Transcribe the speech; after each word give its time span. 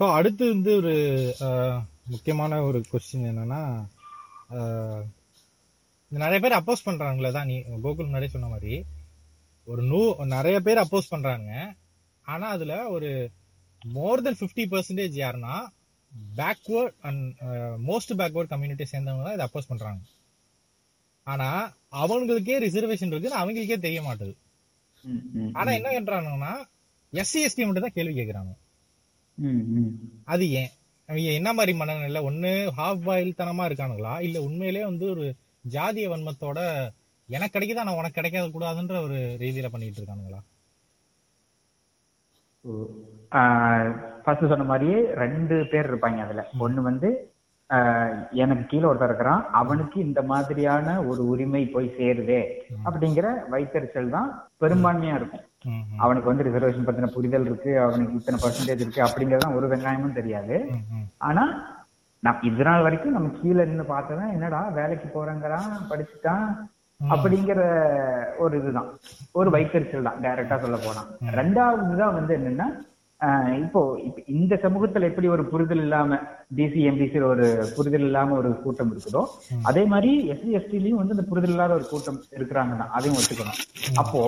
So 0.00 0.04
அடுத்து 0.16 0.44
வந்து 0.52 0.70
ஒரு 0.80 0.94
முக்கியமான 2.06 2.58
ஒரு 2.68 2.78
கொஸ்டின் 2.90 3.28
என்னன்னா 3.30 3.60
நிறைய 6.12 6.38
பேர் 6.42 6.58
அப்போஸ் 6.58 6.86
பண்றாங்களே 6.88 7.30
தான் 7.36 7.48
நீ 7.50 7.54
கோகுல் 7.84 8.06
முன்னாடியே 8.08 8.32
சொன்ன 8.34 8.48
மாதிரி. 8.48 8.74
ஒரு 9.66 9.82
நூ 9.82 10.00
நிறைய 10.34 10.56
பேர் 10.66 10.82
அப்போஸ் 10.82 11.12
பண்றாங்க. 11.14 11.48
ஆனா 12.24 12.46
அதுல 12.48 12.74
ஒரு 12.88 13.08
மோர் 13.82 14.22
தென் 14.22 14.38
50% 14.40 14.66
பர்சன்டேஜ் 14.72 15.16
யாருன்னா 15.22 15.54
backward 16.38 16.94
and 17.08 17.24
most 17.88 18.12
backward 18.20 18.52
community 18.52 18.86
சேர்ந்தவங்க 18.92 19.24
தான் 19.26 19.36
இதை 19.36 19.46
அப்போஸ் 19.48 19.70
பண்றாங்க. 19.72 20.00
ஆனா 21.26 21.48
அவங்களுக்கே 22.02 22.56
ரிசர்வேஷன் 22.66 23.12
இருக்குன்னு 23.12 23.40
அவங்களுக்கே 23.40 23.78
தெரிய 23.86 24.02
மாட்டுது. 24.02 24.34
ஆனா 25.58 25.70
என்ன 25.78 25.88
பண்றாங்கன்னா 25.98 26.52
எஸ்சி 27.12 27.40
எஸ்டி 27.46 27.66
மட்டும் 27.66 27.86
தான் 27.86 27.96
கேள்வி 27.98 28.14
ம். 28.16 28.54
அது 30.26 30.44
ஏன்? 30.60 30.70
அவங்க 31.08 31.30
என்ன 31.40 31.50
மாதிரி 31.58 31.72
மனநிலை? 31.80 32.20
ஒண்ணு 32.28 32.50
ஹாஃப் 32.78 33.04
பாயில் 33.08 33.38
தனமா 33.40 33.64
இருக்கானுங்களா? 33.68 34.14
இல்ல 34.26 34.36
உண்மையிலேயே 34.46 34.84
வந்து 34.90 35.06
ஒரு 35.14 35.24
ஜாதிய 35.64 36.06
வன்மத்தோட 36.12 36.60
எனக்கு 37.28 37.54
கிடைக்குதா 37.54 37.84
நான் 37.86 38.00
உனக்கு 38.00 38.18
கிடைக்காத 38.18 38.48
கூடாதுன்ற 38.48 38.96
ஒரு 39.06 39.18
ரீதியில 39.42 39.68
பண்ணிட்டு 39.72 40.00
இருக்கானுங்களா? 40.00 40.40
ஃபர்ஸ்ட் 44.24 44.50
சொன்ன 44.52 44.66
மாதிரியே 44.70 44.98
ரெண்டு 45.22 45.56
பேர் 45.72 45.88
இருப்பாங்க 45.90 46.20
அதுல. 46.26 46.42
ஒண்ணு 46.66 46.80
வந்து 46.90 47.08
எனக்கு 48.42 48.64
கீழே 48.70 48.86
ஒருத்தர் 48.88 49.10
இருக்கிறான். 49.10 49.42
அவனுக்கு 49.60 49.96
இந்த 50.06 50.20
மாதிரியான 50.32 50.88
ஒரு 51.10 51.22
உரிமை 51.32 51.62
போய் 51.74 51.88
சேருதே 51.98 52.40
அப்படிங்கிற 52.88 53.26
வைத்தறிச்சல் 53.54 54.14
தான் 54.16 54.28
பெரும்பான்மையா 54.62 55.14
இருக்கும். 55.20 55.44
அவனுக்கு 56.04 56.30
வந்து 56.30 56.46
ரிசர்வேஷன் 56.48 56.86
பத்தின 56.88 57.10
புரிதல் 57.16 57.48
இருக்கு 57.48 57.72
அவனுக்கு 57.84 58.18
இத்தனை 58.20 58.38
பர்சன்டேஜ் 58.42 58.84
இருக்கு 58.84 59.02
அப்படிங்கறதுதான் 59.06 59.56
ஒரு 59.58 59.68
வெங்காயமும் 59.72 60.18
தெரியாது. 60.20 60.56
ஆனா 61.28 61.44
நான் 62.22 62.42
இது 62.48 62.64
நாள் 62.68 62.84
வரைக்கும் 62.86 63.16
நம்ம 63.16 63.28
கீழே 63.40 63.64
நின்று 63.68 63.86
பார்த்தவன் 63.92 64.34
என்னடா 64.36 64.60
வேலைக்கு 64.78 65.08
போறேங்கிறான் 65.16 65.70
படிச்சுட்டான் 65.90 66.46
அப்படிங்கிற 67.00 67.60
ஒரு 68.44 68.54
இதுதான். 68.60 68.90
ஒரு 69.38 69.48
வைத்தறிச்சல் 69.56 70.08
தான் 70.08 70.20
டைரக்டா 70.24 70.56
சொல்ல 70.64 70.78
போனா. 70.84 71.02
ரெண்டாவதுதான் 71.40 72.16
வந்து 72.18 72.34
என்னன்னா 72.38 72.68
இப்போ 73.64 73.80
இந்த 74.36 74.54
சமூகத்துல 74.62 75.08
எப்படி 75.10 75.28
ஒரு 75.34 75.42
புரிதல் 75.52 75.82
இல்லாம 75.84 76.16
டிசி 76.56 76.80
எம்பிசி 76.90 77.18
ஒரு 77.30 77.46
புரிதல் 77.76 78.04
இல்லாம 78.08 78.34
ஒரு 78.40 78.50
கூட்டம் 78.64 78.90
இருக்குதோ 78.92 79.22
அதே 79.70 79.82
மாதிரி 79.92 80.10
எஸ்சி 80.32 80.50
எஸ்டிலயும் 80.58 81.00
வந்து 81.00 81.16
அந்த 81.16 81.24
புரிதல் 81.30 81.54
இல்லாத 81.54 81.74
ஒரு 81.78 81.86
கூட்டம் 81.92 82.18
இருக்கிறாங்க 82.38 82.74
தான் 82.80 82.92
அதையும் 82.96 83.16
ஒத்துக்கணும். 83.20 83.60
அப்போ 84.02 84.22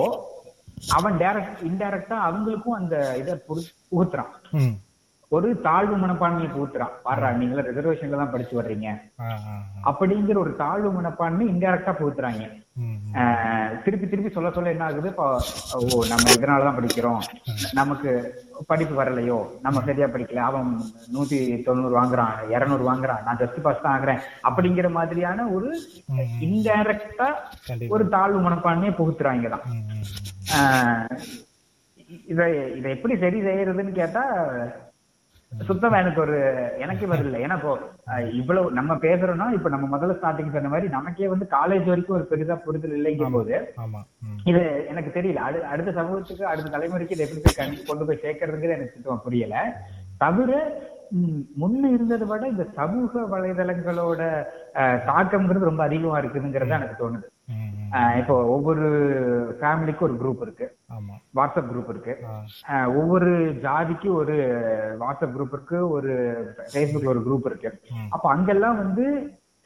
அவன் 0.87 1.13
டைரக்ட் 1.13 1.63
இன்டைரக்டா 1.63 2.13
அவங்களுக்கும் 2.13 2.75
அந்த 2.75 3.17
இதை 3.17 3.33
புகு- 3.33 3.95
புகுத்துறான். 3.95 4.53
ஒரு 5.27 5.61
தாழ்வு 5.61 5.97
மனப்பான்மையை 5.97 6.49
புகுத்துறான். 6.51 6.91
பாடுறா 7.05 7.31
நீங்கள 7.31 7.61
ரிசர்வேஷன்ல 7.61 8.15
தான் 8.15 8.31
படிச்சு 8.31 8.55
வர்றீங்க. 8.55 9.01
அப்படிங்கிற 9.83 10.37
ஒரு 10.37 10.55
தாழ்வு 10.55 10.91
மனப்பான்மை 10.91 11.47
இன்டைரக்டா 11.47 11.93
புகுத்துறாங்க. 11.93 12.67
திருப்பி 13.83 14.09
திருப்பி 14.09 14.31
சொல்ல 14.31 14.51
சொல்ல 14.51 14.69
என்ன 14.69 14.83
ஆகுது? 14.83 15.15
ஓ 15.15 16.05
நம்ம 16.07 16.31
இதனாலதான் 16.31 16.83
படிக்கிறோம். 16.83 17.19
நமக்கு 17.71 18.33
படிப்பு 18.67 19.03
வரலையோ? 19.03 19.45
நம்ம 19.61 19.81
சரியா 19.85 20.05
படிக்கல. 20.05 20.35
அவன் 20.35 20.81
நூத்தி 21.13 21.63
தொண்ணூறு 21.63 22.01
வாங்குறான் 22.01 22.49
இருநூறு 22.49 22.93
வாங்குறான். 22.93 23.23
நான் 23.23 23.37
ஜஸ்ட் 23.37 23.61
பாஸ் 23.61 23.81
தான் 23.81 24.01
ஆகுறேன். 24.01 24.19
அப்படிங்கிற 24.43 24.91
மாதிரியான 24.91 25.47
ஒரு 25.47 25.81
இன்டைரக்டா. 26.39 27.33
ஒரு 27.89 28.09
தாழ்வு 28.09 28.49
மனப்பான்மையை 28.49 28.93
புகுத்துறாங்க 28.93 29.49
தான். 29.49 29.61
இதை 32.29 32.45
இதை 32.77 32.89
எப்படி 32.91 33.15
சரி 33.21 33.39
செய்யறதுன்னு 33.43 33.93
கேட்டா 33.97 34.23
சுத்தமா 35.51 35.99
எனக்கு 36.01 36.21
ஒரு 36.23 36.35
எனக்கே 36.79 37.05
இல்லை. 37.19 37.39
ஏன்னா 37.45 37.55
இப்போ 37.59 37.71
இவ்வளவு 38.39 38.67
நம்ம 38.71 38.95
பேசுறோம்னா 39.03 39.47
இப்ப 39.55 39.69
நம்ம 39.69 39.87
முதல்ல 39.93 40.15
ஸ்டார்டிங் 40.17 40.53
சொன்ன 40.53 40.71
மாதிரி 40.73 40.87
நமக்கே 40.93 41.29
வந்து 41.31 41.45
காலேஜ் 41.53 41.89
வரைக்கும் 41.89 42.17
ஒரு 42.17 42.25
பெரிதா 42.31 42.55
புரிதல் 42.65 42.95
இல்லைங்கும் 42.97 43.37
போது 43.37 43.55
இது 44.45 44.61
எனக்கு 44.91 45.11
தெரியல. 45.15 45.39
அடு 45.47 45.59
அடுத்த 45.71 45.93
சமூகத்துக்கு 45.97 46.45
அடுத்த 46.45 46.73
தலைமுறைக்கு 46.75 47.15
இதை 47.17 47.25
எப்படி 47.27 47.41
கொண்டு 47.89 48.05
போய் 48.05 48.23
சேர்க்கறதுங்கிறது 48.23 48.77
எனக்கு 48.77 48.95
சுத்தமா 48.95 49.17
புரியல. 49.25 49.55
தவிர 50.21 50.51
முன்ன 51.59 51.89
இருந்ததை 51.91 52.25
விட 52.27 52.43
இந்த 52.47 52.65
சமூக 52.75 53.13
வலைதளங்களோட 53.31 54.21
அஹ், 54.75 54.99
தாக்கம்ங்கிறது 55.07 55.69
ரொம்ப 55.69 55.83
அதிகமா 55.85 56.17
இருக்குதுங்கிறது 56.21 56.77
எனக்கு 56.77 56.97
தோணுது. 56.99 57.27
இப்போ 58.17 58.45
ஒவ்வொரு 58.45 58.85
ஃபேமிலிக்கும் 59.61 60.01
ஒரு 60.01 60.13
குரூப் 60.13 60.41
இருக்கு. 60.41 60.67
வாட்ஸ்அப் 61.35 61.69
குரூப் 61.71 61.89
இருக்கு. 61.89 62.13
ஒவ்வொரு 62.99 63.31
ஜாதிக்கு 63.65 64.13
ஒரு 64.13 64.35
வாட்ஸ்அப் 64.99 65.35
குரூப் 65.35 65.53
இருக்கு 65.53 65.89
ஒரு 65.89 66.13
ஃபேஸ்புக்ல 66.69 67.05
ஒரு 67.05 67.23
குரூப் 67.27 67.45
இருக்கு. 67.45 67.71
அப்ப 68.09 68.29
அங்கெல்லாம் 68.29 68.77
வந்து 68.77 69.05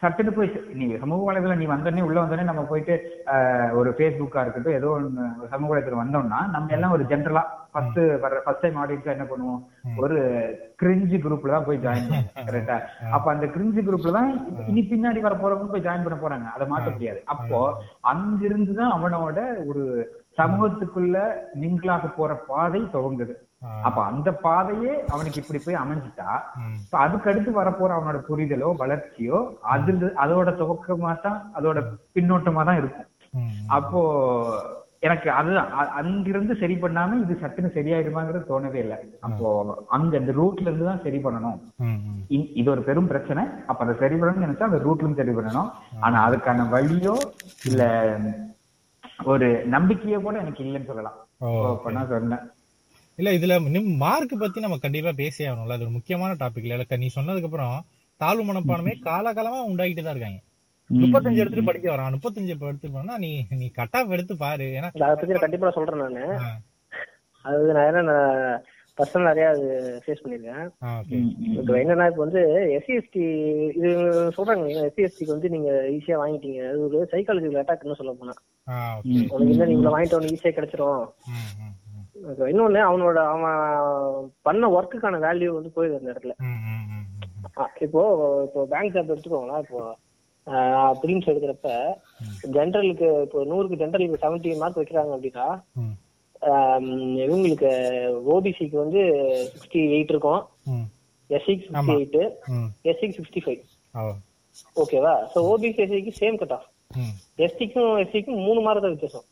சட்டுன்னு 0.03 0.31
போய் 0.38 0.50
நீ 0.80 0.86
சமூக 1.03 1.22
வலைதளம் 1.28 1.62
நீ 1.62 1.68
வந்தோடனே 1.72 2.06
உள்ள 2.08 2.18
வந்தோடனே 2.22 2.50
நம்ம 2.50 2.64
போயிட்டு 2.72 2.96
ஒரு 3.80 3.90
ஃபேஸ்புக்கா 3.97 4.44
இருக்கட்டும் 4.46 4.78
ஏதோ 4.80 4.90
ஒன்று 4.96 5.25
சமூக 5.53 5.69
வலைதளம் 5.74 6.03
வந்தோம்னா 6.03 6.40
நம்ம 6.56 6.74
எல்லாம் 6.78 6.96
ஒரு 6.97 7.06
ஜென்ரலா 7.12 7.44
ஃபர்ஸ்ட் 7.74 8.00
வர 8.24 8.41
ஃபர்ஸ்ட் 8.46 8.64
டைம் 8.64 8.80
ஆடியன்ஸா 8.81 9.14
என்ன 9.16 9.25
பண்ணுவோம்? 9.30 9.62
ஒரு 10.03 10.18
கிரிஞ்சு 10.81 11.18
குரூப்ல 11.24 11.53
தான் 11.56 11.68
போய் 11.68 11.84
ஜாயின் 11.86 12.09
பண்ணுவோம் 12.09 12.47
கரெக்டா 12.50 12.75
அப்ப 13.18 13.25
அந்த 13.34 13.46
கிரிஞ்சு 13.56 13.81
குரூப்ல 13.88 14.12
தான் 14.18 14.30
இனி 14.72 14.81
பின்னாடி 14.91 15.22
வர 15.28 15.36
போறவங்க 15.41 15.74
போய் 15.74 15.86
ஜாயின் 15.88 16.06
பண்ண 16.06 16.18
போறாங்க. 16.24 16.47
அதை 16.56 16.66
மாத்த 16.74 16.91
முடியாது. 16.96 17.20
அப்போ 17.34 17.62
அங்கிருந்து 18.14 18.74
தான் 18.81 18.94
அவனோட 18.97 19.40
ஒரு 19.70 19.85
சமூகத்துக்குள்ள 20.40 21.18
மிங்கிளாக 21.64 22.08
போற 22.20 22.34
பாதை 22.52 22.81
துவங்குது. 22.96 23.34
அப்ப 23.84 24.03
அந்த 24.03 24.31
பாதையே 24.44 24.94
அவனுக்கு 25.09 25.41
இப்படி 25.41 25.59
போய் 25.59 25.75
அமைஞ்சிட்டா. 25.75 26.29
இப்ப 26.79 26.97
அதுக்கு 27.00 27.29
அடுத்து 27.29 27.51
வரப்போற 27.51 27.91
அவனோட 27.94 28.19
புரிதலோ 28.28 28.69
வளர்ச்சியோ 28.79 29.40
அது 29.72 29.91
அதோட 30.18 30.50
துவக்கமா 30.57 31.22
தான் 31.22 31.40
அதோட 31.56 31.79
பின்னோட்டமா 32.16 32.63
தான் 32.63 32.78
இருக்கும். 32.78 33.09
அப்போ 33.69 34.00
எனக்கு 35.02 35.31
அதுதான் 35.31 35.72
அ- 35.73 35.91
அங்கிருந்து 35.91 36.56
சரி 36.56 36.75
பண்ணாம 36.75 37.18
இது 37.22 37.34
சட்டுன்னு 37.34 37.73
சரியாயிடுமாங்கிறது 37.73 38.46
தோணவே 38.46 38.79
இல்லை. 38.79 38.97
அப்போ 39.22 39.47
அங்க 39.90 40.18
அந்த 40.18 40.31
ரூட்ல 40.31 40.62
இருந்து 40.62 40.85
தான் 40.85 41.03
சரி 41.03 41.18
பண்ணணும். 41.18 41.57
இது 42.53 42.72
ஒரு 42.72 42.81
பெரும் 42.81 43.07
பிரச்சனை. 43.07 43.44
அப்ப 43.68 43.84
அதை 43.84 43.96
சரி 44.00 44.16
பண்ணணும்னு 44.16 44.46
நினைச்சா 44.46 44.62
அந்த 44.62 44.81
ரூட்ல 44.85 45.00
இருந்து 45.00 45.22
சரி 45.23 45.35
பண்ணணும். 45.38 45.69
ஆனா 46.00 46.29
அதுக்கான 46.29 46.69
வழியோ 46.69 47.16
இல்ல 47.63 47.81
ஒரு 49.25 49.47
நம்பிக்கையோ 49.68 50.22
கூட 50.22 50.38
எனக்கு 50.38 50.63
இல்லைன்னு 50.63 50.85
சொல்லலாம். 50.85 51.18
சொன்னேன். 52.09 52.44
இல்ல 53.19 53.29
இதுல 53.38 53.56
மார்க் 54.03 54.34
பத்தி 54.44 54.63
நம்ம 54.66 54.78
கண்டிப்பா 54.85 55.12
பேசியே 55.22 55.47
ஆகணும்ல. 55.50 55.75
அது 55.78 55.85
ஒரு 55.88 55.96
முக்கியமான 55.97 56.31
டாபிக் 56.41 56.66
இல்ல. 56.68 56.97
நீ 57.03 57.09
சொன்னதுக்கு 57.18 57.50
அப்புறம் 57.50 57.78
தாழ்வு 58.22 58.44
மனப்பான்மை 58.50 58.96
காலகாலமா 59.09 59.62
உண்டாகிட்டு 59.69 60.03
தான் 60.06 60.16
இருக்காங்க. 60.16 60.41
முப்பத்தஞ்சு 60.90 61.41
எடுத்துட்டு 61.41 61.69
படிக்க 61.69 61.88
வரான். 61.91 62.13
முப்பத்தஞ்சு 62.16 62.53
எடுத்துட்டு 62.53 62.96
போனா 62.96 63.16
நீ 63.23 63.31
நீ 63.62 63.68
கட் 63.79 63.97
ஆஃப் 64.00 64.13
எடுத்து 64.16 64.35
பாரு. 64.46 64.68
ஏன்னா 64.78 64.90
அதை 65.07 65.16
பத்தி 65.19 65.35
நான் 65.35 65.46
கண்டிப்பா 65.46 65.69
சொல்றேன் 65.78 66.03
நானு. 66.06 66.23
அது 67.46 67.75
நான் 67.78 68.07
நான் 68.09 68.62
பர்சனல் 68.97 69.28
நிறைய 69.29 69.46
அது 69.53 69.68
ஃபேஸ் 70.03 70.22
பண்ணிருக்கேன். 70.23 70.66
என்னன்னா 71.84 72.06
இப்போ 72.09 72.22
வந்து 72.25 72.41
எஸ்சி 72.78 72.94
எஸ்டி 73.00 73.23
இது 73.78 73.91
சொல்றாங்க 74.38 74.66
எஸ்சி 74.90 75.06
எஸ்டிக்கு 75.07 75.35
வந்து 75.35 75.53
நீங்க 75.56 75.69
ஈஸியா 75.96 76.18
வாங்கிட்டீங்க. 76.23 76.59
அது 76.72 76.84
ஒரு 76.90 77.00
சைக்காலஜிக்கல் 77.13 77.62
அட்டாக்னு 77.63 78.00
சொல்ல 78.02 78.13
போனா. 78.19 78.35
உனக்கு 79.34 79.53
என்ன 79.56 79.69
நீங்க 79.72 79.94
வாங்கிட்ட 79.96 80.35
ஈஸியா 80.35 80.53
கிடைச்சிரும். 80.57 81.06
இன்னொன்னு 82.51 82.81
அவனோட 82.89 83.19
அவன் 83.34 83.57
பண்ண 84.47 84.67
ஒர்க்குக்கான 84.75 85.19
வேல்யூ 85.25 85.50
வந்து 85.56 85.75
போயிடுது 85.75 86.00
அந்த 86.00 86.13
இடத்துல. 86.13 86.34
இப்போ 87.85 88.01
இப்போ 88.45 88.61
பேங்க் 88.72 88.95
ஜாப் 88.95 89.13
எடுத்துக்கோங்களேன் 89.13 89.63
இப்போ 89.66 89.81
ப்ரிலிம்ஸ் 91.01 91.29
எடுக்கிறப்ப 91.31 91.69
ஜென்ரலுக்கு 92.56 93.09
இப்போ 93.25 93.41
நூறுக்கு 93.51 93.79
ஜென்ரலுக்கு 93.81 94.23
செவன்டி 94.23 94.51
மார்க் 94.61 94.81
வைக்கிறாங்க 94.81 95.13
அப்படின்னா 95.16 95.45
இவங்களுக்கு 97.25 97.69
ஓபிசிக்கு 98.34 98.78
வந்து 98.84 99.01
சிக்ஸ்டி 99.53 99.81
எயிட் 99.95 100.13
இருக்கும் 100.13 100.41
எஸ்சிக்கு 101.29 101.66
சிக்ஸ்டி 101.67 101.93
எயிட். 101.99 102.17
எஸ்சிக்கு 102.91 103.17
சிக்ஸ்டி 103.20 103.43
ஃபைவ் 103.46 103.61
ஓகேவா 104.75 105.14
ஸோ 105.34 105.40
ஓபிசி 105.52 105.84
எஸ்சிக்கு 105.85 106.14
சேம் 106.22 106.40
கட் 106.41 106.55
ஆஃப் 106.58 106.67
எஸ்டிக்கும் 107.46 107.93
எஸ்சிக்கும் 108.02 108.43
மூணு 108.47 108.59
மார்க் 108.66 108.84
தான் 108.85 108.93
வித்தியாசம். 108.96 109.25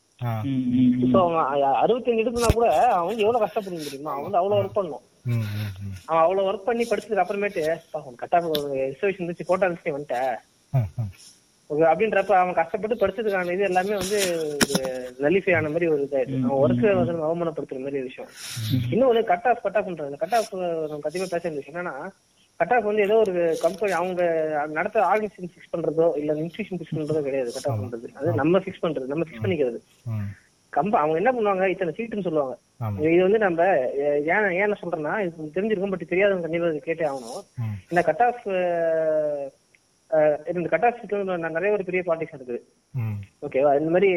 அறுபத்தஞ்சு 1.82 2.22
எடுப்புனா 2.22 2.52
கூட 2.52 2.66
அவன் 2.90 3.06
வந்து 3.06 3.24
எவ்வளவு 3.24 3.44
கஷ்டப்படணும் 3.44 3.88
தெரியுமா? 3.88 4.12
அவன் 4.12 4.24
வந்து 4.24 4.38
அவ்வளவு 4.38 4.60
ஒர்க் 4.60 4.78
பண்ணணும் 4.78 5.04
ம், 5.26 5.42
ம், 5.56 5.72
ம். 5.82 5.96
அவன் 6.06 6.22
அவ்வளவு 6.22 6.48
ஒர்க் 6.48 6.64
பண்ணி 6.64 6.84
படிச்சதுக்கு 6.84 7.24
அப்புறமேட்டு 7.24 7.64
கட் 8.16 8.34
ஆஃப் 8.34 8.48
ரிசர்வேஷன் 8.86 9.20
இருந்துச்சு 9.20 9.44
கோட்டா 9.44 9.66
இருந்துச்சு 9.66 9.96
வந்துட்டேன் 9.96 10.34
அப்படின்றப்ப 11.86 12.32
அவன் 12.34 12.54
கஷ்டப்பட்டு 12.54 12.96
படிச்சதுக்கான 12.96 13.52
இது 13.52 13.62
எல்லாமே 13.62 13.94
வந்து 13.94 14.18
நலிஃபை 15.20 15.54
ஆன 15.56 15.68
மாதிரி 15.68 15.86
ஒரு 15.86 16.02
இதாயிடுச்சு 16.02 16.40
அவன் 16.42 16.62
ஒர்க்கு 16.62 16.88
வந்து 16.94 17.14
அவமானப்படுத்துற 17.28 17.78
மாதிரி 17.78 18.00
ஒரு 18.00 18.10
விஷயம். 18.10 18.30
இன்னொன்னு 18.90 19.22
கட் 19.24 19.46
ஆஃப் 19.46 19.62
கட் 19.62 19.78
ஆஃப்ன்றது 19.78 20.16
கட் 20.16 20.34
ஆஃப் 20.34 20.50
நம்ம 20.82 21.00
கண்டிப்பா 21.00 21.28
பேச 21.30 21.42
வேண்டிய 21.42 21.62
விஷயம் 21.62 21.78
என்னன்னா 21.78 21.94
கட் 22.62 22.74
ஆஃப் 22.76 22.88
வந்து 22.90 23.06
ஏதோ 23.08 23.16
ஒரு 23.24 23.32
கம்பெனி 23.64 23.92
அவங்க 24.00 24.22
நடத்த 24.78 25.06
ஆர்கனைசேஷன் 25.10 25.52
ஃபிக்ஸ் 25.52 25.72
பண்றதோ 25.74 26.06
இல்ல 26.20 26.34
இன்ஸ்டியூஷன் 26.42 26.78
ஃபிக்ஸ் 26.80 26.96
பண்றதோ 26.98 27.22
கிடையாது. 27.28 27.50
கட் 27.56 27.68
ஆஃப் 27.70 27.82
பண்றது. 27.82 28.08
அது 28.18 28.38
நம்ம 28.42 28.60
ஃபிக்ஸ் 28.64 28.84
பண்றது. 28.84 29.12
நம்ம 29.12 29.26
ஃபிக்ஸ் 29.28 29.44
பண்ணிக்கிறது. 29.44 29.80
கம்ப 30.72 30.94
அவங்க 31.00 31.16
என்ன 31.20 31.30
பண்ணுவாங்க? 31.36 31.64
இத்தனை 31.72 31.92
சீட்டுன்னு 31.96 32.26
சொல்லுவாங்க. 32.26 32.54
இது 33.14 33.22
வந்து 33.24 33.40
நம்ம 33.44 33.64
ஏன் 34.34 34.52
ஏன் 34.60 34.78
சொல்றேன்னா 34.82 35.14
இது 35.24 35.48
தெரிஞ்சிருக்கும் 35.56 35.92
பட் 35.94 36.10
தெரியாதவங்க 36.12 36.46
கண்டிப்பா 36.46 36.68
கேட்டே 36.86 37.04
ஆகணும். 37.10 37.42
இந்த 37.90 38.02
கட் 38.08 38.22
ஆஃப் 38.26 38.44
இந்த 40.54 40.68
கட் 40.74 40.86
ஆஃப் 40.88 41.02
நிறைய 41.56 41.72
ஒரு 41.78 41.84
பெரிய 41.88 42.02
பாலிடிக்ஸ் 42.06 42.38
இருக்குது 42.38 42.60
ஓகேவா 43.46 43.72
இந்த 43.80 43.90
மாதிரி 43.96 44.10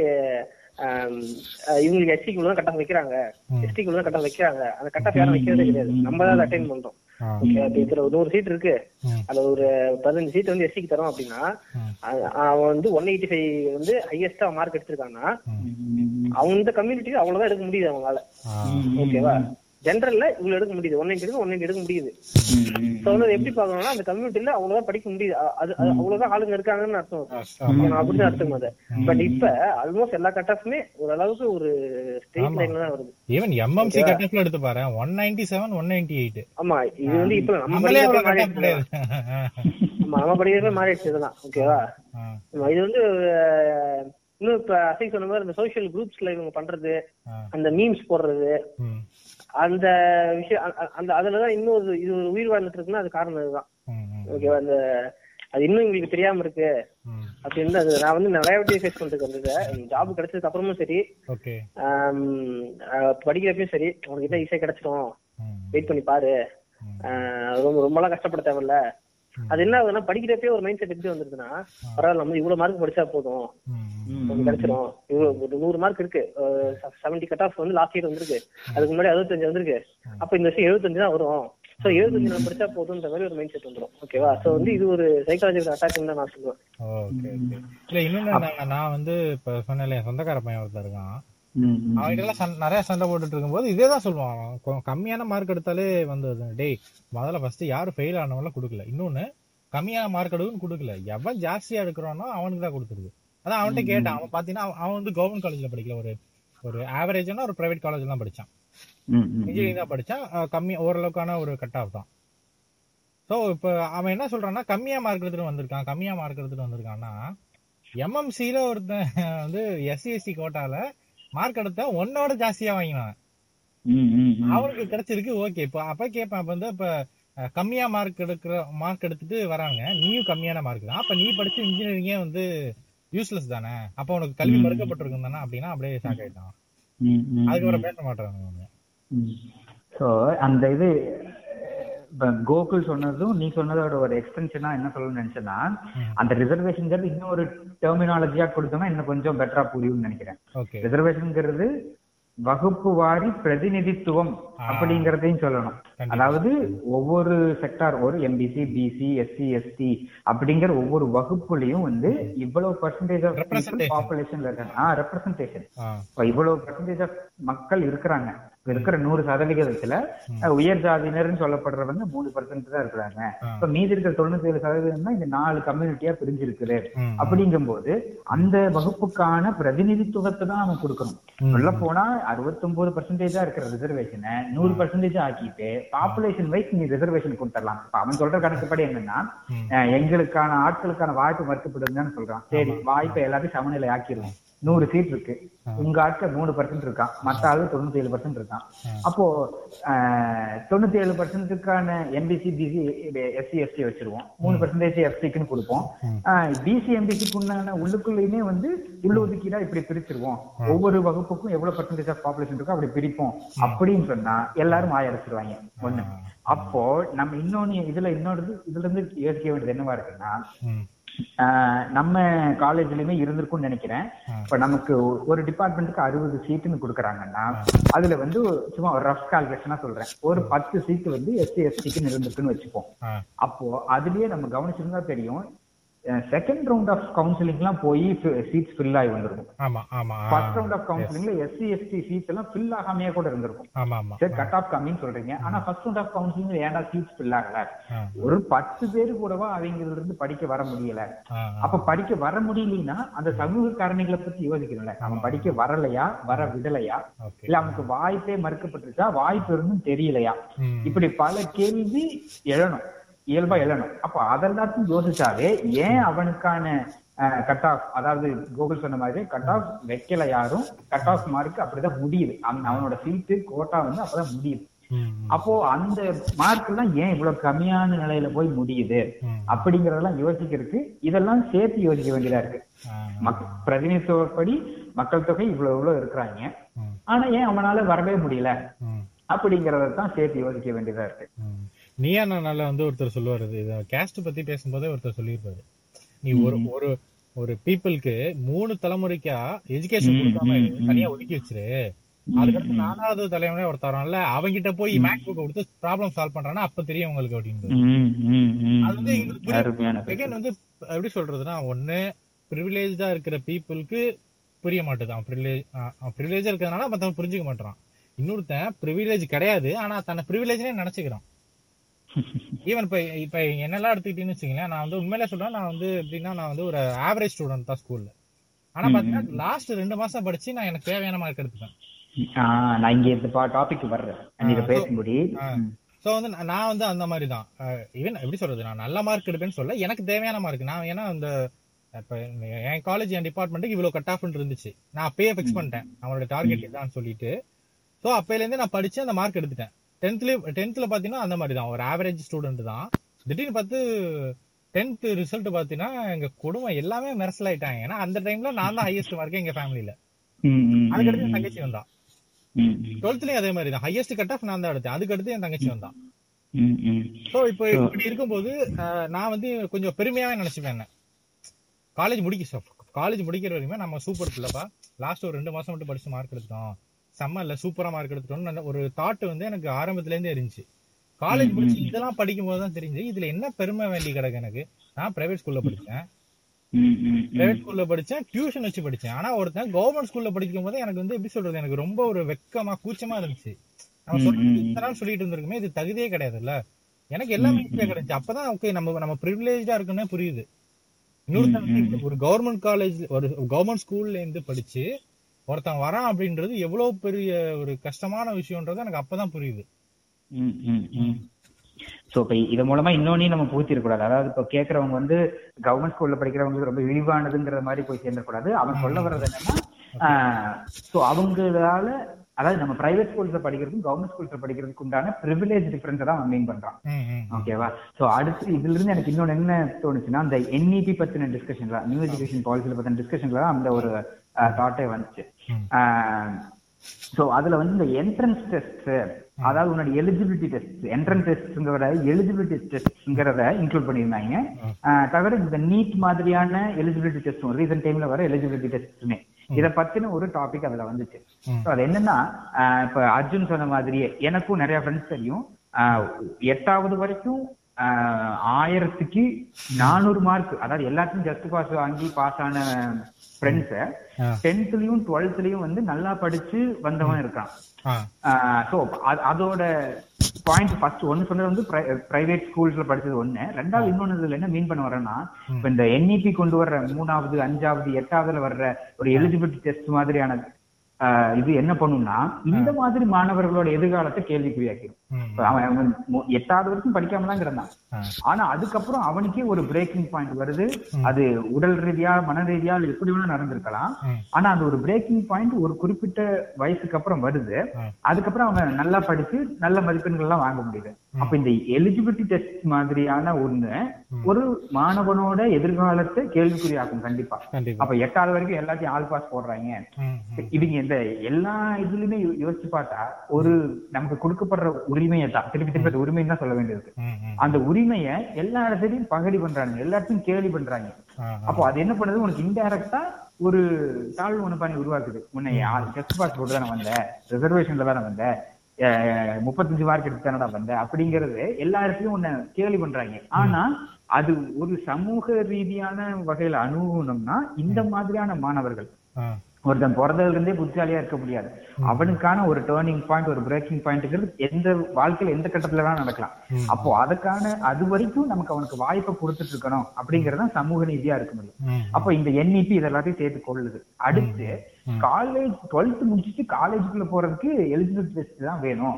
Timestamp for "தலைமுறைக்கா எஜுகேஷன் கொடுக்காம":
298.83-300.57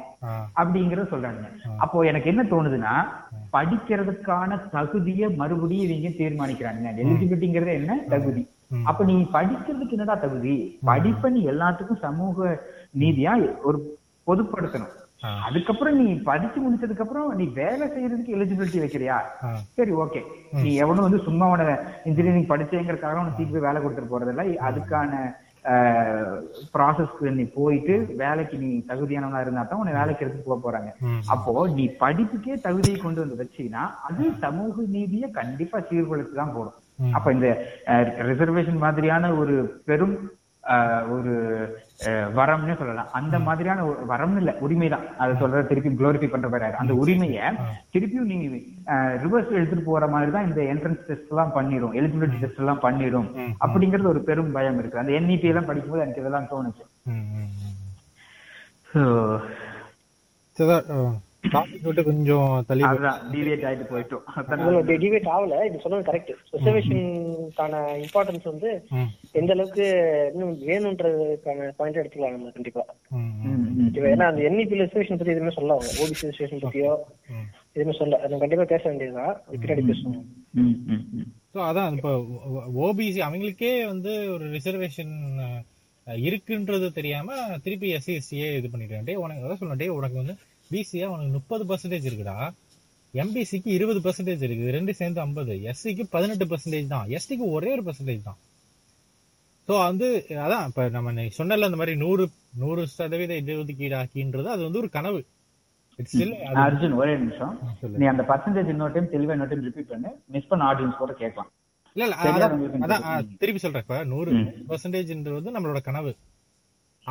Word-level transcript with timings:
அப்படிங்கறத 0.59 1.07
சொல்றாங்க. 1.13 1.45
அப்போ 1.77 2.05
எனக்கு 2.05 2.29
என்ன 2.29 2.43
தோணுதுன்னா 2.43 2.93
படிக்கிறதுக்கான 3.55 4.59
தகுதியை 4.75 5.29
மறுபடியும் 5.41 5.87
இவங்க 5.87 6.09
தீர்மானிக்கிறாங்க. 6.21 6.93
எலிஜிபிலிட்டிங்கிறது 7.03 7.73
என்ன? 7.73 7.99
தகுதி. 8.15 8.43
அப்ப 8.89 9.01
நீ 9.09 9.15
படிக்கிறதுக்கு 9.35 9.95
என்னடா 9.97 10.15
தகுதி? 10.23 10.55
படிப்பை 10.89 11.29
நீ 11.35 11.41
எல்லாத்துக்கும் 11.53 12.03
சமூக 12.05 12.47
நீதியா 13.01 13.33
ஒரு 13.69 13.77
பொதுப்படுத்தணும். 14.27 14.93
அதுக்கப்புறம் 15.47 15.95
நீ 15.99 16.07
படிச்சு 16.29 16.59
முடிச்சதுக்கு 16.63 17.03
அப்புறம் 17.03 17.29
நீ 17.39 17.45
வேலை 17.59 17.85
செய்யறதுக்கு 17.93 18.35
எலிஜிபிலிட்டி 18.37 18.79
வைக்கிறியா. 18.81 19.17
சரி 19.77 19.93
ஓகே 20.03 20.21
நீ 20.63 20.71
எவனும் 20.83 21.07
வந்து 21.07 21.19
சும்மா 21.27 21.45
உன 21.53 21.63
இன்ஜினியரிங் 22.09 22.51
படிச்சேங்கிறதுக்காக 22.51 23.21
உனக்கு 23.21 23.39
தீர்ப்பு 23.41 23.67
வேலை 23.67 23.81
கொடுத்துட்டு 23.81 24.13
போறதில்ல. 24.13 24.45
அதுக்கான 24.69 25.21
ப்ராசஸ்க்கு 26.73 27.31
நீ 27.37 27.45
போயிட்டு 27.55 27.95
வேலைக்கு 28.21 28.57
நீ 28.65 28.69
தகுதியானவனா 28.91 29.39
இருந்தா 29.45 29.63
தான் 29.63 29.81
உன்னை 29.81 29.93
வேலைக்கு 29.99 30.23
எடுத்துட்டு 30.23 30.49
போக 30.49 30.59
போறாங்க. 30.65 30.91
அப்போ 31.33 31.53
நீ 31.77 31.85
படிப்புக்கே 32.03 32.57
தகுதியை 32.67 32.97
கொண்டு 32.99 33.23
வந்து 33.23 33.39
வச்சீங்கன்னா 33.41 33.85
அது 34.09 34.27
சமூக 34.43 34.85
நீதியை 34.97 35.29
கண்டிப்பா 35.39 35.79
சீர்குலைத்து 35.89 36.41
தான் 36.41 36.55
போடும். 36.57 36.77
அப்ப 37.17 37.27
இந்த 37.37 37.47
ரிசர்வேஷன் 38.31 38.83
மாதிரியான 38.85 39.31
ஒரு 39.41 39.55
பெரும் 39.89 40.17
ஒரு 41.15 41.33
வரம்னே 42.37 42.73
சொல்லலாம். 42.79 43.11
அந்த 43.17 43.35
மாதிரியான 43.45 43.83
ஒரு 43.89 43.99
வரம்னு 44.09 44.41
இல்ல 44.41 44.51
உரிமை 44.65 44.87
தான் 44.93 45.05
அதை 45.21 45.33
சொல்ற 45.41 45.59
திருப்பி 45.67 45.89
குளோரிஃபை 45.99 46.29
பண்ற 46.31 46.47
மாதிரி. 46.53 46.79
அந்த 46.83 46.93
உரிமையை 47.01 47.43
திருப்பியும் 47.93 48.29
நீ 48.31 48.37
ரிவர்ஸ் 49.23 49.55
எடுத்துட்டு 49.57 49.85
போற 49.89 50.07
மாதிரி 50.15 50.31
தான் 50.35 50.47
இந்த 50.49 50.61
என்ட்ரன்ஸ் 50.73 51.05
டெஸ்ட் 51.09 51.31
எல்லாம் 51.33 51.53
பண்ணிடும். 51.57 51.93
எலிஜிபிலிட்டி 51.99 52.41
டெஸ்ட் 52.41 52.61
எல்லாம் 52.63 52.83
பண்ணிடும். 52.85 53.29
அப்படிங்கிறது 53.65 54.11
ஒரு 54.13 54.23
பெரும் 54.29 54.53
பயம் 54.57 54.79
இருக்கு. 54.81 55.01
அந்த 55.03 55.13
என்இபி 55.19 55.51
எல்லாம் 55.53 55.69
படிக்கும்போது 55.69 56.05
எனக்கு 56.05 56.23
இதெல்லாம் 56.23 56.51
தோணுச்சு. 56.51 56.85
டாபிக் 61.53 61.85
விட்டு 61.87 62.03
கொஞ்சம் 62.07 62.49
தள்ளி 62.69 62.83
அதுதான் 62.87 63.19
டிவியேட் 63.31 63.65
ஆயிட்டு 63.67 63.85
போயிட்டோம். 63.91 64.23
அதான் 64.39 64.89
டிபேட் 65.03 65.29
ஆகல 65.35 65.59
இது 65.67 65.81
சொன்னது 65.83 66.07
கரெக்ட் 66.09 66.31
ரிசர்வேஷனுக்கான 66.55 67.73
இம்பார்ட்டன்ஸ் 68.05 68.47
வந்து 68.51 68.69
எந்த 69.39 69.51
அளவுக்கு 69.55 69.85
இன்னும் 70.33 70.55
வேணும்ன்றதுக்கான 70.69 71.69
பாயிண்ட் 71.79 72.01
எடுத்துக்கலாம் 72.01 72.35
நம்ம 72.35 72.51
கண்டிப்பா. 72.57 72.83
ஏன்னா 74.09 74.27
அந்த 74.31 74.41
என்இபி 74.49 74.81
ரிசர்வேஷன் 74.81 75.19
பத்தி 75.19 75.33
எதுவுமே 75.33 75.55
சொல்ல 75.55 75.75
அவங்க. 75.75 75.93
ஓபிசி 76.03 76.27
ரிசர்வேஷன் 76.29 76.63
பத்தியோ. 76.65 76.91
எதுவுமே 77.75 77.95
சொல்ல 77.99 78.19
நம்ம 78.23 78.41
கண்டிப்பா 78.43 78.67
பேச 78.71 78.83
வேண்டியதுதான். 78.89 79.33
பின்னாடி 79.55 79.83
பேசுவோம். 79.89 80.19
ம், 80.59 80.75
ம், 80.89 81.03
ம். 81.17 81.27
ஸோ 81.53 81.59
அதான் 81.67 81.95
இப்போ 81.97 82.11
ஓபிசி 82.85 83.19
அவங்களுக்கே 83.27 83.73
வந்து 83.91 84.13
ஒரு 84.35 84.45
ரிசர்வேஷன் 84.55 85.15
இருக்குன்றது 86.07 86.87
தெரியாம 86.97 87.29
திருப்பி 87.63 87.87
எஸ்சி 87.95 88.13
எஸ்சியே 88.19 88.49
இது 88.59 88.67
பண்ணிடுறேன் 88.67 89.07
டே 89.07 89.15
உனக்கு 89.23 89.45
அதான் 89.45 89.61
சொல்ல 89.61 89.75
டே 89.75 89.87
உனக்கு 89.95 90.21
வந்து 90.21 90.35
பிசியா 90.71 91.05
உனக்கு 91.05 91.31
முப்பது 91.31 91.63
பர்சன்டேஜ் 91.65 92.07
இருக்குடா. 92.09 92.37
எம்பிசிக்கு 93.13 93.69
இருபது 93.77 93.99
பர்சன்டேஜ் 93.99 94.43
இருக்கு. 94.45 94.63
இது 94.65 94.75
ரெண்டு 94.77 94.93
சேர்ந்து 94.93 95.21
ஐம்பது. 95.21 95.53
எஸ்சிக்கு 95.71 96.03
பதினெட்டு 96.15 96.45
பர்சன்டேஜ் 96.45 96.93
தான். 96.95 97.07
எஸ்டிக்கு 97.17 97.45
ஒரே 97.57 97.71
ஒரு 97.75 97.83
பர்சன்டேஜ் 97.87 98.27
தான். 98.29 98.39
ஸோ 99.67 99.75
வந்து 99.87 100.07
அதான் 100.43 100.67
இப்ப 100.69 100.83
நம்ம 100.89 101.25
சொன்னல 101.37 101.67
அந்த 101.69 101.79
மாதிரி 101.79 101.95
நூறு 102.03 102.25
நூறு 102.61 102.83
சதவீத 102.93 103.33
இடஒதுக்கீடு 103.41 103.95
ஆக்கின்றது 104.01 104.49
அது 104.53 104.61
வந்து 104.67 104.81
ஒரு 104.83 104.89
கனவு. 104.89 105.19
அர்ஜுன் 106.63 106.95
ஒரே 106.99 107.13
நிமிஷம். 107.21 107.53
நீ 108.01 108.05
அந்த 108.11 108.23
பர்சன்டேஜ் 108.31 108.71
இன்னொரு 108.73 108.93
டைம் 108.95 109.13
தெளிவா 109.13 109.33
இன்னொரு 109.35 109.51
டைம் 109.51 109.65
ரிப்பீட் 109.67 109.91
பண்ணு. 109.93 110.09
மிஸ் 110.35 110.49
பண்ண 110.49 110.65
ஆடியன்ஸ் 110.69 111.01
கூட 111.01 111.13
கேட்கலாம். 111.21 111.49
இல்ல 111.95 112.05
இல்ல 112.07 112.15
அதான். 112.85 113.05
திருப்பி 113.41 113.61
சொல்றேன் 113.61 113.83
இப்ப. 113.85 113.99
நூறு. 114.11 114.31
பர்சன்டேஜ்ன்றது 114.69 115.37
வந்து 115.39 115.55
நம்மளோட 115.55 115.81
கனவு. 115.89 116.11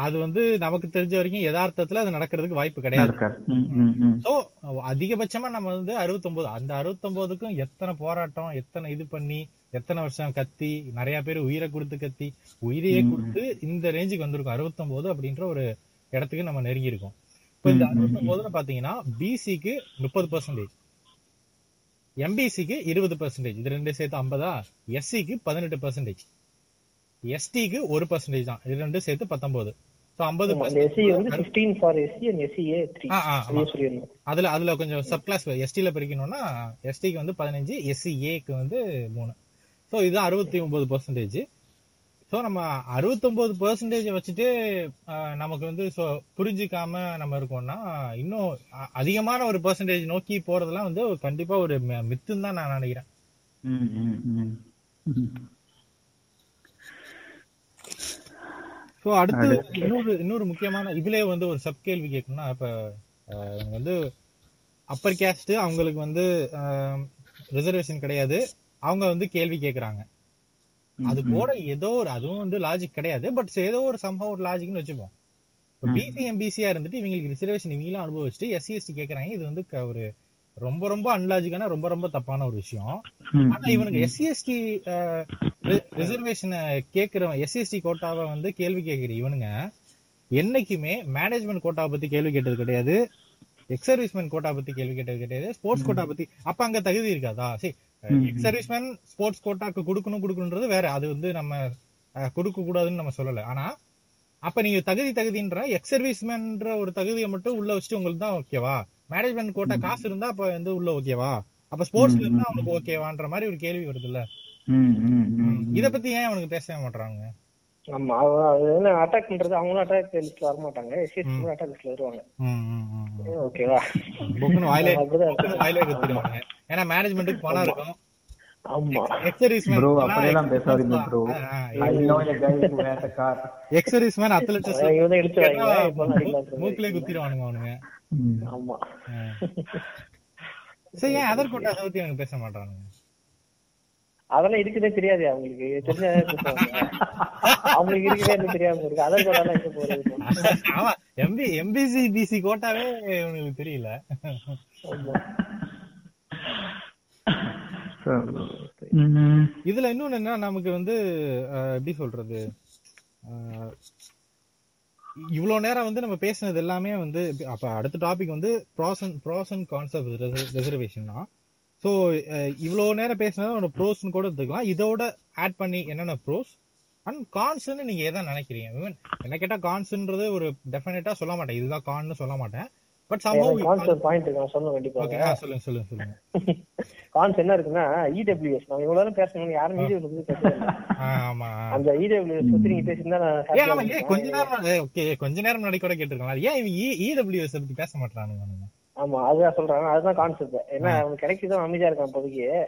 அது 0.05 0.17
வந்து 0.23 0.43
நமக்கு 0.65 0.87
தெரிஞ்ச 0.95 1.15
வரைக்கும் 1.19 1.45
யதார்த்தத்துல 1.47 2.01
அது 2.03 2.15
நடக்கிறதுக்கு 2.17 2.59
வாய்ப்பு 2.59 2.81
கிடையாது. 2.87 3.13
சோ 4.25 4.33
அதிகபட்சமா 4.91 5.49
நம்ம 5.57 5.69
வந்து 5.77 5.95
69 6.03 6.49
அந்த 6.57 6.73
69க்கும் 6.81 7.57
எத்தனை 7.65 7.93
போராட்டம் 8.03 8.51
எத்தனை 8.61 8.91
இது 8.95 9.07
பண்ணி 9.15 9.41
எத்தனை 9.79 10.01
வருஷம் 10.05 10.35
கத்தி 10.39 10.71
நிறைய 10.99 11.19
பேர் 11.27 11.41
உயிரை 11.49 11.69
கொடுத்து 11.75 11.97
கத்தி 12.05 12.29
உயிரையே 12.69 13.01
கொடுத்து 13.11 13.43
இந்த 13.69 13.93
ரேஞ்சுக்கு 13.97 14.27
வந்திருக்கும். 14.27 14.57
69 14.57 15.13
அப்படின்ற 15.15 15.45
ஒரு 15.53 15.65
இடத்துக்கு 16.13 16.49
நம்ம 16.49 16.65
நெருங்கி 16.69 16.93
இருக்கோம் 16.93 17.15
இப்ப 17.57 17.73
இந்த 17.77 17.87
69 17.95 18.55
பாத்தீங்கன்னா 18.59 18.95
பிசிக்கு 19.21 19.75
முப்பது 20.05 20.29
பர்சன்டேஜ் 20.35 20.75
எம்பிசிக்கு 22.17 22.77
இருபது 22.91 23.15
பர்சன்டேஜ் 23.23 23.59
இது 23.61 23.73
ரெண்டு 23.75 23.93
சேர்த்து 23.97 24.17
ஐம்பதா? 24.23 24.53
எஸ்சிக்கு 24.99 25.35
பதினெட்டு 25.49 25.79
பர்சன்டேஜ் 25.83 26.23
எஸ்டிக்கு 27.31 27.79
ஒரு 27.95 28.07
பர்சன்டேஜ் 28.11 28.49
தான். 28.49 28.63
இது 28.67 28.83
ரெண்டு 28.83 29.05
சேர்த்து 29.07 29.27
பத்தொன்பது. 29.27 29.73
ஸோ 30.19 30.23
ஐம்பது 30.27 30.53
அந்த 30.59 30.83
எஸ்சி 30.83 31.03
வந்து 31.11 31.31
15 31.39 31.73
for 31.79 31.99
SC 32.03 32.27
and 32.31 32.43
SCA 32.45 32.79
three 32.95 33.07
ஆ, 33.09 33.19
ஆ, 33.23 33.33
ஆமா. 33.33 33.41
அதையும் 33.49 33.71
சொல்லிடணும் 33.73 34.13
அதுல 34.31 34.53
அதுல 34.55 34.75
கொஞ்சம் 34.79 35.03
சப் 35.09 35.27
கிளாஸ் 35.27 35.45
எஸ்டில 35.65 35.91
பிரிக்கணும்னா 35.97 36.41
எஸ்டிக்கு 36.91 37.21
வந்து 37.21 37.35
பதினஞ்சு 37.41 37.77
எஸ்சி 37.93 38.13
ஏக்கு 38.31 38.53
வந்து 38.55 38.79
மூணு. 39.17 39.33
ஸோ 39.93 39.99
இதுதான் 40.03 40.29
அறுபத்தி 40.29 40.59
ஒன்பது 40.63 40.87
பர்சன்டேஜ் 40.93 41.39
ஸோ 42.33 42.39
நம்ம 42.45 42.61
அறுபத்தொன்பது 42.95 43.53
பர்சன்டேஜ் 43.61 44.09
வச்சுட்டு 44.15 44.47
நமக்கு 45.43 45.65
வந்து 45.69 45.85
ஸோ 45.97 46.05
புரிஞ்சுக்காம 46.39 46.93
நம்ம 47.21 47.39
இருக்கோம்னா 47.41 47.77
இன்னும் 48.23 48.49
அதிகமான 48.95 49.47
ஒரு 49.47 49.61
பர்சன்டேஜ் 49.65 50.11
நோக்கி 50.11 50.37
போறதெல்லாம் 50.49 50.89
வந்து 50.89 51.05
கண்டிப்பா 51.23 51.57
ஒரு 51.65 51.77
மித்துன்னு 52.09 52.47
தான் 52.47 52.59
நான் 52.61 52.75
நினைக்கிறேன். 52.77 53.09
ஸோ 59.07 59.11
அடுத்து 59.19 59.57
இன்னொரு 59.81 60.13
இன்னொரு 60.23 60.45
முக்கியமான 60.45 60.93
இதுலயே 61.01 61.25
வந்து 61.27 61.47
ஒரு 61.47 61.59
சப் 61.65 61.85
கேள்வி 61.89 62.09
கேட்கணும்னா 62.15 62.47
இப்ப 62.55 62.69
வந்து 63.75 63.93
அப்பர் 64.89 65.19
கேஸ்ட் 65.21 65.53
அவங்களுக்கு 65.65 66.01
வந்து 66.05 66.25
ரிசர்வேஷன் 67.57 68.03
கிடையாது. 68.05 68.39
அவங்க 68.83 69.05
வந்து 69.07 69.27
கேள்வி 69.29 69.57
கேக்குறாங்க. 69.57 70.01
அது 70.99 71.21
கூட 71.25 71.51
ஏதோ 71.75 71.89
ஒரு 72.01 72.11
அதுவும் 72.17 72.43
வந்து 72.45 72.59
லாஜிக் 72.59 72.99
கிடையாது 72.99 73.33
பட் 73.33 73.51
ஏதோ 73.69 73.81
ஒரு 73.91 73.99
சம்பவம் 74.05 74.35
ஒரு 74.37 74.43
லாஜிக்னு 74.49 74.83
வச்சுப்போம். 74.83 75.13
இப்போ 75.75 75.87
பிசி 75.97 76.23
எம்பிசியா 76.33 76.69
இருந்துட்டு 76.73 77.01
இவங்களுக்கு 77.01 77.33
ரிசர்வேஷன் 77.35 77.75
இவங்களும் 77.75 78.05
அனுபவிச்சுட்டு 78.05 78.49
எஸ்சி 78.59 78.77
எஸ்டி 78.79 78.95
கேக்குறாங்க. 79.01 79.31
இது 79.37 79.45
வந்து 79.51 79.65
ஒரு 79.91 80.05
ரொம்ப 80.65 80.89
ரொம்ப 80.93 81.09
அன்லாஜிக்கான 81.17 81.67
ரொம்ப 81.73 81.87
ரொம்ப 81.93 82.07
தப்பான 82.15 82.45
ஒரு 82.49 82.57
விஷயம். 82.63 82.95
ஆனா 83.55 83.67
இவனுக்கு 83.75 84.01
எஸ்சி 84.07 84.25
எஸ்டி 84.31 84.57
ரிசர்வேஷனை 85.99 86.61
கேக்குறவன் 86.97 87.41
எஸ்சி 87.45 87.59
எஸ்டி 87.63 87.79
கோட்டாவை 87.87 88.25
வந்து 88.33 88.51
கேள்வி 88.61 88.83
கேக்குற 88.87 89.13
இவனுங்க 89.21 89.49
என்னைக்குமே 90.31 90.95
மேனேஜ்மெண்ட் 91.17 91.65
கோட்டாவை 91.67 91.91
பத்தி 91.95 92.09
கேள்வி 92.15 92.33
கேட்டது 92.37 92.57
கிடையாது. 92.63 92.97
எக்ஸ் 93.75 93.91
சர்வீஸ்மேன் 93.91 94.33
கோட்டா 94.35 94.51
பத்தி 94.59 94.73
கேள்வி 94.79 94.95
கேட்டது 94.99 95.21
கிடையாது. 95.25 95.49
ஸ்போர்ட்ஸ் 95.59 95.87
கோட்டா 95.89 96.05
பத்தி 96.11 96.25
அப்ப 96.51 96.61
அங்க 96.69 96.81
தகுதி 96.89 97.09
இருக்காதா? 97.15 97.49
சரி 97.63 97.75
எக்ஸ் 98.31 98.47
சர்வீஸ்மேன் 98.47 98.89
ஸ்போர்ட்ஸ் 99.13 99.45
கோட்டாக்கு 99.47 99.83
கொடுக்கணும் 99.91 100.25
கொடுக்கணுன்றது 100.25 100.67
வேற. 100.77 100.87
அது 100.97 101.07
வந்து 101.15 101.31
நம்ம 101.39 101.55
கொடுக்க 102.37 102.59
கூடாதுன்னு 102.61 103.01
நம்ம 103.03 103.15
சொல்லல. 103.21 103.45
ஆனா 103.53 103.65
அப்ப 104.43 104.63
நீங்க 104.65 104.81
தகுதி 104.91 105.11
தகுதின்ற 105.21 105.61
எக்ஸ் 105.77 105.93
சர்வீஸ்மேன்ற 105.95 106.71
ஒரு 106.83 106.91
தகுதியை 106.99 107.31
மட்டும் 107.35 107.59
உள்ள 107.61 107.71
வச்சுட்டு 107.77 107.99
உங்களுக்கு 108.01 108.25
தான் 108.27 108.39
ஓகேவா 108.41 108.77
மேனேஜ்மெண்ட் 109.11 109.53
கோட்டா 109.53 109.77
காசு 109.77 110.05
இருந்தா 110.09 110.27
அப்ப 110.27 110.45
வந்து 110.51 110.75
உள்ள 110.75 110.91
ஓகேவா 110.91 111.33
அப்ப 111.73 111.85
ஸ்போர்ட்ஸ்ல 111.85 112.21
இருந்தா 112.21 112.47
அவனுக்கு 112.49 112.75
ஓகேவான்ற 112.77 113.29
மாதிரி 113.29 113.49
ஒரு 113.49 113.57
கேள்வி 113.57 113.85
ம், 114.69 114.95
ம். 115.41 115.59
இத 115.73 115.91
பத்தி 115.91 116.09
ஏன் 116.11 116.25
அவனுக்கு 116.25 116.49
பேசவே 116.49 116.79
மாட்டாங்க 116.85 117.27
ஆமா 117.89 118.15
என்ன 118.69 118.93
அட்டாக் 119.03 119.29
பண்றது? 119.29 119.53
அவங்களும் 119.53 119.83
அட்டாக் 119.83 120.15
லிஸ்ட்ல 120.17 120.47
வர 120.47 120.57
மாட்டாங்க. 120.63 120.93
எஸ்சி 121.03 121.21
அட்டாக் 121.53 121.71
லிஸ்ட்ல 121.71 121.93
வருவாங்க. 121.93 122.21
ஓகேவா 123.45 123.79
புக்குன்னு 124.41 124.71
வாயிலே 124.71 124.95
வாயிலே 125.63 125.85
குத்திடுவாங்க. 125.85 126.35
ஏன்னா 126.69 126.85
மேனேஜ்மெண்ட்டுக்கு 126.91 127.41
பணம் 127.41 127.65
இருக்கும். 127.65 127.95
மூக்கிலே 136.59 136.91
குத்திடுவானுங்க 136.91 137.45
அவனுங்க. 137.47 137.71
ஆமா. 138.53 138.77
சரி 140.95 141.15
ஏன் 141.15 141.31
அதர் 141.31 141.51
கோட்டா 141.51 141.73
பத்தி 141.79 142.01
அவங்க 142.01 142.19
பேச 142.19 142.37
மாட்டானுங்க 142.37 142.85
அதெல்லாம் 144.31 144.61
இருக்குதே 144.61 144.89
தெரியாது 144.91 145.25
அவங்களுக்கு. 145.31 145.67
தெரிஞ்சா. 145.87 146.09
அவங்களுக்கு 147.75 148.09
இருக்குதே 148.09 148.49
தெரியாம 148.49 148.81
இருக்கு 148.81 149.05
அதான் 149.05 149.27
கூட 149.27 149.53
எங்க 149.55 149.71
போறது 149.71 150.65
ஆமா 150.75 150.93
எம்பி 151.25 151.47
எம்பிசி 151.63 152.03
பிசி 152.17 152.39
கோட்டாவே 152.43 152.87
உங்களுக்கு 153.27 153.61
தெரியல. 153.63 153.91
இதுல 159.65 159.91
இன்னொன்னு 159.93 160.19
என்ன 160.19 160.37
நமக்கு 160.39 160.71
வந்து 160.71 160.95
எப்படி 161.77 161.95
சொல்றது? 161.95 162.41
அஹ், 165.17 165.31
இவ்வளவு 165.37 165.65
நேரம் 165.65 165.87
வந்து 165.89 166.05
நம்ம 166.05 166.17
பேசினது 166.23 166.61
எல்லாமே 166.63 166.93
வந்து 166.99 167.23
அப்ப 167.53 167.67
அடுத்த 167.79 167.99
டாபிக் 168.05 168.35
வந்து 168.35 168.51
pros 168.79 169.03
and 169.05 169.19
pros 169.27 169.53
and 169.55 169.67
concept 169.69 170.25
reservation 170.59 171.11
தான் 171.13 171.27
ஸோ 171.85 171.91
இவ்வளவு 172.67 172.99
நேரம் 173.01 173.23
பேசினது 173.23 173.49
ப்ரோஸ்னு 173.77 174.15
கூட 174.15 174.27
எடுத்துக்கலாம். 174.29 174.69
இதோட 174.73 175.03
ஆட் 175.45 175.57
பண்ணி 175.57 175.81
என்னென்ன 175.93 176.17
ப்ரோஸ் 176.27 176.53
அண்ட் 177.07 177.21
கான்ஸ்ன்னு 177.35 177.89
நீங்க 177.89 178.03
எதை 178.11 178.21
நினைக்கிறீங்க? 178.31 178.71
Even 178.75 178.95
என்ன 179.27 179.37
கேட்டா 179.43 179.59
கான்ஸ்ன்றது 179.67 180.27
ஒரு 180.37 180.47
டெஃபினட்டா 180.73 181.13
சொல்ல 181.21 181.35
மாட்டேன். 181.39 181.59
இதுதான் 181.61 181.87
கான்னு 181.89 182.17
சொல்ல 182.23 182.37
மாட்டேன். 182.43 182.69
பட் 183.11 183.25
சம்பவம் 183.27 183.59
சொல்லுங்க 185.41 185.65
சொல்லுங்க 185.67 185.87
சொல்லுங்க. 185.91 186.15
கான்ஸ் 187.15 187.37
என்ன 187.37 187.57
இருக்குன்னா 187.57 187.85
இடபிள்யூஎஸ் 188.15 188.67
நம்ம 188.69 188.83
இவ்வளவு 188.83 189.11
நேரம் 189.11 189.15
பேசணும் 189.15 189.51
யாரும் 189.51 189.79
இடபிள்யூஎஸ். 189.79 190.69
ஆ, 191.01 191.33
ஆமா. 191.33 191.73
அந்த 191.73 191.93
இடபிள்யூஎஸ் 191.93 192.51
பத்தி 192.51 192.69
நீங்க 192.69 192.93
பேசியிருந்தா. 192.93 194.05
கொஞ்ச 194.05 194.31
நேரம் 194.31 194.87
ஓகே 194.87 195.17
கொஞ்ச 195.17 195.41
நேரம் 195.41 195.65
முன்னாடி 195.65 195.81
கூட 195.81 195.95
கேட்டிருக்கலாம். 195.95 196.39
ஏன் 196.39 196.67
இவன் 196.67 197.27
இடபிள்யூஎஸ் 197.27 197.53
பத்தி 197.53 197.75
பேச 197.75 197.99
மாட்டானுங்க? 197.99 198.65
ஆமா 198.97 199.27
அதுதான் 199.27 199.55
சொல்றாங்க. 199.57 199.91
அதுதான் 199.91 200.15
கான்செப்ட் 200.15 200.57
ஏன்னா 200.73 200.99
அவனுக்கு 200.99 201.27
கிடைக்குதான் 201.27 201.63
அமைதியா 201.63 201.91
இருக்கான் 201.91 202.11
இப்போதைக்கு. 202.15 202.65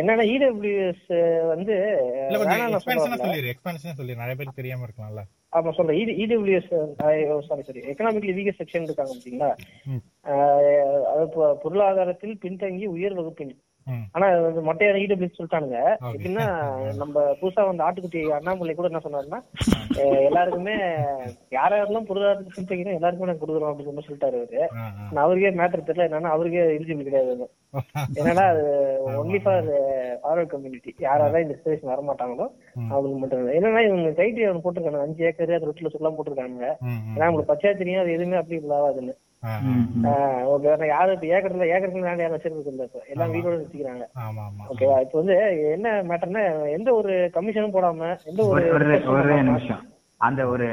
என்னன்னா 0.00 0.24
இடபிள்யூஎஸ் 0.34 1.46
வந்து 1.46 1.74
நிறைய 3.98 4.16
பேருக்கு 4.16 4.52
தெரியாம 4.54 4.84
இருக்கலாம்ல. 4.86 5.20
ஆமா 5.52 5.70
சொல்றேன் 5.70 5.98
EWS 6.18 6.70
sorry 7.46 7.62
sorry 7.62 7.80
economically 7.82 8.32
weaker 8.32 8.52
section 8.58 8.82
இருக்காங்க 8.82 9.12
பாத்தீங்களா 9.12 9.50
ம். 9.86 10.02
அஹ் 10.26 10.78
அது 11.04 11.28
பொ- 11.28 11.56
பொருளாதாரத்தில் 11.62 12.38
பின்தங்கி 12.42 12.86
உயர் 12.86 13.14
வகுப்பின். 13.14 13.52
ஆனா 14.14 14.26
வந்து 14.46 14.62
மொட்டையான 14.66 15.00
இடபிள்யூஎஸ் 15.04 15.38
சொல்லிட்டானுங்க. 15.38 15.78
எப்படின்னா 16.10 16.44
நம்ம 17.00 17.22
புதுசா 17.40 17.62
வந்து 17.68 17.84
ஆட்டுக்குட்டி 17.86 18.20
அண்ணாமலை 18.38 18.74
கூட 18.74 18.90
என்ன 18.90 19.02
சொன்னாருன்னா 19.04 19.40
எல்லாருக்குமே 20.26 20.74
யார் 21.56 21.76
யாரெல்லாம் 21.78 22.08
பொருளாதாரத்துக்கு 22.08 22.58
பின்தங்கினா 22.58 22.96
எல்லாருக்குமே 22.98 23.30
நாங்க 23.30 23.42
கொடுக்குறோம் 23.42 23.70
அப்படின்னு 23.70 23.90
சொல்லி 23.90 24.06
சொல்லிட்டாரு 24.08 24.38
அவரு. 24.40 24.62
ஆனா 25.08 25.22
அவருக்கே 25.24 25.52
மேட்டர் 25.60 25.86
தெரியல 25.88 26.08
என்னன்னா 26.08 26.34
அவருக்கே 26.36 26.62
எலிஜிபிள் 26.76 27.08
கிடையாது. 27.08 27.48
என்னன்னா 28.20 28.44
அது 28.52 28.62
ஒன்லி 29.22 29.40
ஃபார் 29.44 29.68
ஃபார்வர்ட் 30.22 30.52
கம்யூனிட்டி 30.54 30.92
யாராவது 31.06 31.44
இந்த 31.46 31.56
ஸ்டேஷன் 31.60 31.92
வர 31.92 32.02
மாட்டாங்களோ 32.08 32.46
ம். 32.80 32.88
அவங்களுக்கு 32.92 33.20
மட்டும். 33.22 33.48
என்னன்னா 33.58 33.82
இவங்க 33.88 34.12
கைட்டு 34.20 34.40
போட்டிருக்காங்க 34.64 35.04
அஞ்சு 35.06 35.26
ஏக்கர் 35.30 35.56
அது 35.56 35.68
ரெண்டு 35.68 35.84
லட்சம் 35.84 36.02
எல்லாம் 36.02 36.16
போட்டிருக்காங்க. 36.18 36.64
ஏன்னா 37.14 37.28
உங்களுக்கு 37.28 37.52
பச்சையா 37.52 37.74
தெரியும் 37.82 38.02
அது 38.04 38.16
எதுவுமே 38.16 38.40
அப்படி 38.40 38.58
ஆகாதுன்னு 38.78 39.14
யாரும் 40.92 41.22
ஏக்கர்ல 41.36 41.64
ஏக்கருக்கு 41.74 42.00
வேண்டாம் 42.00 42.24
யாரும் 42.24 42.36
வச்சிருக்கிறது 42.36 42.72
இல்ல 42.72 42.84
இப்ப 42.88 43.00
எல்லாம் 43.12 43.32
வீடோட 43.34 43.54
ஓகேவா 44.72 44.98
இப்ப 45.04 45.16
வந்து 45.20 45.36
என்ன 45.76 45.94
மேட்டர்னா 46.10 46.42
எந்த 46.76 46.90
ஒரு 47.00 47.14
கமிஷனும் 47.38 47.74
போடாம 47.76 48.10
எந்த 48.32 48.42
ஒரு 48.50 48.62
ஒரு 49.14 49.40
நிமிஷம். 49.48 49.82
அந்த 50.20 50.42
ஒரு 50.50 50.66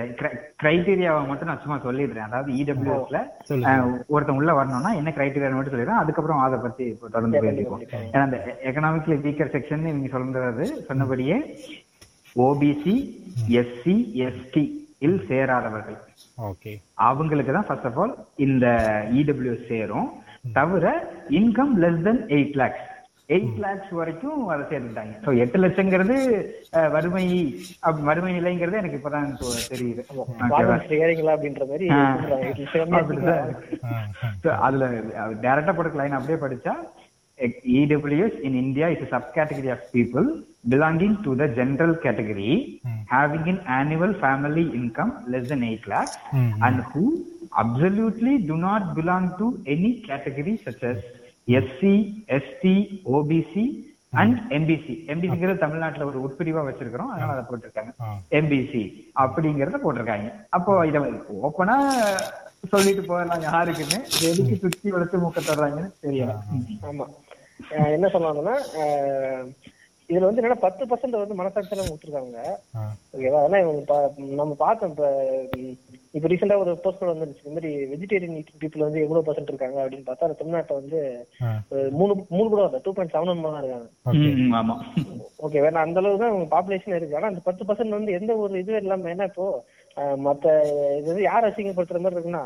கிரைட்டீரியாவை 0.61 1.21
மட்டும் 1.27 1.49
நான் 1.49 1.61
சும்மா 1.61 1.77
சொல்லிடுறேன். 1.85 2.27
அதாவது 2.27 2.49
இடபிள்யூஎஸ்ல 2.61 3.19
சொல்லுங்க. 3.47 4.03
ஒருத்தன் 4.13 4.39
உள்ள 4.39 4.51
வரணும்னா 4.57 4.91
என்ன 4.99 5.13
கிரைட்டீரியா 5.15 5.49
மட்டும் 5.55 5.75
சொல்லிடுறேன். 5.75 6.01
அதுக்கப்புறம் 6.01 6.43
அதை 6.47 6.57
பத்தி 6.65 6.85
தொடர்ந்து 7.15 7.41
பேசிப்போம் 7.45 7.85
ஏன்னா 8.11 8.25
அந்த 8.27 8.39
எக்கனாமிக்லி 8.71 9.17
வீக்கர் 9.25 9.53
செக்ஷன் 9.55 9.87
நீங்க 9.87 10.11
சொல்றது 10.17 10.67
சொன்னபடியே 10.89 11.39
ஓபிசி 12.35 12.95
எஸ்சி 13.61 13.95
எஸ்டி 14.27 14.65
இல் 15.07 15.19
சேராதவர்கள். 15.29 15.97
ஓகே. 16.49 16.71
அவங்களுக்கு 17.09 17.51
தான் 17.57 17.67
ஃபர்ஸ்ட் 17.67 17.87
ஆஃப் 17.89 17.99
ஆல் 18.03 18.15
இந்த 18.45 18.65
இடபிள்யூஎஸ் 19.21 19.69
சேரும். 19.73 20.09
தவிர 20.57 20.85
income 21.39 21.73
less 21.83 22.05
than 22.07 22.21
eight 22.37 22.57
lakhs 22.61 22.85
eight 23.35 23.57
lakhs 23.63 23.91
வரைக்கும் 23.97 24.39
அதை 24.53 24.63
சேர்த்துட்டாங்க. 24.69 25.13
ஸோ 25.25 25.29
எட்டு 25.43 25.57
லட்சங்கிறது 25.63 26.15
வறுமை 26.95 27.25
வறுமை 28.07 28.31
நிலைங்கிறது 28.37 28.79
எனக்கு 28.81 28.99
இப்பதான் 28.99 29.27
இப்போ 29.33 29.49
தெரியுது. 29.73 30.01
அப்படின்ற 31.33 31.65
மாதிரி 31.73 31.87
அதுல 34.67 34.87
டைரக்டா 35.45 35.75
போட்டு 35.79 36.01
லைன் 36.01 36.17
அப்படியே 36.19 36.39
படிச்சா 36.45 36.73
EWS 37.81 38.39
in 38.47 38.57
India 38.65 38.87
is 38.93 39.05
a 39.07 39.11
subcategory 39.15 39.69
of 39.75 39.83
people. 39.97 40.27
Belonging 40.63 41.13
to 41.23 41.35
the 41.35 41.47
general 41.49 41.93
category 41.97 42.53
Hmm. 42.81 42.97
having 43.09 43.45
an 43.45 43.59
annual 43.73 44.13
family 44.15 44.65
income 44.73 45.11
less 45.27 45.45
than 45.47 45.61
8 45.65 45.85
lakhs 45.87 46.15
Hmm. 46.31 46.49
and 46.61 46.77
who 46.89 47.03
absolutely 47.57 48.33
do 48.49 48.57
not 48.59 48.93
belong 48.95 49.25
to 49.37 49.45
any 49.67 49.91
category 50.01 50.55
such 50.65 50.83
as 50.83 50.97
SC, 51.59 51.83
ST, 52.39 52.63
OBC 53.09 53.53
and 54.13 54.33
MBC. 54.59 54.85
MBCங்கிறது 55.15 55.57
தமிழ்நாட்டுல 55.57 56.05
ஒரு 56.05 56.19
உட்பிரிவா 56.19 56.61
வச்சிருக்கிறோம் 56.65 57.09
அதனால 57.09 57.33
அதை 57.33 57.43
போட்டிருக்காங்க. 57.43 57.91
MBC 58.31 58.83
அப்படிங்கறத 59.15 59.77
போட்டிருக்காங்க 59.77 60.29
அப்போ 60.49 60.73
இத 60.87 60.99
ஓப்பனா 61.41 61.75
சொல்லிட்டு 62.71 63.03
போகலாம் 63.05 63.43
யாருக்குன்னு 63.47 63.99
எதுக்கு 64.29 64.55
சுத்தி 64.57 64.91
வளர்த்து 64.91 65.17
மூக்க 65.17 65.41
தர்றாங்கன்னு 65.41 65.91
தெரியல 66.05 66.33
ஆமா 66.87 67.05
என்ன 67.95 68.07
சொல்லுவாங்கன்னா 68.07 68.55
அஹ் 68.81 69.45
இதுல 70.09 70.27
வந்து 70.27 70.41
என்னன்னா 70.41 70.59
பத்து 70.59 70.83
பர்சன்ட் 70.85 71.17
வந்து 71.17 71.39
மனசாட்சியில 71.39 71.83
கொடுத்துருக்காங்க 71.83 72.37
ஆ. 72.75 72.83
ஓகேவா 73.13 73.39
அதெல்லாம் 73.39 73.63
இவங்க 73.63 73.81
பா- 73.89 74.07
நம்ம 74.33 74.55
பார்த்தோம். 74.59 74.91
இப்ப 74.91 75.07
இப்ப 76.13 76.27
ரீசெண்டா 76.27 76.55
ஒரு 76.57 76.71
போஸ்டர் 76.83 77.11
வந்துருச்சு. 77.11 77.41
இந்த 77.41 77.55
மாதிரி 77.55 77.71
வெஜிடேரியன் 77.91 78.33
பீப்புள் 78.61 78.85
வந்து 78.85 79.01
எவ்வளவு 79.01 79.25
பர்சன்ட் 79.25 79.51
இருக்காங்க 79.51 79.79
அப்படின்னு 79.83 80.07
பார்த்தா 80.07 80.29
தமிழ்நாட்டுல 80.33 80.79
வந்து 80.79 80.99
மூணு 81.93 82.13
மூணு 82.29 82.47
கூட 82.47 82.61
வரல. 82.61 82.81
டூ 82.81 82.93
பாயிண்ட் 82.93 83.13
செவன் 83.13 83.43
தான் 83.47 83.59
இருக்காங்க. 83.61 83.87
ஓகே 84.05 84.23
ம், 84.39 84.55
ஆமா. 84.59 84.75
ஓகே 85.39 85.61
வேணா 85.61 85.83
அந்த 85.83 85.99
அளவுக்கு 85.99 86.23
தான் 86.23 86.53
பாப்புலேஷன் 86.55 86.95
இருக்கு. 86.95 87.15
ஆனா 87.15 87.27
அந்த 87.27 87.43
பத்து 87.43 87.63
பர்சன்ட் 87.63 87.97
வந்து 87.97 88.11
எந்த 88.11 88.31
ஒரு 88.37 88.53
இதுவும் 88.59 88.81
இல்லாம 88.81 89.09
என்ன 89.09 89.25
இப்போ 89.25 89.45
மத்த 90.25 90.45
இது 90.97 91.07
வந்து 91.11 91.23
யார் 91.27 91.47
அசிங்கப்படுத்துற 91.47 91.99
மாதிரி 92.03 92.15
இருக்குன்னா 92.17 92.43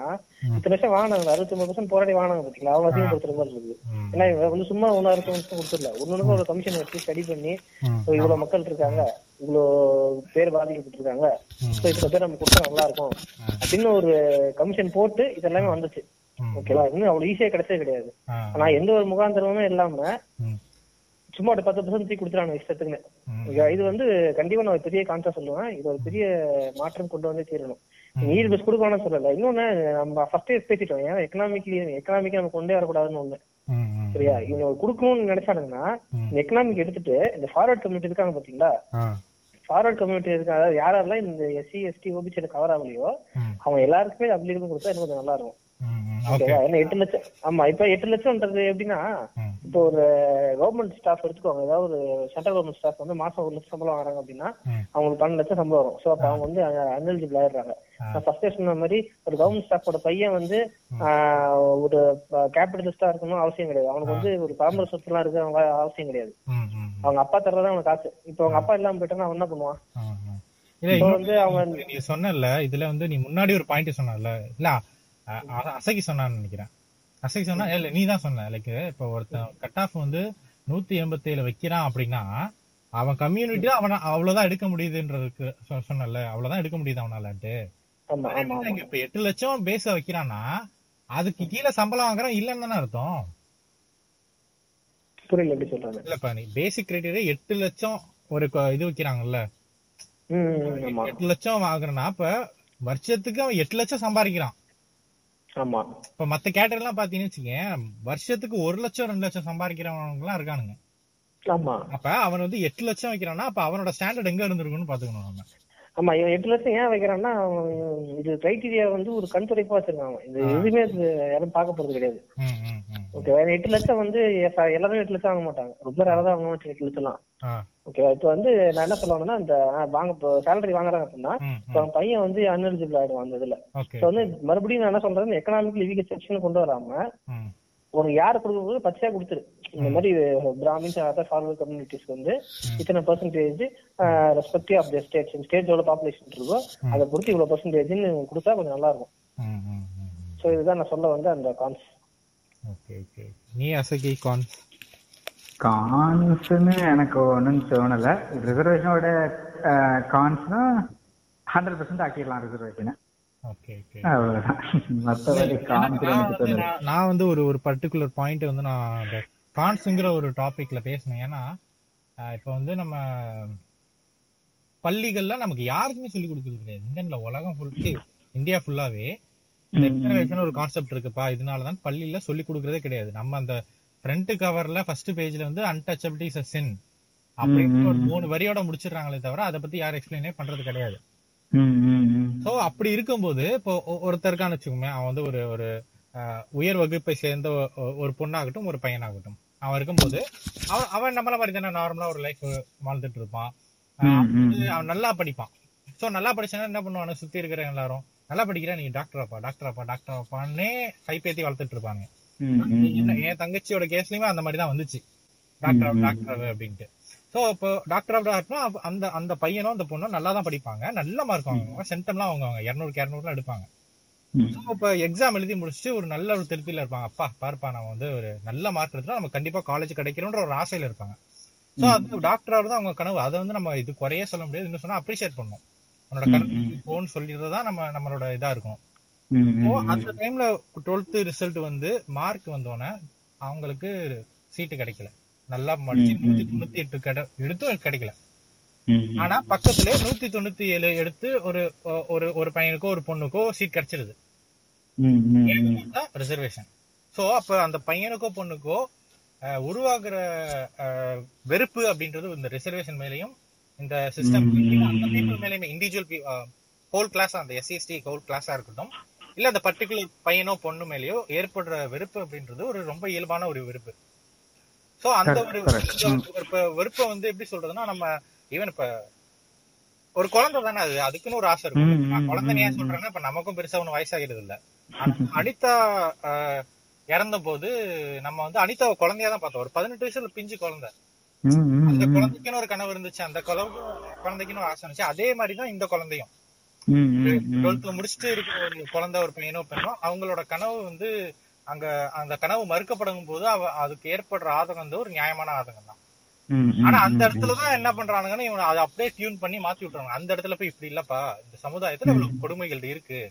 இத்தனை 0.56 0.72
வருஷம் 0.74 0.94
வாங்கினாங்க 0.96 1.34
அறுபத்தி 1.34 1.56
ஒன்பது 1.56 1.70
பர்சன்ட் 1.70 1.92
போராடி 1.92 2.14
வாங்கினாங்க 2.18 2.44
பாத்தீங்களா? 2.46 2.74
அவங்க 2.76 2.90
அசிங்கப்படுத்துற 2.92 3.36
மாதிரி 3.40 3.54
இருக்கு. 3.58 3.76
ஏன்னா 4.14 4.26
இவங்க 4.32 4.50
வந்து 4.54 4.70
சும்மா 4.72 4.88
ஒன்னா 4.98 5.14
இருக்கும் 5.16 5.38
கொடுத்துடல. 5.52 5.92
ஒன்னொன்னு 6.02 6.34
ஒரு 6.38 6.48
கமிஷன் 6.50 6.80
வச்சு 6.80 7.04
ஸ்டடி 7.04 7.24
பண்ணி 7.30 7.54
இவ்வளவு 8.18 8.42
மக்கள் 8.44 8.68
இருக்காங்க 8.70 9.04
இவ்வளவு 9.44 10.24
பேர் 10.34 10.56
பாதிக்கப்பட்டிருக்காங்க. 10.58 11.28
சோ 11.78 11.86
இத்தனை 11.92 12.12
பேர் 12.14 12.26
நம்ம 12.26 12.40
கொடுத்தா 12.42 12.68
நல்லா 12.68 12.86
இருக்கும். 12.90 13.16
அப்படின்னு 13.62 13.90
ஒரு 14.00 14.12
கமிஷன் 14.62 14.96
போட்டு 14.98 15.26
இதெல்லாமே 15.40 15.72
வந்துச்சு. 15.76 16.04
ஓகேவா? 16.60 16.84
இன்னும் 16.92 17.10
அவ்வளவு 17.10 17.30
ஈஸியா 17.32 17.50
கிடைச்சது 17.54 17.82
கிடையாது. 17.82 18.10
ஆனா 18.54 18.68
எந்த 18.80 18.92
ஒரு 19.00 19.08
முகாந்திரமுமே 19.14 19.66
இல்லாம. 19.72 19.98
சும்மா 21.36 21.52
ஒரு 21.56 21.64
பத்து 21.66 21.82
பர்சன்ட் 21.82 22.08
தூக்கி 22.08 22.18
கொடுத்துறாங்க 22.22 22.58
இஷ்டத்துக்குன்னு? 22.58 23.00
இது 23.76 23.82
வந்து 23.90 24.06
கண்டிப்பா 24.40 24.66
நான் 24.66 24.86
பெரிய 24.88 25.02
கான்சா 25.10 25.32
சொல்லுவேன். 25.38 25.70
இது 25.78 25.88
ஒரு 25.94 26.00
பெரிய 26.08 26.24
மாற்றம் 26.80 27.12
கொண்டு 27.14 27.30
வந்து 27.32 27.46
தீரணும் 27.52 27.82
நீர் 28.16 28.50
பஸ் 28.52 28.66
கொடுக்கணும்னு 28.66 29.06
சொல்லல. 29.06 29.32
இன்னொன்னு 29.38 29.66
நம்ம 30.00 30.28
ஃபர்ஸ்டே 30.32 30.58
பேசிட்டோம். 30.70 31.04
ஏன்னா 31.08 31.24
எக்கனாமிக்லி 31.26 31.78
எக்கனாமிக்கா 32.00 32.42
நம்ம 32.42 32.54
கொண்டே 32.58 32.78
வரக்கூடாதுன்னு 32.78 33.22
ஒண்ணு. 33.24 33.40
சரியா? 34.14 34.36
இவங்க 34.50 34.70
கொடுக்கணும்னு 34.82 35.30
நினைச்சானுங்கன்னா 35.32 35.86
எக்கனாமிக் 36.42 36.84
எடுத்துட்டு 36.84 37.16
இந்த 37.38 37.50
ஃபார்வர்ட் 37.54 37.84
கம்யூனிட்டி 37.84 38.12
இருக்காங்க 38.12 38.36
பாத்தீங்களா. 38.38 38.72
ஃபார்வர்ட் 39.68 40.00
கம்யூனிட்டி 40.02 40.36
இருக்காங்க. 40.38 40.62
அதாவது 40.62 40.78
யாரெல்லாம் 40.84 41.24
இந்த 41.26 41.44
எஸ்சி 41.62 41.82
எஸ்டி 41.90 42.16
ஓபிசி 42.20 42.48
கவர் 42.56 42.76
ஆகலையோ. 42.76 43.10
அவங்க 43.64 43.80
எல்லாருக்குமே 43.88 44.34
அப்ளிகேஷன் 44.36 44.74
கொடுத்தா 44.74 44.92
இன்னும் 44.94 45.06
கொஞ்சம் 45.06 45.22
நல்லா 45.22 45.38
இருக்கும். 45.38 45.58
ஓகேவா 46.32 46.58
ஏன்னா 46.66 46.80
எட்டு 46.84 46.98
லட்சம் 47.00 47.24
ஆமா 47.48 47.64
இப்ப 47.72 47.88
எட்டு 47.94 48.08
லட்சம்ன்றது 48.12 48.62
எப்படின்னா. 48.72 49.00
இப்போ 49.66 49.80
ஒரு 49.90 50.04
கவர்மெண்ட் 50.60 50.98
ஸ்டாஃப் 51.00 51.24
எடுத்துக்கோங்க. 51.26 51.64
ஏதாவது 51.68 51.86
ஒரு 51.94 52.00
சென்ட்ரல் 52.34 52.56
கவர்மெண்ட் 52.56 52.80
ஸ்டாஃப் 52.80 53.02
வந்து 53.04 53.16
மாசம் 53.22 53.44
ஒரு 53.46 53.56
லட்சம் 53.56 53.74
சம்பளம் 53.74 54.00
வராங்க 54.02 54.20
அப்படின்னா. 54.22 54.50
அவங்களுக்கு 54.94 55.22
பன்னெண்டு 55.22 55.42
லட்சம் 55.42 55.60
சம்பளம் 55.62 55.82
வரும். 55.82 55.98
சோ 56.04 56.08
அப்ப 56.14 56.26
அவங்க 56.30 56.46
வந்து 56.48 56.62
அன்எலிஜிபிள் 56.98 57.40
ஆயிடுறாங்க. 57.42 57.74
நான் 58.14 58.26
ஃபர்ஸ்ட் 58.28 58.56
சொன்ன 58.58 58.78
மாதிரி 58.84 59.00
ஒரு 59.28 59.36
கவர்மெண்ட் 59.42 59.68
ஸ்டாஃபோட 59.68 60.00
பையன் 60.08 60.38
வந்து 60.40 60.58
ஒரு 61.86 62.00
கேபிட்டலிஸ்டா 62.58 63.10
இருக்கணும் 63.12 63.44
அவசியம் 63.44 63.70
கிடையாது. 63.72 63.92
அவனுக்கு 63.94 64.16
வந்து 64.16 64.32
ஒரு 64.46 64.56
பரம்பரை 64.62 64.88
சொத்து 64.94 65.12
எல்லாம் 65.12 65.26
இருக்கு 65.26 65.44
அவங்க 65.46 65.62
அவசியம் 65.84 66.12
கிடையாது. 66.12 66.34
அவங்க 67.06 67.20
அப்பா 67.26 67.38
தர்றதா 67.48 67.72
அவனுக்கு 67.74 67.92
காசு. 67.92 68.12
இப்போ 68.32 68.42
அவங்க 68.46 68.60
அப்பா 68.62 68.76
இல்லாம 68.80 69.00
போயிட்டானா 69.02 69.28
அவன் 69.28 69.38
என்ன 69.40 69.50
பண்ணுவான்? 69.54 69.80
நீ 71.90 71.98
சொன்னல 72.08 72.48
இதுல 72.68 72.88
வந்து 72.92 73.06
நீ 73.12 73.18
முன்னாடி 73.28 73.52
ஒரு 73.60 73.66
பாயிண்ட் 73.70 73.98
சொன்னல 74.00 74.32
இல்ல 74.58 74.72
அ- 75.28 75.44
அ- 75.50 75.78
அசகி 75.78 76.02
சொன்னான்னு 76.08 76.34
நினைக்கிறேன். 76.34 76.68
அசகி 77.22 77.42
சொன்னா 77.42 77.66
இல்ல 77.68 77.90
நீ 77.90 78.06
தான் 78.06 78.18
சொன்ன. 78.18 78.50
லைக் 78.50 78.88
இப்ப 78.88 79.08
ஒருத்தன் 79.08 79.56
கட் 79.60 79.72
ஆஃப் 79.74 79.92
வந்து 79.92 80.34
நூத்தி 80.70 80.98
எண்பத்தி 81.02 81.30
ஏழு 81.30 81.44
வைக்கிறான் 81.44 81.92
அப்படின்னா 81.92 82.52
அவன் 82.90 83.16
கம்யூனிட்டி 83.16 83.68
அவன 83.68 84.00
அவ்வளவுதான் 84.00 84.44
எடுக்க 84.44 84.68
முடியுதுன்றதுக்கு 84.68 85.56
சொன்னல 85.70 86.26
அவ்வளவுதான் 86.26 86.58
எடுக்க 86.58 86.78
முடியுது 86.78 87.04
அவனாலன்ட்டு. 87.06 87.56
இப்ப 88.78 88.98
எட்டு 88.98 89.20
லட்சம் 89.22 89.64
பேச 89.64 89.98
வைக்கிறான்னா 89.98 90.42
அதுக்கு 91.06 91.48
கீழே 91.48 91.72
சம்பளம் 91.72 92.10
வாங்குறான் 92.10 92.36
இல்லன்னு 92.36 92.60
தானே 92.60 92.74
அர்த்தம். 92.74 93.26
புரியல 95.28 95.54
எப்படி 95.54 95.72
சொல்றாங்க? 95.72 96.02
இல்லப்பா 96.02 96.34
நீ 96.34 96.48
பேசிக் 96.54 96.90
கிரைட்டீரியா 96.90 97.24
எட்டு 97.24 97.56
லட்சம் 97.56 98.02
ஒரு 98.28 98.46
இது 98.46 98.90
வைக்கிறாங்கல்ல. 98.90 99.48
எட்டு 101.06 101.26
லட்சம் 101.26 101.62
வாங்குறனா 101.62 102.04
அப்ப 102.04 102.54
வருஷத்துக்கு 102.80 103.42
அவன் 103.42 103.56
எட்டு 103.56 103.76
லட்சம் 103.76 104.02
சம்பாதிக்கிறான். 104.02 104.56
ஆமா. 105.56 105.80
இப்ப 106.12 106.26
மத்த 106.26 106.44
கேட்டர் 106.44 106.78
எல்லாம் 106.78 106.98
பாத்தீங்கன்னு 106.98 107.30
வச்சுக்கேன் 107.30 107.82
வருஷத்துக்கு 108.04 108.58
ஒரு 108.58 108.78
லட்சம் 108.78 109.08
ரெண்டு 109.08 109.22
லட்சம் 109.22 109.46
சம்பாதிக்கிறவங்க 109.46 110.20
எல்லாம் 110.20 110.40
இருக்கானுங்க. 110.40 110.76
ஆமா. 111.46 111.88
அப்ப 111.90 112.18
அவன் 112.20 112.40
வந்து 112.40 112.60
எட்டு 112.60 112.84
லட்சம் 112.84 113.14
வைக்கிறான்னா 113.14 113.46
அப்ப 113.50 113.70
அவனோட 113.70 113.92
ஸ்டாண்டர்ட் 114.00 114.26
எங்க 114.26 114.48
இருந்திருக்குன்னு 114.48 114.92
பாத்துக்கணும் 114.92 115.28
நம்ம. 115.30 115.44
ஆமா 115.98 116.12
இவன் 116.20 116.34
எட்டு 116.36 116.50
லட்சம் 116.50 116.76
ஏன் 116.76 116.92
வைக்கிறான்னா 116.92 117.32
இது 118.20 118.32
கிரைட்டீரியா 118.44 118.86
வந்து 118.92 119.10
ஒரு 119.14 119.28
கண் 119.30 119.48
துடைப்பா 119.50 119.76
வச்சிருக்கான் 119.76 120.08
அவன். 120.08 120.24
இது 120.28 120.40
எதுவுமே 120.48 120.82
யாரும் 121.28 121.52
பார்க்க 121.52 121.76
போறது 121.78 121.96
கிடையாது. 121.98 122.20
ம், 122.42 122.56
ம், 122.68 122.80
ம். 122.94 123.04
ஓகே 123.18 123.36
எட்டு 123.56 123.74
லட்சம் 123.74 124.02
வந்து 124.02 124.20
எல்லாரும் 124.78 125.02
எட்டு 125.02 125.16
லட்சம் 125.16 125.32
வாங்க 125.32 125.44
மாட்டாங்க. 125.48 125.74
ரொம்ப 125.88 126.00
ரேரா 126.04 126.24
தான் 126.24 126.38
வாங்க 126.40 126.56
எட்டு 126.68 126.88
லட்சம்லாம். 126.88 127.20
ஆ. 127.44 127.52
ஓகே 127.88 128.04
இப்போ 128.12 128.28
வந்து 128.32 128.50
நான் 128.70 128.86
என்ன 128.86 128.98
சொல்ல 129.00 129.16
வந்தேன்னா 129.16 129.38
இந்த 129.42 129.56
வாங்க 129.96 130.14
சேலரி 130.46 130.76
வாங்குறாங்க 130.76 131.08
அப்படின்னா 131.08 131.34
இப்போ 131.62 131.80
அவன் 131.80 131.96
பையன் 131.96 132.26
வந்து 132.26 132.42
அன்எலிஜிபிள் 132.52 133.00
ஆயிடுவான் 133.00 133.26
அந்த 133.26 133.40
இதுல. 133.40 133.58
வந்து 134.10 134.22
மறுபடியும் 134.50 134.84
நான் 134.84 134.94
என்ன 134.94 135.04
சொல்றேன் 135.06 135.40
எக்கனாமிக் 135.40 135.82
லிவிங் 135.82 136.10
செக்ஷன் 136.12 136.46
கொண்டு 136.46 136.64
வராம 136.64 137.08
ஒரு 137.94 138.10
யார் 138.14 138.42
கொடுக்கும்போது 138.42 138.86
பச்சையா 138.86 139.10
கொடுத்துரு. 139.12 139.42
இந்த 139.74 139.90
மாதிரி 139.96 140.10
பிராமின்ஸ் 140.64 141.00
அதர் 141.08 141.30
ஃபார்மல் 141.30 141.58
கம்யூனிட்டிஸ்க்கு 141.62 142.16
வந்து 142.16 142.34
இத்தனை 142.82 143.02
percentage 143.10 143.62
respective 144.40 144.78
of 144.82 144.92
the 144.96 145.02
states 145.08 145.46
state 145.48 145.70
எவ்வளவு 145.72 145.88
பாப்புலேஷன் 145.90 146.36
இருக்கோ 146.38 146.60
அதை 146.94 147.04
பொறுத்து 147.12 147.34
இவ்வளவு 147.34 147.52
பர்சன்டேஜ்னு 147.54 148.12
கொடுத்தா 148.32 148.56
கொஞ்சம் 148.58 148.76
நல்லா 148.78 148.92
இருக்கும். 148.94 149.14
ஸோ 150.42 150.46
இதுதான் 150.56 150.80
நான் 150.82 150.92
சொல்ல 150.94 151.12
வந்து 151.16 151.30
அந்த 151.36 151.52
கான்ஸ் 151.62 151.86
ஓகே 152.64 152.94
ஓகே 153.04 153.26
நீ 153.60 153.70
அசகி 153.82 154.14
கான் 154.26 154.46
கான்ஸ்னு 155.66 156.76
எனக்கு 156.94 157.20
ஒன்றும் 157.36 157.64
தோணல. 157.72 158.08
ரிசர்வேஷனோட 158.48 159.08
கான்ஸ்னா 160.16 160.62
ஹண்ட்ரட் 161.48 161.78
பர்சன்ட் 161.80 162.04
ஆக்கிடலாம் 162.06 162.44
ரிசர்வேஷனை 162.46 162.94
கான்ஸ் 165.72 166.04
நான் 166.90 167.10
வந்து 167.12 167.24
ஒரு 167.32 167.42
ஒரு 167.50 167.60
பர்டிகுலர் 167.68 168.18
பாயிண்ட் 168.20 168.50
வந்து 168.50 168.66
நான் 168.72 169.14
அந்த 169.54 169.62
கான்ஸுங்கிற 169.62 170.12
ஒரு 170.12 170.32
டாபிக்ல 170.32 170.80
பேசினேன். 170.80 171.26
ஏன்னா 171.26 171.56
இப்ப 172.34 172.52
வந்து 172.52 172.76
நம்ம 172.76 172.98
பள்ளிகள்ல 174.84 175.38
நமக்கு 175.38 175.64
யாருக்குமே 175.64 176.08
சொல்லி 176.08 176.28
கொடுக்குறது 176.28 176.58
கிடையாது. 176.58 176.86
இந்தியன்ல 176.94 177.20
உலகம் 177.20 177.56
ஃபுல் 177.58 178.02
இந்தியா 178.34 178.62
ஃபுல்லாவே 178.66 179.16
இந்த 179.72 180.42
ஒரு 180.42 180.52
கான்செப்ட் 180.52 180.94
இருக்குப்பா. 180.94 181.32
இதனாலதான் 181.32 181.78
பள்ளியில 181.84 182.18
சொல்லி 182.18 182.44
கொடுக்கறதே 182.48 182.78
கிடையாது. 182.78 183.12
நம்ம 183.12 183.38
அந்த 183.38 183.64
ஃப்ரண்ட் 184.04 184.32
கவர்ல 184.36 184.84
ஃபர்ஸ்ட் 184.84 185.12
பேஜ்ல 185.12 185.52
வந்து 185.52 185.66
அன்டச்சபிலிட்டி 185.66 186.22
இஸ் 186.22 186.40
சின் 186.40 186.80
அப்படின்னு 187.38 187.88
ஒரு 187.88 187.94
மூணு 187.94 188.38
வரியோட 188.38 188.70
முடிச்சிடுறாங்களே 188.70 189.20
தவிர 189.20 189.44
அதை 189.44 189.60
பத்தி 189.60 189.78
யாரும் 189.78 190.00
எக்ஸ்பிளைனே 190.00 190.34
பண்றது 190.38 190.64
கிடையாது. 190.64 191.00
சோ 192.46 192.58
அப்படி 192.58 192.92
இருக்கும்போது 192.92 193.54
இப்போ 193.54 193.84
ஒ- 193.86 194.12
ஒருத்தருக்கான்னு 194.12 194.60
வச்சுக்கோமே 194.60 194.90
அவன் 194.90 195.06
வந்து 195.06 195.24
ஒரு 195.24 195.50
ஒரு 195.50 195.84
உயர் 196.52 196.78
வகுப்பை 196.78 197.14
சேர்ந்த 197.16 197.70
ஒரு 197.76 198.14
பொண்ணாகட்டும் 198.20 198.66
ஒரு 198.66 198.80
பையனாகட்டும். 198.82 199.36
அவன் 199.64 199.78
இருக்கும்போது 199.80 200.20
அவன் 200.74 200.90
அவன் 200.98 201.18
நம்மள 201.18 201.36
மாதிரி 201.40 201.54
தானே 201.58 201.72
நார்மலா 201.78 202.08
ஒரு 202.14 202.22
லைஃப் 202.26 202.44
வாழ்ந்துட்டு 202.88 203.20
இருப்பான் 203.22 203.52
அவன் 204.76 204.90
நல்லா 204.92 205.10
படிப்பான். 205.20 205.52
சோ 206.00 206.10
நல்லா 206.10 206.32
படிச்சானா 206.34 206.70
என்ன 206.70 206.82
பண்ணுவானு 206.82 207.20
சுத்தி 207.22 207.42
இருக்கிற 207.42 207.64
எல்லாரும் 207.72 208.04
நல்லா 208.30 208.44
படிக்கிற 208.50 208.76
நீ 208.80 208.86
டாக்டராப்பா 208.98 209.38
டாக்டராப்பா 209.46 209.84
டாக்டராப்பான்னே 209.92 210.70
கைப்பேத்தி 211.08 211.46
வளர்த்துட்டு 211.46 211.76
இருப்பாங்க. 211.78 212.04
ம், 212.40 212.62
ம், 212.76 212.88
என்ன 213.00 213.16
என் 213.28 213.40
தங்கச்சியோட 213.42 213.86
கேஸ்லயுமே 213.94 214.28
அந்த 214.32 214.42
மாதிரி 214.42 214.62
தான் 214.62 214.72
வந்துச்சு. 214.74 215.00
டாக்டர் 215.62 216.00
டாக்டர் 216.06 216.42
அப்படின்ட்டு. 216.52 216.86
சோ 217.34 217.42
இப்போ 217.54 217.70
டாக்டர் 217.86 218.16
ஆஃப் 218.18 218.28
டாக்டர் 218.30 218.82
அந்த 218.90 219.06
அந்த 219.20 219.34
பையனும் 219.36 219.76
அந்த 219.76 219.86
பொண்ணும் 219.92 220.16
நல்லா 220.16 220.32
தான் 220.38 220.48
படிப்பாங்க. 220.48 220.92
நல்ல 221.00 221.26
மார்க் 221.30 221.50
வாங்குவாங்க. 221.52 221.86
சென்டம்லாம் 221.92 222.32
வாங்குவாங்க. 222.32 222.62
இரநூறுக்கு 222.70 223.02
இரநூறுலாம் 223.04 223.36
எடுப்பாங்க. 223.38 223.66
இப்ப 224.74 224.92
எக்ஸாம் 225.08 225.36
எழுதி 225.38 225.56
முடிச்சுட்டு 225.62 225.92
ஒரு 225.98 226.08
நல்ல 226.14 226.30
ஒரு 226.38 226.46
திருப்தியில 226.52 226.84
இருப்பாங்க. 226.84 227.08
அப்பா 227.10 227.26
பார்ப்பா 227.44 227.68
நம்ம 227.76 227.90
வந்து 227.94 228.08
ஒரு 228.18 228.30
நல்ல 228.48 228.72
மார்க் 228.78 228.96
எடுத்தா 228.98 229.18
நம்ம 229.20 229.32
கண்டிப்பா 229.36 229.62
காலேஜ் 229.70 230.00
கிடைக்கணும்ன்ற 230.00 230.42
ஒரு 230.48 230.56
ஆசையில 230.62 230.88
இருப்பாங்க. 230.90 231.16
சோ 231.78 231.86
அது 231.96 232.20
டாக்டர் 232.28 232.70
தான் 232.72 232.80
அவங்க 232.80 232.94
கனவு. 233.02 233.20
அதை 233.26 233.36
வந்து 233.42 233.58
நம்ம 233.58 233.76
இது 233.82 233.92
குறைய 234.02 234.26
சொல்ல 234.32 234.44
முடியாது. 234.48 234.68
இன்னும் 234.70 234.84
சொன்னா 234.86 235.00
அப்ரிஷியேட் 235.02 235.38
பண்ணணும் 235.40 235.64
உன்னோட 236.12 236.26
கனவு 236.34 236.58
போன்னு 236.88 237.14
சொல்லிடுறது 237.16 237.54
தான் 237.56 237.68
நம்ம 237.70 237.90
நம்மளோட 237.96 238.26
இதா 238.38 238.50
இருக்கும். 238.56 238.80
அந்த 239.94 240.10
டைம்ல 240.22 240.46
டுவெல்த் 240.88 241.18
ரிசல்ட் 241.30 241.60
வந்து 241.70 241.92
மார்க் 242.18 242.50
வந்தோடனே 242.56 242.92
அவங்களுக்கு 243.42 243.90
சீட்டு 244.56 244.76
கிடைக்கல. 244.82 245.10
நல்லா 245.50 245.74
படிச்சு 245.88 246.14
நூத்தி 246.26 246.44
தொண்ணூத்தி 246.50 246.82
எட்டு 246.84 247.00
எடுத்தும் 247.46 247.84
கிடைக்கல. 247.86 248.12
ஆனா 249.24 249.36
பக்கத்துல 249.52 249.92
நூத்தி 250.04 250.28
தொண்ணூத்தி 250.36 250.66
ஏழு 250.76 250.90
எடுத்து 251.02 251.30
ஒரு 251.50 251.62
ஒரு 252.16 252.28
ஒரு 252.40 252.50
பையனுக்கோ 252.58 252.94
ஒரு 252.96 253.02
பொண்ணுக்கோ 253.10 253.44
சீட் 253.58 253.76
கிடைச்சிருது. 253.78 254.14
ரிசர்வேஷன் 256.22 256.68
சோ 257.16 257.24
அப்ப 257.38 257.62
அந்த 257.62 257.78
பையனுக்கோ 257.88 258.30
பொண்ணுக்கோ 258.40 258.78
உருவாகுற 259.70 260.16
வெறுப்பு 261.46 261.82
அப்படின்றது 261.92 262.36
இந்த 262.40 262.50
ரிசர்வேஷன் 262.58 263.00
மேலயும் 263.04 263.34
இந்த 263.80 263.96
சிஸ்டம் 264.18 264.46
அந்த 264.90 265.08
பீப்புள் 265.16 265.42
மேலயுமே 265.46 265.70
இண்டிவிஜுவல் 265.74 266.38
ஹோல் 266.94 267.10
கிளாஸ் 267.10 267.36
அந்த 267.42 267.54
எஸ்சிஎஸ்டி 267.62 267.96
ஹோல் 268.08 268.28
கிளாஸா 268.28 268.56
இருக்கட்டும் 268.58 268.92
இல்ல 269.38 269.52
அந்த 269.52 269.62
பர்டிகுலர் 269.68 270.12
பையனோ 270.28 270.54
பொண்ணு 270.66 270.86
மேலயோ 270.92 271.18
ஏற்படுற 271.38 271.76
வெறுப்பு 271.94 272.20
அப்படின்றது 272.24 272.62
ஒரு 272.72 272.80
ரொம்ப 272.92 273.06
இயல்பான 273.10 273.48
ஒரு 273.52 273.62
வெறுப்பு. 273.66 273.92
சோ 275.02 275.08
அந்த 275.22 275.40
ஒரு 275.50 275.60
வெறுப்ப 276.80 277.08
வந்து 277.14 277.30
எப்படி 277.32 277.48
சொல்றதுன்னா 277.52 277.86
நம்ம 277.92 278.04
ஈவன் 278.52 278.72
இப்ப 278.74 278.86
ஒரு 280.16 280.28
குழந்தை 280.30 280.60
தானே 280.62 280.80
அது 280.86 280.96
அதுக்குன்னு 281.08 281.40
ஒரு 281.42 281.48
ஆசை 281.52 281.66
இருக்கும். 281.68 282.08
நான் 282.12 282.30
குழந்தை 282.32 282.56
ஏன் 282.66 282.78
சொல்றேன்னா 282.80 283.10
இப்ப 283.12 283.24
நமக்கும் 283.30 283.58
பெருசா 283.58 283.80
ஒன்னும் 283.82 283.98
வயசாகிறது 283.98 284.42
இல்ல. 284.44 284.56
அனிதா 285.38 285.74
இறந்த 287.10 287.40
போது 287.40 287.70
நம்ம 288.22 288.44
வந்து 288.44 288.60
அனிதாவை 288.60 288.96
குழந்தையா 288.96 289.30
தான் 289.30 289.40
பார்த்தோம். 289.40 289.62
ஒரு 289.62 289.72
பதினெட்டு 289.74 290.06
வயசுல 290.06 290.30
பிஞ்சு 290.34 290.58
குழந்தை. 290.58 290.90
அந்த 291.90 292.06
குழந்தைக்குன்னு 292.06 292.62
ஒரு 292.62 292.68
கனவு 292.68 292.94
இருந்துச்சு. 292.94 293.22
அந்த 293.22 293.42
குழந்தை 293.42 293.82
குழந்தைக்குன்னு 294.24 294.62
ஒரு 294.64 294.70
ஆசை 294.70 294.84
இருந்துச்சு. 294.86 295.10
அதே 295.14 295.34
மாதிரிதான் 295.34 295.68
இந்த 295.68 295.86
குழந்தையும். 295.86 296.32
டுவெல்த்ல 297.56 297.92
முடிச்சுட்டு 297.98 298.30
இருக்கிற 298.32 298.58
ஒரு 298.66 298.84
குழந்தை 298.92 299.22
ஒரு 299.22 299.34
பையனோ 299.36 299.62
பெண்ணோ 299.70 299.92
அவங்களோட 300.02 300.42
கனவு 300.46 300.84
வந்து 300.84 301.10
அங்க 301.68 301.86
அந்த 302.14 302.36
கனவு 302.36 302.64
மறுக்கப்படும் 302.66 303.26
போது 303.26 303.48
அவ 303.48 303.70
அதுக்கு 303.74 304.10
ஏற்படுற 304.10 304.48
ஆதங்கம் 304.60 304.84
வந்து 304.86 305.00
ஒரு 305.00 305.10
நியாயமான 305.10 305.52
ஆதங்கம் 305.60 305.90
தான். 305.92 306.00
ஆனா 306.86 306.98
அந்த 307.00 307.22
இடத்துலதான் 307.28 307.74
என்ன 307.74 307.92
பண்றானுங்கன்னு 307.92 308.48
இவங்க 308.50 308.64
அதை 308.64 308.82
அப்படியே 308.84 309.12
டியூன் 309.16 309.40
பண்ணி 309.40 309.60
மாத்தி 309.60 309.84
விட்டுறாங்க 309.86 310.18
அந்த 310.18 310.36
இடத்துல 310.36 310.58
போய் 310.58 310.68
இப்படி 310.68 310.92
இல்லப்பா. 310.94 311.22
இந்த 311.46 311.58
சமுதாயத்துல 311.66 312.14
இவ்வளவு 312.14 312.42
கொடுமைகள் 312.42 312.84
இருக்கு. 312.84 313.22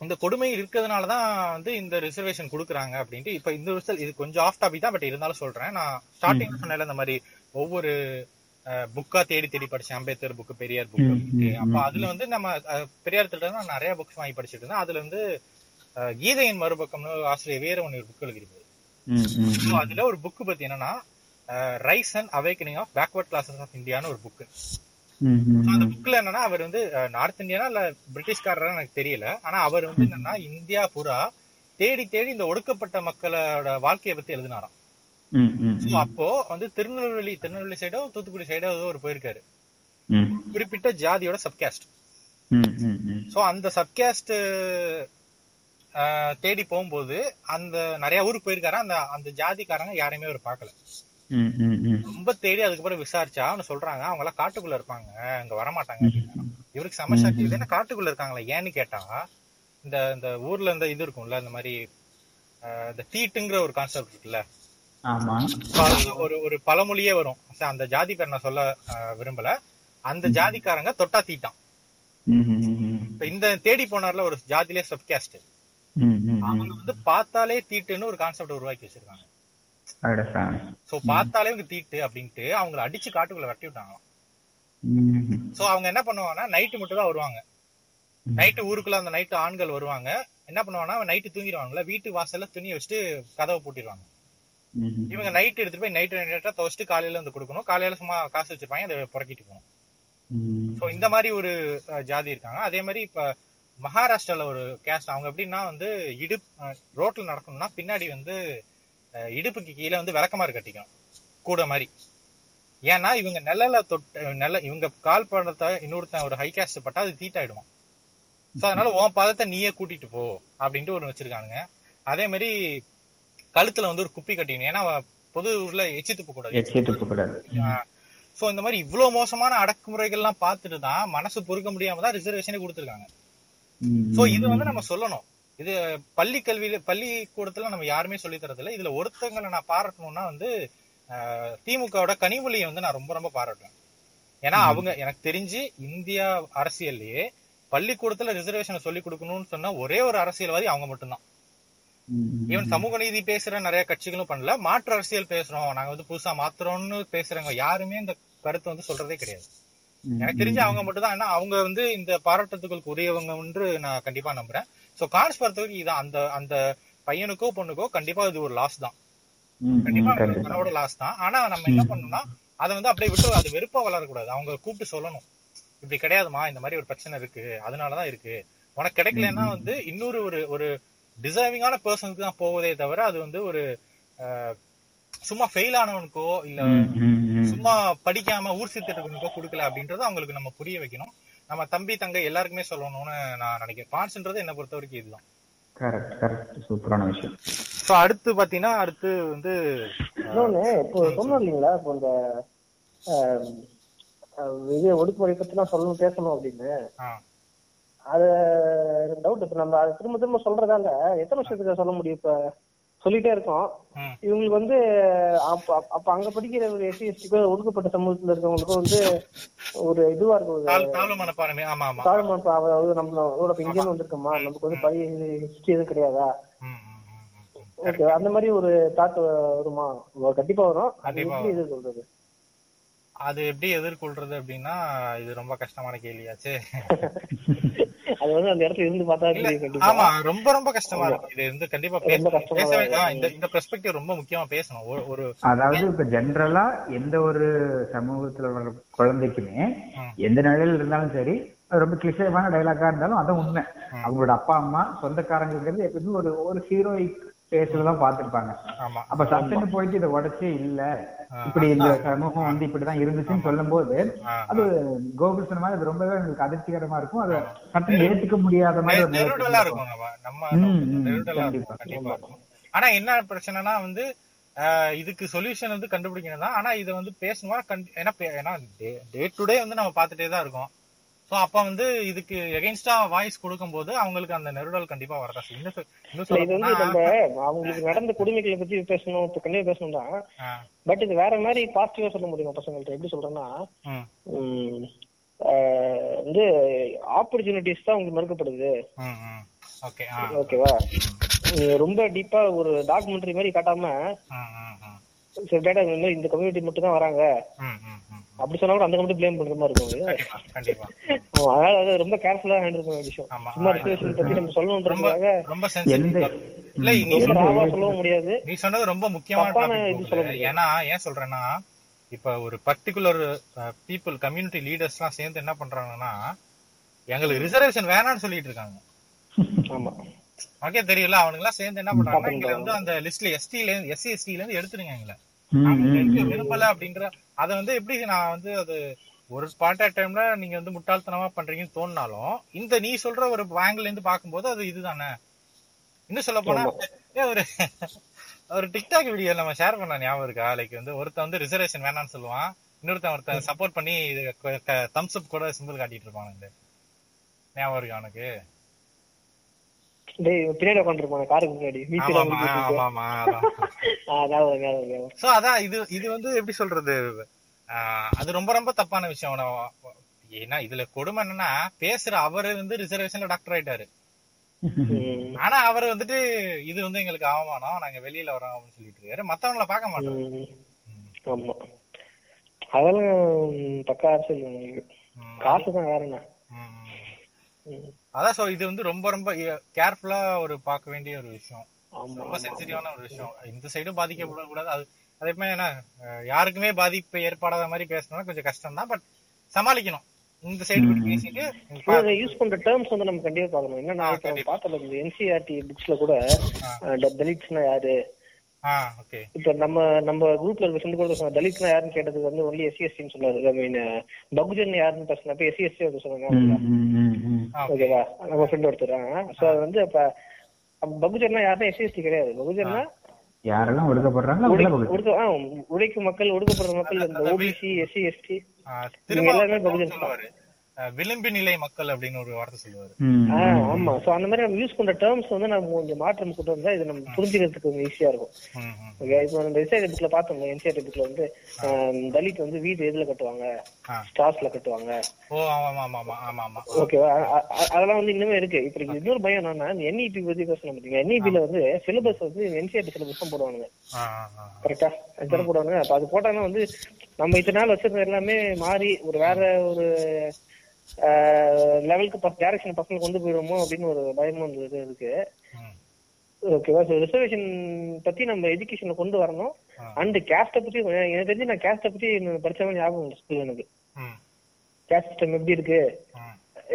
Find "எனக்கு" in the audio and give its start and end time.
28.74-28.98, 145.02-145.20, 160.04-160.40, 471.12-471.30, 473.46-473.66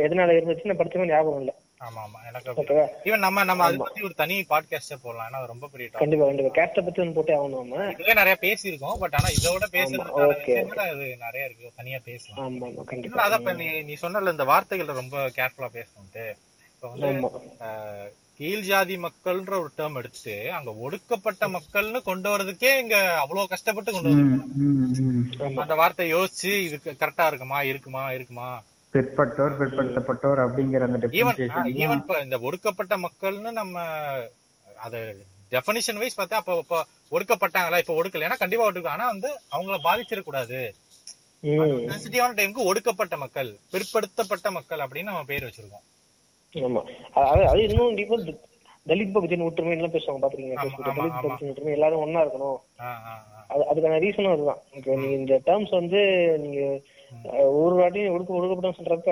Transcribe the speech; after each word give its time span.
எதனால 0.06 0.36
இருந்துச்சு 0.38 0.70
நான் 0.70 0.82
படிச்ச 0.82 0.98
மாதிரி 1.00 1.14
ஞாபகம் 1.16 1.42
இல்லை 1.44 1.56
ஆமா 1.82 2.02
ஆமா 2.04 2.20
எனக்கு 2.28 2.76
ஈவன் 3.06 3.24
நம்ம 3.24 3.44
நம்ம 3.44 3.64
அதை 3.68 3.78
பத்தி 3.80 4.02
ஒரு 4.02 4.16
தனி 4.16 4.36
பாட்காஸ்டே 4.50 4.98
போடலாம் 5.00 5.28
ஏன்னா 5.30 5.40
ரொம்ப 5.52 5.68
பெரிய 5.68 5.88
கண்டிப்பா 5.94 6.26
கண்டிப்பா. 6.26 6.52
கேஸ்ட 6.58 6.84
பத்தி 6.86 7.02
ஒன்று 7.02 7.16
போட்டே 7.16 7.34
ஆகணும் 7.38 7.62
நம்ம. 7.64 7.86
இதுவே 7.94 8.14
நிறைய 8.14 8.36
பேசியிருக்கோம் 8.42 9.00
பட் 9.02 9.16
ஆனா 9.20 9.30
இதோட. 9.38 9.64
விஷயங்கள் 9.72 10.84
அது 10.88 11.06
நிறைய 11.24 11.44
இருக்கு. 11.46 11.72
தனியா 11.76 12.00
பேசலாம். 12.06 12.42
ஆமா 12.46 12.66
ஆமா 12.70 12.84
கண்டிப்பா. 12.86 13.26
அதான் 13.28 13.60
நீ 13.62 13.70
நீ 13.84 13.96
சொன்னல 14.02 14.36
இந்த 14.36 14.48
வார்த்தைகளை 14.52 14.96
ரொம்ப 14.96 15.18
கேர்ஃபுல்லா 15.38 15.72
பேசணும்ட்டு. 15.76 16.26
இப்ப 16.74 16.90
வந்து 16.90 17.10
கீழ் 18.40 18.64
ஜாதி 18.64 18.96
மக்கள்ன்ற 18.98 19.54
ஒரு 19.60 19.72
டேர்ம் 19.76 19.98
எடுத்துட்டு 19.98 20.36
அங்க 20.52 20.72
ஒடுக்கப்பட்ட 20.84 21.48
மக்கள்னு 21.50 22.00
கொண்டு 22.04 22.28
வரதுக்கே 22.30 22.72
இங்க 22.80 22.96
அவ்வளவு 23.20 23.48
கஷ்டப்பட்டு 23.48 23.92
கொண்டு 23.92 24.12
ம், 24.12 24.22
வந்து 24.36 24.64
ம், 24.64 24.88
ம். 25.04 25.26
ஆமா. 25.42 25.60
அந்த 25.64 25.76
வார்த்தை 25.76 26.06
யோசிச்சு 26.14 26.52
இதுக்கு 26.64 26.92
கரெக்டா 27.00 27.28
இருக்குமா 27.28 27.60
இருக்குமா 27.72 28.04
இருக்குமா? 28.12 28.50
பிற்பட்டோர் 28.94 29.54
பிற்படுத்தப்பட்டோர் 29.60 30.40
அப்படிங்கிற 30.46 30.88
அந்த 30.88 31.10
ஈவன் 31.82 32.02
இந்த 32.24 32.38
ஒடுக்கப்பட்ட 32.42 32.96
மக்கள்னு 32.98 33.52
நம்ம 33.54 33.76
அது 34.80 35.00
டெபனிஷன் 35.52 36.00
வைஸ் 36.00 36.20
பார்த்தா 36.20 36.40
அப்ப 36.40 36.58
இப்ப 36.58 36.78
ஒடுக்கப்பட்டாங்களா? 37.12 37.78
இப்ப 37.78 37.96
ஒடுக்கல. 37.96 38.28
ஏன்னா 38.28 38.38
கண்டிப்பா 38.38 38.68
ஒடுக்க 38.68 38.88
ஆனா 38.88 39.08
வந்து 39.08 39.30
அவங்கள 39.52 39.78
பாதிச்சிடக்கூடாது 39.84 40.60
டைமுக்கு 42.34 42.66
ஒடுக்கப்பட்ட 42.66 43.16
மக்கள் 43.18 43.50
பிற்படுத்தப்பட்ட 43.72 44.52
மக்கள் 44.52 44.80
அப்படின்னு 44.80 45.10
நம்ம 45.10 45.24
பேர் 45.24 45.46
வச்சிருக்கோம். 45.46 45.86
ஆமா. 46.56 46.82
அது 47.26 47.44
அது 47.48 47.62
இன்னும் 47.64 47.98
டீப்பா 47.98 48.18
தலித் 48.86 49.14
பகுஜன் 49.16 49.44
ஒற்றுமை 49.44 49.74
எல்லாம் 49.74 49.94
பேசுவாங்க 49.94 50.22
பாத்துருக்கீங்க 50.22 50.56
தலித். 50.58 51.18
பகுஜன் 51.22 51.50
ஒற்றுமை 51.50 51.72
எல்லாரும் 51.72 52.00
ஒண்ணா 52.00 52.22
இருக்கணும். 52.24 52.60
ஆ, 52.80 52.90
ஆ, 53.06 53.14
ஆ. 53.32 53.44
அது 53.50 53.64
அதுக்கான 53.72 54.00
ரீசனும் 54.00 54.34
அதுதான். 54.34 54.62
இப்போ 54.74 54.96
நீங்க 54.96 55.16
இந்த 55.16 55.36
டேர்ம்ஸ் 55.46 55.74
வந்து 55.74 56.02
நீங்க 56.38 56.60
ஒரு 57.58 57.76
வாட்டியும் 57.80 58.14
ஒடுக்க 58.16 58.38
ஒடுக்கப்படும் 58.38 58.78
சொல்றப்ப. 58.78 59.12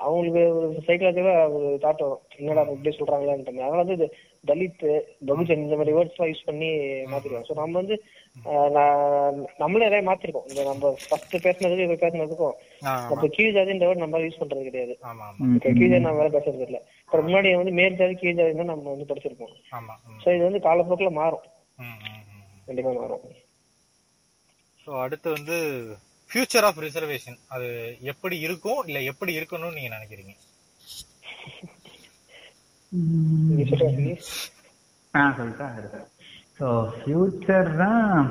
அவங்களுக்கு 0.00 0.42
ஒரு 0.58 0.84
சைக்கலாஜிக்கலா 0.86 1.34
ஒரு 1.56 1.68
தாட் 1.82 2.02
வரும். 2.04 2.22
என்னடா 2.38 2.62
இப்படி 2.68 2.92
சொல்றாங்களான்ட்டு. 2.98 3.54
அதனால 3.58 3.82
வந்து 3.84 4.08
தலித் 4.44 4.82
பகுஜன் 5.28 5.64
இந்த 5.64 5.76
மாதிரி 5.76 5.94
வேர்ட்ஸ் 5.96 6.16
எல்லாம் 6.16 6.30
யூஸ் 6.30 6.46
பண்ணி 6.46 6.68
மாத்திருக்கோம் 7.10 7.46
ஸோ 7.48 7.56
நம்ம 7.58 7.80
வந்து 7.80 7.96
நம்மளே 9.60 9.86
நிறைய 9.86 10.02
மாத்திருக்கோம். 10.08 10.46
இந்த 10.50 10.62
நம்ம 10.68 10.92
ஃபர்ஸ்ட் 11.02 11.36
பேசினதுக்கும் 11.46 11.86
இப்ப 11.88 11.98
பேசினதுக்கும். 12.04 12.54
நம்ம 13.10 13.28
கீழ் 13.36 13.56
ஜாதின்ற 13.56 13.88
word 13.90 14.00
நம்ம 14.04 14.22
யூஸ் 14.24 14.40
பண்றது 14.42 14.68
கிடையாது. 14.68 14.94
கீழ் 15.78 15.92
ஜாதி 15.92 16.04
நம்ம 16.06 16.18
வேலை 16.20 16.32
பேசுறது 16.36 16.66
இல்ல. 16.68 16.78
அப்புறம் 17.04 17.26
முன்னாடி 17.28 17.50
வந்து 17.56 17.74
மேல் 17.80 17.98
ஜாதி 18.00 18.16
கீழ் 18.22 18.38
ஜாதி 18.40 18.54
தான் 18.54 18.72
நம்ம 18.72 18.90
வந்து 18.94 19.08
படிச்சிருப்போம். 19.10 19.54
ஸோ 20.22 20.28
இது 20.36 20.44
வந்து 20.48 20.62
காலப்போக்கில் 20.68 21.18
மாறும். 21.20 21.44
கண்டிப்பா 22.68 22.92
மாறும். 22.98 23.24
So, 24.86 24.92
அடுத்து 25.02 25.28
வந்து 25.30 25.56
ஃபியூச்சர் 26.30 26.66
ஆஃப் 26.68 26.80
ரிசர்வேஷன் 26.84 27.38
அது 27.54 27.68
எப்படி 28.12 28.36
இருக்கும் 28.46 28.80
இல்ல 28.88 28.98
எப்படி 29.12 29.32
இருக்கணும்னு 29.38 29.78
நீங்க 29.78 29.90
நினைக்கிறீங்க? 29.96 30.34
ஆ 35.14 35.22
சொல்லிட்டேன் 35.38 36.06
ஸோ 36.58 36.66
ஃபியூச்சர் 36.96 37.70
தான் 37.82 38.28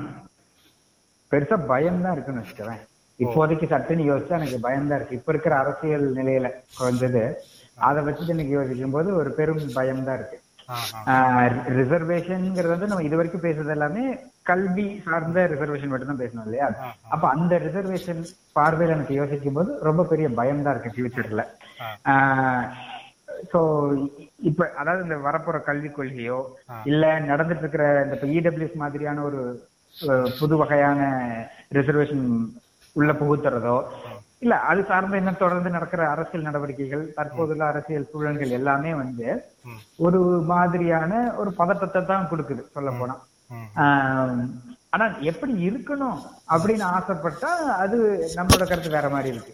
பெருசா 1.32 1.58
பயம் 1.72 2.04
தான் 2.04 2.16
இருக்குன்னு 2.16 2.42
வச்சுக்கிறேன் 2.44 2.82
இப்போதைக்கு 3.20 3.66
சட்டுன்னு 3.72 4.10
யோசிச்சா 4.10 4.38
எனக்கு 4.40 4.60
பயம் 4.66 4.88
தான் 4.90 4.98
இருக்கு. 5.00 5.18
இப்ப 5.20 5.32
இருக்கிற 5.34 5.54
அரசியல் 5.64 6.06
நிலையில 6.20 6.48
குறைஞ்சது. 6.78 7.24
அதை 7.88 8.00
வச்சுட்டு 8.06 8.36
எனக்கு 8.36 8.56
யோசிக்கும் 8.56 8.96
போது 8.96 9.10
ஒரு 9.20 9.30
பெரும் 9.40 9.74
பயம் 9.78 10.06
தான் 10.08 10.18
இருக்கு. 10.20 10.38
ரிசர்வேஷன்ங்கிறது 11.80 12.74
வந்து 12.74 12.90
நம்ம 12.92 13.06
இது 13.08 13.20
வரைக்கும் 13.20 13.46
பேசுறது 13.46 13.74
எல்லாமே 13.76 14.04
கல்வி 14.50 14.86
சார்ந்த 15.06 15.46
ரிசர்வேஷன் 15.54 15.92
மட்டும் 15.92 16.12
தான் 16.12 16.22
பேசணும் 16.24 16.46
இல்லையா? 16.48 16.68
அப்ப 17.14 17.24
அந்த 17.36 17.54
ரிசர்வேஷன் 17.66 18.22
பார்வையில 18.58 18.96
எனக்கு 18.98 19.20
யோசிக்கும் 19.20 19.58
போது 19.58 19.72
ரொம்ப 19.88 20.06
பெரிய 20.12 20.30
பயம் 20.40 20.64
தான் 20.66 20.74
இருக்கு 20.76 20.94
ஃபியூச்சர்ல. 20.96 21.44
சோ 23.52 23.60
இப்ப 24.50 24.68
அதாவது 24.82 25.02
இந்த 25.08 25.18
வரப்போற 25.26 25.58
கல்விக் 25.68 25.98
கொள்கையோ. 25.98 26.40
இல்ல 26.92 27.04
நடந்துட்டு 27.30 27.64
இருக்கிற 27.66 27.84
இந்த 28.06 28.16
இடபிள்யூஎஸ் 28.40 28.82
மாதிரியான 28.84 29.24
ஒரு 29.30 29.42
புது 30.40 30.56
வகையான 30.62 31.00
ரிசர்வேஷன் 31.78 32.26
உள்ள 32.96 33.12
புகுத்துறதோ 33.22 33.78
இல்ல 34.44 34.56
அது 34.70 34.82
சார்ந்த 34.90 35.20
இன்னும் 35.22 35.42
தொடர்ந்து 35.42 35.70
நடக்கிற 35.76 36.02
அரசியல் 36.12 36.46
நடவடிக்கைகள் 36.48 37.02
தற்போதுள்ள 37.18 37.64
அரசியல் 37.72 38.10
சூழல்கள் 38.12 38.56
எல்லாமே 38.60 38.92
வந்து 39.02 39.28
ஒரு 40.06 40.20
மாதிரியான 40.52 41.12
ஒரு 41.42 41.52
பதட்டத்தை 41.60 42.02
தான் 42.12 42.30
கொடுக்குது 42.32 42.64
சொல்ல 42.76 42.92
போனா. 43.00 43.16
ஆனா 44.94 45.06
எப்படி 45.32 45.54
இருக்கணும் 45.66 46.20
அப்படின்னு 46.54 46.86
ஆசைப்பட்டா 46.94 47.50
அது 47.82 47.98
நம்மளோட 48.38 48.64
கருத்து 48.66 48.96
வேற 48.96 49.10
மாதிரி 49.10 49.30
இருக்கு. 49.34 49.54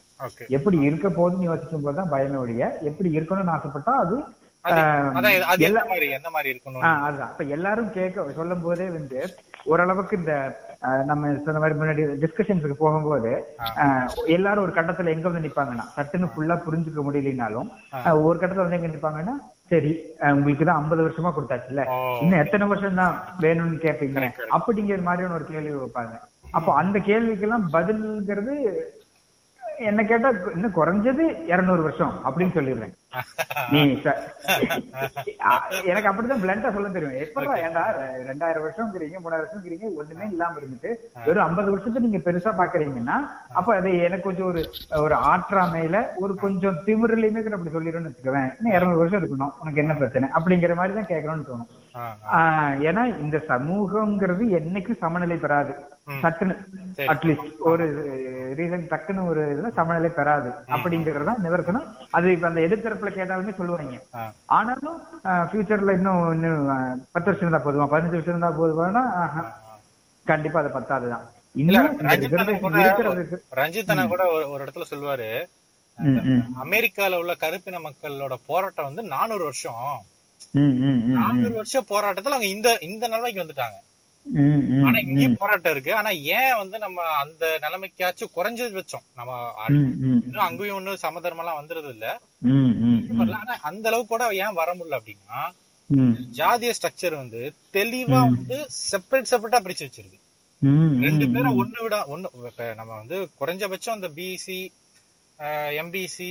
எப்படி 0.57 0.77
இருக்க 0.87 1.07
போகுதுன்னு 1.11 1.49
யோசிக்கும் 1.49 1.81
போதுதான் 1.81 2.11
பயமே 2.13 2.37
ஒழிய 2.37 2.67
எப்படி 2.89 3.09
இருக்கணும்னு 3.17 3.55
ஆசைப்பட்டா 3.55 3.93
அது 4.01 4.17
எல்லாரும் 7.51 7.89
கேட்க 7.91 8.31
சொல்லும் 8.37 8.63
போதே 8.63 8.87
வந்து 8.91 9.19
ஓரளவுக்கு 9.65 10.15
இந்த 10.17 10.33
நம்ம 11.05 11.29
சொன்ன 11.43 11.59
மாதிரி 11.59 11.77
முன்னாடி 11.77 12.03
டிஸ்கஷன்ஸுக்கு 12.23 12.77
போகும்போது 12.81 13.31
எல்லாரும் 14.27 14.65
ஒரு 14.65 14.73
கட்டத்துல 14.73 15.13
எங்க 15.13 15.27
வந்து 15.29 15.45
நிப்பாங்கன்னா 15.45 15.85
சட்டுன்னு 15.95 16.31
ஃபுல்லா 16.33 16.57
புரிஞ்சுக்க 16.65 17.03
முடியலனாலும் 17.05 17.69
ஒரு 18.23 18.37
கட்டத்துல 18.37 18.65
வந்து 18.65 18.79
எங்க 18.79 18.91
நிப்பாங்கன்னா 18.91 19.35
சரி 19.71 19.91
உங்களுக்கு 20.35 20.65
தான் 20.65 20.79
ஐம்பது 20.81 21.01
வருஷமா 21.05 21.29
கொடுத்தாச்சுல்ல. 21.35 21.83
இன்னும் 22.23 22.41
எத்தனை 22.43 22.65
வருஷம் 22.71 22.99
தான் 23.01 23.15
வேணும்னு 23.43 23.77
கேட்பீங்க 23.85 24.27
அப்படிங்கிற 24.57 24.99
மாதிரியான 25.07 25.35
ஒரு 25.39 25.45
கேள்வி 25.53 25.73
வைப்பாங்க. 25.83 26.15
அப்போ 26.57 26.71
அந்த 26.81 26.97
கேள்விக்கெல்லாம் 27.09 27.65
பதில்ங்கிறது 27.77 28.55
என்ன 29.89 30.01
கேட்டா 30.11 30.29
இன்னும் 30.55 30.77
குறைஞ்சது 30.77 31.23
இருநூறு 31.53 31.81
வருஷம் 31.87 32.13
அப்படின்னு 32.25 32.55
சொல்லிடுறேன். 32.57 32.93
நீ 33.71 33.81
எனக்கு 35.85 36.09
அப்படிதான் 36.09 36.41
பிளண்டா 36.41 36.69
சொல்ல 36.73 36.89
தெரியும். 36.89 37.15
எப்படா 37.21 37.53
ஏன்டா 37.61 37.83
ரெ- 37.97 38.25
ரெண்டாயிரம் 38.27 38.65
வருஷம்ங்கிறீங்க 38.65 39.17
மூணாயிரம் 39.19 39.43
வருஷம்ங்கிறீங்க 39.43 39.85
ஒண்ணுமே 39.95 40.25
இல்லாம 40.27 40.57
இருந்துட்டு 40.59 40.89
வெறும் 41.25 41.45
ஐம்பது 41.45 41.71
வருஷத்தை 41.71 42.01
நீங்க 42.01 42.19
பெருசா 42.19 42.51
பாக்குறீங்கன்னா 42.55 43.17
அப்ப 43.53 43.75
அது 43.75 43.91
எனக்கு 43.99 44.23
கொஞ்சம் 44.23 44.47
ஒரு 44.47 44.61
ஒரு 44.99 45.15
ஆற்றாமையில 45.27 45.93
ஒரு 46.17 46.35
கொஞ்சம் 46.35 46.77
திமிரலையுமே 46.85 47.43
அப்படி 47.49 47.75
சொல்லிடும்னு 47.75 48.09
வச்சுக்குவேன். 48.09 48.49
இன்னும் 48.57 48.75
இருநூறு 48.75 48.97
வருஷம் 48.97 49.21
இருக்கணும் 49.21 49.53
உனக்கு 49.59 49.81
என்ன 49.81 49.95
பிரச்சனை? 49.95 50.29
அப்படிங்கிற 50.35 50.75
மாதிரி 50.75 50.95
தான் 50.95 51.11
கேட்கணும்னு 51.11 51.49
தோணும். 51.49 51.71
ஏன்னா 52.85 53.03
இந்த 53.19 53.37
சமூகம்ங்கிறது 53.49 54.43
என்னைக்கும் 54.57 54.97
சமநிலை 54.97 55.37
பெறாது. 55.37 55.73
சரி. 56.95 57.07
அட்லீஸ்ட் 57.11 57.39
ஒரு 57.65 57.85
ரீசன் 58.57 58.89
டக்குன்னு 58.89 59.27
ஒரு 59.27 59.41
இதுல 59.53 59.73
சமநிலை 59.73 60.09
பெறாது. 60.11 60.49
அப்படிங்கறது 60.75 61.23
தான் 61.23 61.43
நிதர்சனம். 61.43 61.87
அது 62.11 62.31
இப்ப 62.31 62.47
அந்த 62.47 62.61
எதிர்த்தரப்புல 63.09 63.17
கேட்டாலுமே 63.17 63.55
சொல்லுவாங்க. 63.55 64.03
ஆனாலும் 64.45 65.01
ஃபியூச்சர்ல 65.23 65.91
இன்னும் 65.91 67.07
பத்து 67.11 67.31
வருஷம் 67.31 67.49
இருந்தா 67.49 67.57
போதுமா? 67.57 67.85
பதினஞ்சு 67.85 68.17
வருஷம் 68.17 68.25
இருந்தா 68.25 68.51
போதுமானா. 68.61 69.53
கண்டிப்பா 70.25 70.59
அது 70.59 70.79
பத்தாதுதான். 70.79 71.21
இல்ல 71.53 71.79
இன்னும் 71.81 72.01
இந்த 72.01 72.27
ரஞ்சித் 73.55 73.89
அண்ணா 73.89 74.03
reservation 74.03 74.07
கூட 74.07 74.47
ஒரு 74.47 74.65
இடத்துல 74.65 74.81
சொல்லுவாரு. 74.89 75.45
அமெரிக்கால 76.63 77.17
உள்ள 77.19 77.33
கருப்பின 77.33 77.79
மக்களோட 77.79 78.33
போராட்டம் 78.45 78.85
வந்து 78.85 79.03
நானூறு 79.03 79.43
வருஷம். 79.43 80.03
நானூறு 80.51 81.53
வருஷம் 81.53 81.85
போராட்டத்துல 81.89 82.35
அவங்க 82.35 82.45
இந்த 82.45 82.77
இந்த 82.81 83.07
நிலைமைக்கு 83.07 83.43
வந்துட்டாங்க. 83.43 83.94
ஆனா 84.85 84.97
இங்கேயும் 85.05 85.37
போராட்டம் 85.41 85.73
இருக்கு. 85.73 85.91
ஆனா 85.95 86.11
ஏன் 86.37 86.57
வந்து 86.61 86.77
நம்ம 86.83 87.03
அந்த 87.23 87.43
நிலைமைக்காச்சும் 87.65 88.33
குறைஞ்சது 88.37 88.79
வச்சோம்? 88.79 89.05
நம்ம 89.17 89.31
இன்னும் 90.21 90.47
அங்கேயும் 90.47 90.77
ஒன்னும் 90.77 91.03
சமதர்மம் 91.03 91.43
எல்லாம் 91.43 91.59
வந்துருது 91.59 91.91
இல்ல 91.95 92.07
ஆனா 93.41 93.55
அந்த 93.69 93.85
அளவுக்கு 93.89 94.13
கூட 94.13 94.27
ஏன் 94.43 94.57
வர 94.61 94.69
முடியல 94.77 94.99
அப்படின்னா 94.99 95.41
ஜாதிய 96.37 96.71
ஸ்ட்ரக்சர் 96.77 97.21
வந்து 97.21 97.41
தெளிவா 97.77 98.21
வந்து 98.29 98.57
செப்பரேட் 98.83 99.31
செப்பரேட்டா 99.31 99.59
பிரிச்சு 99.65 99.87
வச்சிருக்கு. 99.87 100.19
ரெண்டு 101.05 101.25
பேரும் 101.33 101.59
ஒண்ணு 101.61 101.79
விட 101.85 101.97
ஒண்ணு 102.13 102.27
நம்ம 102.79 102.91
வந்து 103.01 103.17
குறைஞ்சபட்சம் 103.39 103.97
அந்த 103.97 104.09
பிசி 104.17 104.59
எம்பிசி 105.79 106.29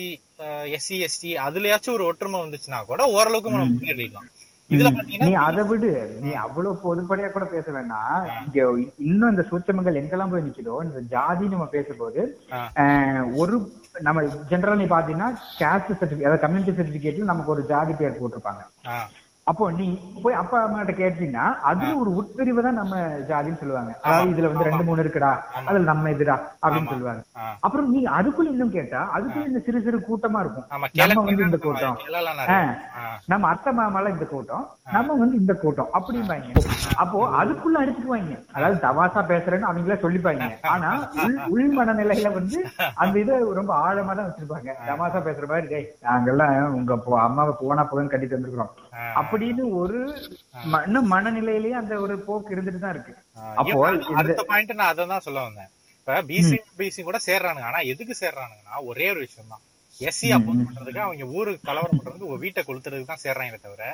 எஸ்சி 0.77 0.97
எஸ்டி 1.07 1.31
அதுலயாச்சும் 1.47 1.97
ஒரு 1.97 2.05
ஒற்றுமை 2.11 2.39
வந்துச்சுன்னா 2.41 2.81
கூட 2.91 3.03
ஓரளவுக்கு 3.17 3.55
நம்ம 3.55 3.67
முன்னேறிடலாம். 3.73 4.29
இதுல 4.31 4.44
நீ 5.23 5.31
அதை 5.47 5.63
விடு. 5.71 5.91
நீ 6.25 6.31
அவ்வளவு 6.45 6.73
பொதுப்படையா 6.85 7.29
கூட 7.33 7.47
பேச 7.55 7.67
வேண்டாம். 7.77 8.15
இங்க 8.45 8.59
இன்னும் 9.09 9.33
இந்த 9.33 9.43
சூட்சமங்கள் 9.51 9.99
எங்கெல்லாம் 10.01 10.33
போய் 10.33 10.47
நிக்குதோ 10.47 10.77
இந்த 10.87 11.01
ஜாதி 11.15 11.45
நம்ம 11.55 11.67
பேசும்போது 11.75 12.23
ஒரு 13.43 13.57
நம்ம 14.07 14.23
ஜெனரலா 14.53 14.81
நீ 14.83 14.87
பாத்தீங்கன்னா 14.95 15.29
கேஸ்ட் 15.61 15.93
சர்டிபிகேட் 16.01 16.29
அதாவது 16.29 16.45
கம்யூனிட்டி 16.45 16.75
சர்டிபிகேட்ல 16.79 17.31
நமக்கு 17.33 17.55
ஒரு 17.57 17.65
ஜாதி 17.73 17.95
பேர் 18.01 18.19
போட்டிருப்பாங்க. 18.21 18.63
அப்போ 19.47 19.65
நீ 19.79 19.87
போய் 20.23 20.37
அப்பா 20.41 20.59
அம்மா 20.61 20.79
கிட்ட 20.81 20.93
கேட்டீங்கன்னா 21.01 21.47
அதுல 21.71 21.89
ஒரு 22.03 22.11
உட்பிரிவு 22.21 22.61
தான் 22.67 22.79
நம்ம 22.79 22.95
ஜாதின்னு 23.31 23.61
சொல்லுவாங்க. 23.63 23.91
அதாவது 24.05 24.31
இதுல 24.33 24.51
வந்து 24.51 24.67
ரெண்டு 24.69 24.85
மூணு 24.89 25.03
இருக்குடா 25.05 25.33
அதுல 25.63 25.85
நம்ம 25.91 26.13
இதுடா 26.15 26.37
அப்படின்னு 26.63 26.93
சொல்லுவாங்க. 26.93 27.23
அப்புறம் 27.67 27.89
நீ 27.95 28.01
அதுக்குள்ள 28.19 28.53
இன்னும் 28.55 28.75
கேட்டா 28.77 29.01
அதுக்குள்ள 29.17 29.51
இந்த 29.51 29.61
சிறு 29.67 29.83
சிறு 29.87 29.99
கூட்டமா 30.07 30.41
இருக்கும். 30.45 30.67
நம்ம 31.03 31.25
வந்து 31.25 31.47
இந்த 31.49 31.59
கூட்டம். 31.67 31.99
நம்ம 33.33 33.49
அத்தை 33.51 33.73
மாமால 33.81 34.13
இந்த 34.15 34.27
கூட்டம். 34.33 34.65
நம்ம 34.97 35.17
வந்து 35.21 35.37
இந்த 35.43 35.53
கூட்டம். 35.57 35.91
அப்படிம்பாங்க 35.99 36.65
அப்போ 37.03 37.19
அதுக்குள்ள 37.41 37.77
அடிச்சுக்குவாங்க. 37.83 38.35
அதாவது 38.57 38.79
தவாசா 38.87 39.21
பேசுறேன்னு 39.31 39.71
அவங்களே 39.71 39.99
சொல்லிப்பாங்க. 40.05 40.43
ஆனா 40.75 40.91
உள் 41.25 41.37
உள் 41.55 41.71
மனநிலையில 41.79 42.33
வந்து 42.39 42.59
அந்த 43.03 43.15
இதை 43.25 43.37
ரொம்ப 43.61 43.73
ஆழமா 43.85 44.15
தான் 44.15 44.29
வச்சிருப்பாங்க. 44.29 44.71
தமாசா 44.89 45.21
பேசுற 45.29 45.47
மாதிரி 45.53 45.69
டேய் 45.73 45.89
நாங்கெல்லாம் 46.09 46.51
உங்க 46.81 46.93
அம்மாவை 47.27 47.55
போனா 47.63 47.85
போதுன்னு 47.85 48.13
கட்டிட்டு 48.13 48.39
வந்திருக்கிறோம். 48.39 48.73
ஆ. 48.77 48.84
அப்படின்னு 49.21 49.65
ஒரு 49.81 50.01
இன்னும் 50.87 51.13
மனநிலையிலேயே 51.13 51.77
அந்த 51.83 51.95
ஒரு 52.05 52.15
போக்கு 52.27 52.55
இருந்துட்டு 52.55 52.81
தான் 52.85 52.95
இருக்கு. 52.97 53.13
அப்போ 53.61 53.79
அடுத்த 54.21 54.43
பாயிண்ட் 54.51 54.79
நான் 54.81 54.93
அதான் 54.93 55.27
சொல்ல 55.27 55.43
வந்தேன். 55.47 55.71
இப்ப 55.99 56.21
பிசி 56.31 56.57
பிசி 56.79 57.03
கூட 57.09 57.19
சேர்றானுங்க. 57.29 57.69
ஆனா 57.71 57.81
எதுக்கு 57.93 58.15
சேர்றானுங்கன்னா 58.25 58.77
ஒரே 58.91 59.07
ஒரு 59.15 59.21
விஷயம் 59.27 59.53
தான். 59.55 59.65
எஸ்சி 60.01 60.29
அப்போஸ் 60.37 60.65
பண்றதுக்கு 60.67 61.05
அவங்க 61.07 61.27
ஊருக்கு 61.39 61.69
கலவரம் 61.69 61.99
பண்றதுக்கு 61.99 62.43
வீட்டை 62.45 62.63
கொளுத்துறதுக்கு 62.69 63.11
தான் 63.13 63.25
சேர்றாங்களே 63.27 63.61
தவிர 63.67 63.85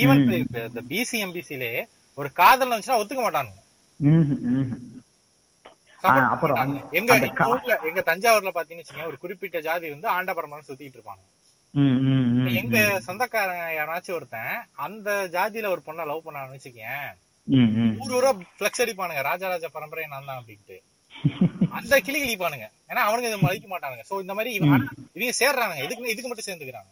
ஈவன் 0.00 0.22
இந்த 0.40 0.82
பிசி 0.90 1.18
எம்பிசிலே 1.26 1.72
ஒரு 2.18 2.28
காதல் 2.40 2.72
வந்துச்சுன்னா 2.72 3.00
ஒத்துக்க 3.02 3.22
மாட்டானுங்க. 3.24 3.62
அப்புறம். 6.32 6.58
எங்க 6.98 7.12
எங்க 7.88 8.00
தஞ்சாவூர்ல 8.08 8.50
பாத்தீங்கன்னு 8.56 8.82
வச்சுக்கோங்க, 8.82 9.10
ஒரு 9.12 9.18
குறிப்பிட்ட 9.22 9.58
ஜாதி 9.66 9.86
வந்து 9.94 10.08
ஆண்டபரமன் 10.16 10.68
சுத்திட்டு 10.68 10.98
இருப்பாங்க. 10.98 11.22
எங்க 12.60 12.76
சொந்தக்காரங்க 13.06 13.64
யாராச்சும் 13.78 14.16
ஒருத்தன் 14.18 14.54
அந்த 14.86 15.08
ஜாதியில 15.34 15.72
ஒரு 15.74 15.82
பொண்ணை 15.86 16.04
லவ் 16.10 16.26
பண்ணான்னு 16.26 16.56
வச்சுக்கேன். 16.56 17.08
ஊர் 18.02 18.14
ஊரா 18.18 18.30
பிளக்ஸ் 18.60 18.82
அடிப்பானுங்க. 18.84 19.22
ராஜராஜ 19.28 19.68
பரம்பரை 19.76 20.06
நான் 20.12 20.28
தான் 20.30 20.40
அப்படின்ட்டு. 20.40 20.76
அந்த 21.78 21.94
கிளி 22.06 22.18
கிளிப்பானுங்க 22.22 22.66
ஏன்னா 22.90 23.02
அவனுங்க 23.08 23.28
இதை 23.30 23.40
மதிக்க 23.46 23.68
மாட்டானுங்க. 23.72 24.04
சோ 24.10 24.14
இந்த 24.24 24.34
மாதிரி 24.38 24.52
இவங்க 24.58 25.36
சேர்றானுங்க. 25.42 25.84
இதுக்கு 25.86 26.12
இதுக்கு 26.14 26.30
மட்டும் 26.30 26.48
சேர்ந்துக்கிறாங்க. 26.48 26.90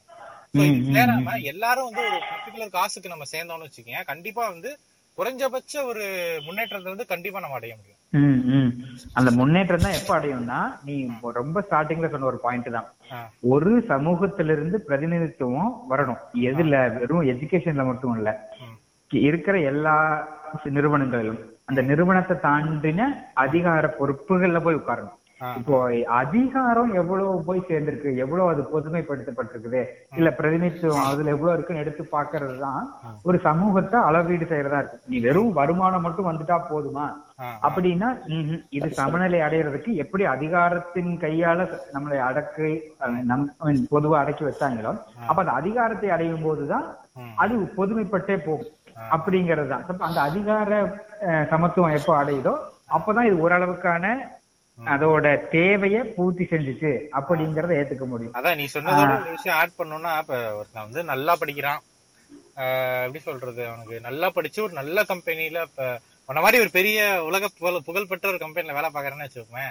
சேராம 0.97 1.33
எல்லாரும் 1.53 1.89
வந்து 1.89 2.03
ஒரு 2.09 2.19
பர்டிகுலர் 2.31 2.77
காசுக்கு 2.77 3.13
நம்ம 3.13 3.27
சேர்ந்தோம்னு 3.33 3.67
வச்சுக்கோங்க 3.69 4.03
கண்டிப்பா 4.13 4.43
வந்து 4.55 4.71
குறைஞ்சபட்ச 5.19 5.85
ஒரு 5.91 6.03
முன்னேற்றத்தை 6.47 6.89
வந்து 6.93 7.07
கண்டிப்பா 7.13 7.39
நம்ம 7.41 7.57
அடைய 7.59 7.75
முடியும். 7.77 8.01
அந்த 9.19 9.31
முன்னேற்றம் 9.39 9.85
தான் 9.85 9.97
எப்ப 9.99 10.11
அடையும்னா 10.19 10.59
நீ 10.85 10.95
ரொம்ப 11.39 11.63
ஸ்டார்டிங்ல 11.69 12.11
சொன்ன 12.11 12.29
ஒரு 12.33 12.39
பாயிண்ட் 12.43 12.69
தான். 12.77 12.89
ஒரு 13.55 13.73
சமூகத்திலிருந்து 13.93 14.79
பிரதிநிதித்துவம் 14.89 15.73
வரணும். 15.91 16.21
எதுல? 16.51 16.75
வெறும் 16.99 17.29
எஜுகேஷன்ல 17.33 17.85
மட்டும் 17.91 18.17
இல்ல. 18.19 18.31
இருக்கிற 19.11 19.57
எல்லா 19.73 19.97
நிறுவனங்களிலும். 20.77 21.41
அந்த 21.65 21.81
நிறுவனத்தை 21.83 22.37
தாண்டின 22.47 23.01
அதிகார 23.45 23.95
பொறுப்புகள்ல 23.99 24.61
போய் 24.63 24.81
உட்காரணும். 24.81 25.17
இப்போ 25.41 25.77
அதிகாரம் 26.19 26.93
எவ்வளவு 27.01 27.33
போய் 27.47 27.67
சேர்ந்திருக்கு 27.69 28.11
எவ்வளவு 28.25 28.51
அது 28.53 28.63
பொதுமைப்படுத்தப்பட்டிருக்குது 28.71 29.81
இல்ல 30.19 30.29
பிரதிநிதித்துவம் 30.39 31.09
அதுல 31.09 31.33
எவ்வளவு 31.35 31.55
இருக்குன்னு 31.57 31.83
எடுத்து 31.83 32.05
பாக்குறது 32.15 32.55
தான் 32.63 32.85
ஒரு 33.29 33.39
சமூகத்தை 33.47 33.99
அளவீடு 34.09 34.47
செய்யறதா 34.51 34.79
இருக்கு. 34.81 35.01
நீ 35.13 35.19
வெறும் 35.27 35.51
வருமானம் 35.59 36.05
மட்டும் 36.07 36.29
வந்துட்டா 36.31 36.57
போதுமா? 36.71 37.07
அப்படின்னா. 37.67 38.09
இது 38.77 38.89
சமநிலை 39.01 39.41
அடையிறதுக்கு 39.47 39.93
எப்படி 40.05 40.25
அதிகாரத்தின் 40.35 41.13
கையால 41.25 41.67
நம்மளை 41.97 42.21
அடக்கி 42.29 42.71
நம் 43.31 43.45
பொதுவா 43.93 44.17
அடக்கி 44.23 44.47
வச்சாங்களோ 44.49 44.93
அப்ப 45.29 45.39
அந்த 45.45 45.55
அதிகாரத்தை 45.61 46.11
அடையும் 46.17 46.47
போதுதான். 46.47 46.87
அது 47.43 47.55
பொதுமைப்பட்டே 47.79 48.39
போகும். 48.47 48.73
அப்படிங்கிறது 49.15 49.69
தான் 49.71 49.85
அந்த 50.09 50.21
அதிகார 50.29 50.71
சமத்துவம் 51.51 51.97
எப்போ 51.99 52.13
அடையுதோ 52.21 52.55
அப்பதான் 52.97 53.29
இது 53.29 53.37
ஓரளவுக்கான 53.45 54.05
அதோட 54.79 55.27
தேவையை 55.51 56.01
பூர்த்தி 56.17 56.45
செஞ்சுச்சு 56.51 56.91
அப்படிங்கறத 57.19 57.77
ஏத்துக்க 57.81 58.07
முடியும். 58.07 58.35
அதான் 58.39 58.59
நீ 58.61 58.65
சொன்னதோட 58.75 59.13
ஒரு 59.21 59.31
விஷயம் 59.37 59.59
ஆட் 59.61 59.79
பண்ணோம்னா 59.79 60.13
இப்ப 60.23 60.41
ஒருத்தன் 60.57 60.87
வந்து 60.87 61.03
நல்லா 61.13 61.33
படிக்கிறான். 61.41 61.81
எப்படி 63.07 63.23
சொல்றது? 63.29 63.63
அவனுக்கு 63.69 63.97
நல்லா 64.01 64.29
படிச்சு 64.37 64.61
ஒரு 64.63 64.73
நல்ல 64.73 65.05
கம்பெனில 65.05 65.63
இப்ப 65.69 65.89
உன்ன 66.29 66.43
மாதிரி 66.45 66.61
ஒரு 66.63 66.71
பெரிய 66.71 67.01
உலக 67.29 67.49
புகழ் 67.59 67.87
புகழ்பெற்ற 67.89 68.27
ஒரு 68.33 68.39
கம்பெனில 68.45 68.77
வேலை 68.79 68.89
பாக்குறேன்னு 68.95 69.27
வச்சுக்கோமே 69.27 69.67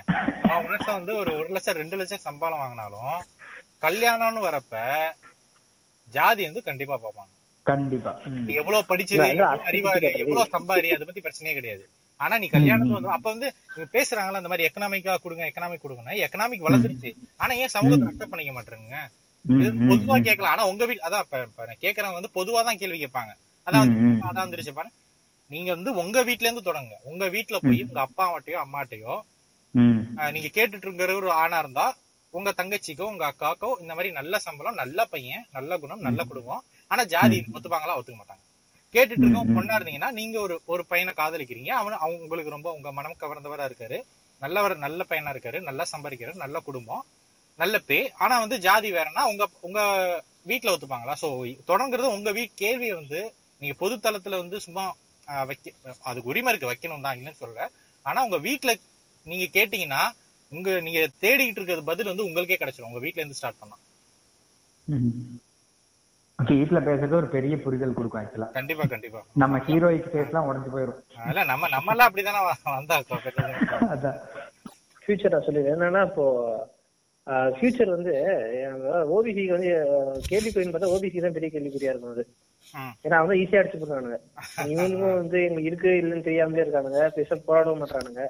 அவன் 0.52 0.72
லட்சம் 0.74 0.98
வந்து 1.00 1.14
ஒரு 1.22 1.32
ஒரு 1.40 1.50
லட்சம் 1.56 1.80
ரெண்டு 1.82 1.98
லட்சம் 2.02 2.26
சம்பளம் 2.28 2.62
வாங்கினாலும் 2.64 3.16
கல்யாணம்னு 3.86 4.42
வரப்ப 4.48 4.84
ஜாதி 6.14 6.44
வந்து 6.44 6.62
கண்டிப்பா 6.70 6.96
பார்ப்பாங்க. 6.96 7.32
கண்டிப்பா. 7.66 8.12
எவ்வளவு 8.62 8.90
படிச்சது 8.90 9.28
எவ்வளவு 9.30 9.66
அறிவாளி 9.70 10.10
எவ்வளவு 10.24 10.54
சம்பாரி 10.56 10.90
அதை 10.96 11.06
பத்தி 11.06 11.24
பிரச்சனையே 11.26 11.56
கிடையாது. 11.60 11.84
ஆனா 12.20 12.36
நீ 12.42 12.48
கல்யாணத்துக்கு 12.54 12.98
வந்து 12.98 13.16
அப்ப 13.16 13.28
வந்து 13.34 13.48
பேசுறாங்களா 13.96 14.42
இந்த 14.42 14.52
மாதிரி 14.52 14.68
எக்கனாமிக்கா 14.68 15.16
கொடுங்க 15.24 15.44
எக்கனாமிக் 15.50 15.84
கொடுங்கன்னா. 15.86 16.14
எக்கனாமிக் 16.26 16.66
வளர்ந்துருச்சு. 16.68 17.12
ஆனா 17.44 17.54
ஏன் 17.64 17.74
சமூகத்தை 17.76 18.08
அக்செப்ட் 18.10 18.34
பண்ணிக்க 18.34 18.54
மாட்டேங்க 18.58 19.00
பொதுவா 19.90 20.16
கேட்கலாம். 20.28 20.54
ஆனா 20.54 20.64
உங்க 20.72 20.84
வீட் 20.90 21.06
அதான் 21.08 21.26
இப்ப 21.48 21.66
கேக்குறவங்க 21.84 22.20
வந்து 22.20 22.36
பொதுவா 22.38 22.62
தான் 22.68 22.80
கேள்வி 22.82 23.00
கேட்பாங்க. 23.02 23.34
அதான். 23.68 23.92
அதான் 24.30 24.46
வந்துருச்சு. 24.46 24.76
பாரு 24.80 24.90
நீங்க 25.52 25.70
வந்து 25.76 25.92
உங்க 26.02 26.18
வீட்ல 26.30 26.48
இருந்து 26.48 26.68
தொடங்க 26.70 26.96
உங்க 27.12 27.26
வீட்ல 27.36 27.58
போய் 27.66 27.84
உங்க 27.88 28.00
அப்பாவட்டையோ 28.06 28.58
அம்மாட்டையோ 28.64 29.16
நீங்க 30.36 30.50
கேட்டுட்டு 30.58 30.86
இருக்கிற 30.88 31.14
ஒரு 31.22 31.30
ஆணா 31.42 31.58
இருந்தா 31.64 31.86
உங்க 32.34 32.50
தங்கச்சிக்கோ 32.60 33.06
உங்க 33.12 33.26
அக்காக்கோ 33.30 33.70
இந்த 33.82 33.92
மாதிரி 33.98 34.10
நல்ல 34.18 34.40
சம்பளம் 34.46 34.80
நல்ல 34.82 35.00
பையன் 35.14 35.46
நல்ல 35.58 35.78
குணம் 35.84 36.06
நல்ல 36.08 36.22
குடும்பம். 36.24 36.64
ஆனா 36.92 37.04
ஜாதி 37.14 37.38
ஒத்துப்பாங்களா? 37.56 37.98
ஒத்துக்க 38.00 38.18
மாட்டாங்க. 38.20 38.42
கேட்டுட்டு 38.96 39.26
இருக்கோம் 39.26 39.54
பொண்ணா 39.56 39.76
இருந்தீங்கன்னா 39.78 40.12
நீங்க 40.20 40.36
ஒரு 40.46 40.56
ஒரு 40.74 40.84
பையனை 40.92 41.12
காதலிக்கிறீங்க. 41.20 41.72
அவனு 41.80 41.96
அவங்க 42.04 42.24
உங்களுக்கு 42.26 42.56
ரொம்ப 42.56 42.70
உங்க 42.78 42.90
மனம் 43.00 43.22
கவர்ந்தவரா 43.24 43.68
இருக்காரு. 43.70 43.98
நல்லவர் 44.42 44.84
நல்ல 44.86 45.02
பையனா 45.10 45.34
இருக்காரு. 45.34 45.60
நல்லா 45.70 45.84
சம்பாதிக்கிறாரு. 45.94 46.44
நல்ல 46.44 46.60
குடும்பம். 46.68 47.04
நல்ல 47.60 47.76
பே 47.90 47.98
ஆனா 48.24 48.36
வந்து 48.44 48.58
ஜாதி 48.66 48.90
வேறனா 48.96 49.22
உங்க 49.32 49.44
உங்க 49.68 49.80
வீட்ல 50.46 50.74
ஒத்துப்பாங்களா? 50.74 51.16
சோ 51.22 51.28
தொடங்குறது 51.72 52.16
உங்க 52.18 52.32
வீட் 52.38 52.62
கேள்வியை 52.64 52.96
வந்து 52.96 53.20
நீங்க 53.62 53.76
பொது 53.82 53.96
தளத்துல 54.06 54.40
வந்து 54.42 54.58
சும்மா 54.66 54.84
வைக்க 55.50 55.72
அதுக்கு 56.10 56.32
உரிமை 56.32 56.52
இருக்கு. 56.52 56.72
வைக்கணும் 56.72 57.06
தான் 57.06 57.18
இல்லைன்னு 57.18 57.44
சொல்ல 57.44 57.70
ஆனா 58.06 58.20
உங்க 58.28 58.40
வீட்ல 58.48 58.72
நீங்க 59.26 59.46
கேட்டீங்கன்னா 59.58 60.02
உங்க 60.52 60.70
நீங்க 60.88 61.00
தேடிக்கிட்டு 61.24 61.60
இருக்கிறது 61.60 61.90
பதில் 61.92 62.12
வந்து 62.12 62.28
உங்களுக்கே 62.28 62.60
கிடைச்சிடும் 62.62 62.92
உங்க 62.92 63.02
வீட்ல 63.06 63.22
இருந்து 63.22 63.40
ஸ்டார்ட் 63.40 63.62
பண்ணலாம். 63.62 63.82
வீட்டுல 66.40 66.80
பேசுறது 66.86 67.16
ஒரு 67.16 67.28
பெரிய 67.28 67.56
புரிதல் 67.58 67.94
கொடுக்கும் 67.94 68.22
ஆக்சுவலா 68.22 68.48
கண்டிப்பா 68.52 68.86
கண்டிப்பா. 68.86 69.20
நம்ம 69.36 69.60
ஹீரோயிக் 69.68 70.10
ஃபேஸ் 70.10 70.30
எல்லாம் 70.30 70.48
உடஞ்சு 70.50 70.70
போயிரும். 70.74 71.00
இல்ல 71.30 71.44
நம்ம 71.44 71.68
நம்ம 71.68 71.92
எல்லாம் 71.92 72.10
அப்படிதானே 72.10 72.42
வந்தா 72.72 72.98
அதான். 73.90 74.18
ஃபியூச்சரா 75.04 75.40
சொல்லிடுறேன் 75.48 75.76
என்னன்னா 75.76 76.02
இப்போ 76.06 76.26
ஃபியூச்சர் 77.54 77.96
வந்து 77.96 78.12
ஓபிசிக்கு 79.16 79.54
வந்து 79.56 79.70
கேள்விக்குறின்னு 80.32 80.74
பார்த்தா 80.74 80.92
ஓபிசி 80.96 81.24
தான் 81.24 81.38
பெரிய 81.38 81.50
கேள்விக்குறியா 81.54 81.92
இருக்கும் 81.94 82.14
அது. 82.16 82.24
ஏன்னா 83.06 83.18
அவங்க 83.20 83.34
ஈஸியா 83.42 83.60
அடிச்சு 83.62 83.80
போடுறானுங்க 83.82 84.18
இவனுக்கும் 84.72 85.16
வந்து 85.22 85.38
எங்களுக்கு 85.46 85.68
இருக்கு 85.70 85.90
இல்லைன்னு 86.02 86.26
தெரியாமலே 86.28 86.64
இருக்கானுங்க. 86.64 87.02
பெருசா 87.16 87.36
போராடவும் 87.48 87.82
மாட்டானுங்க. 87.84 88.24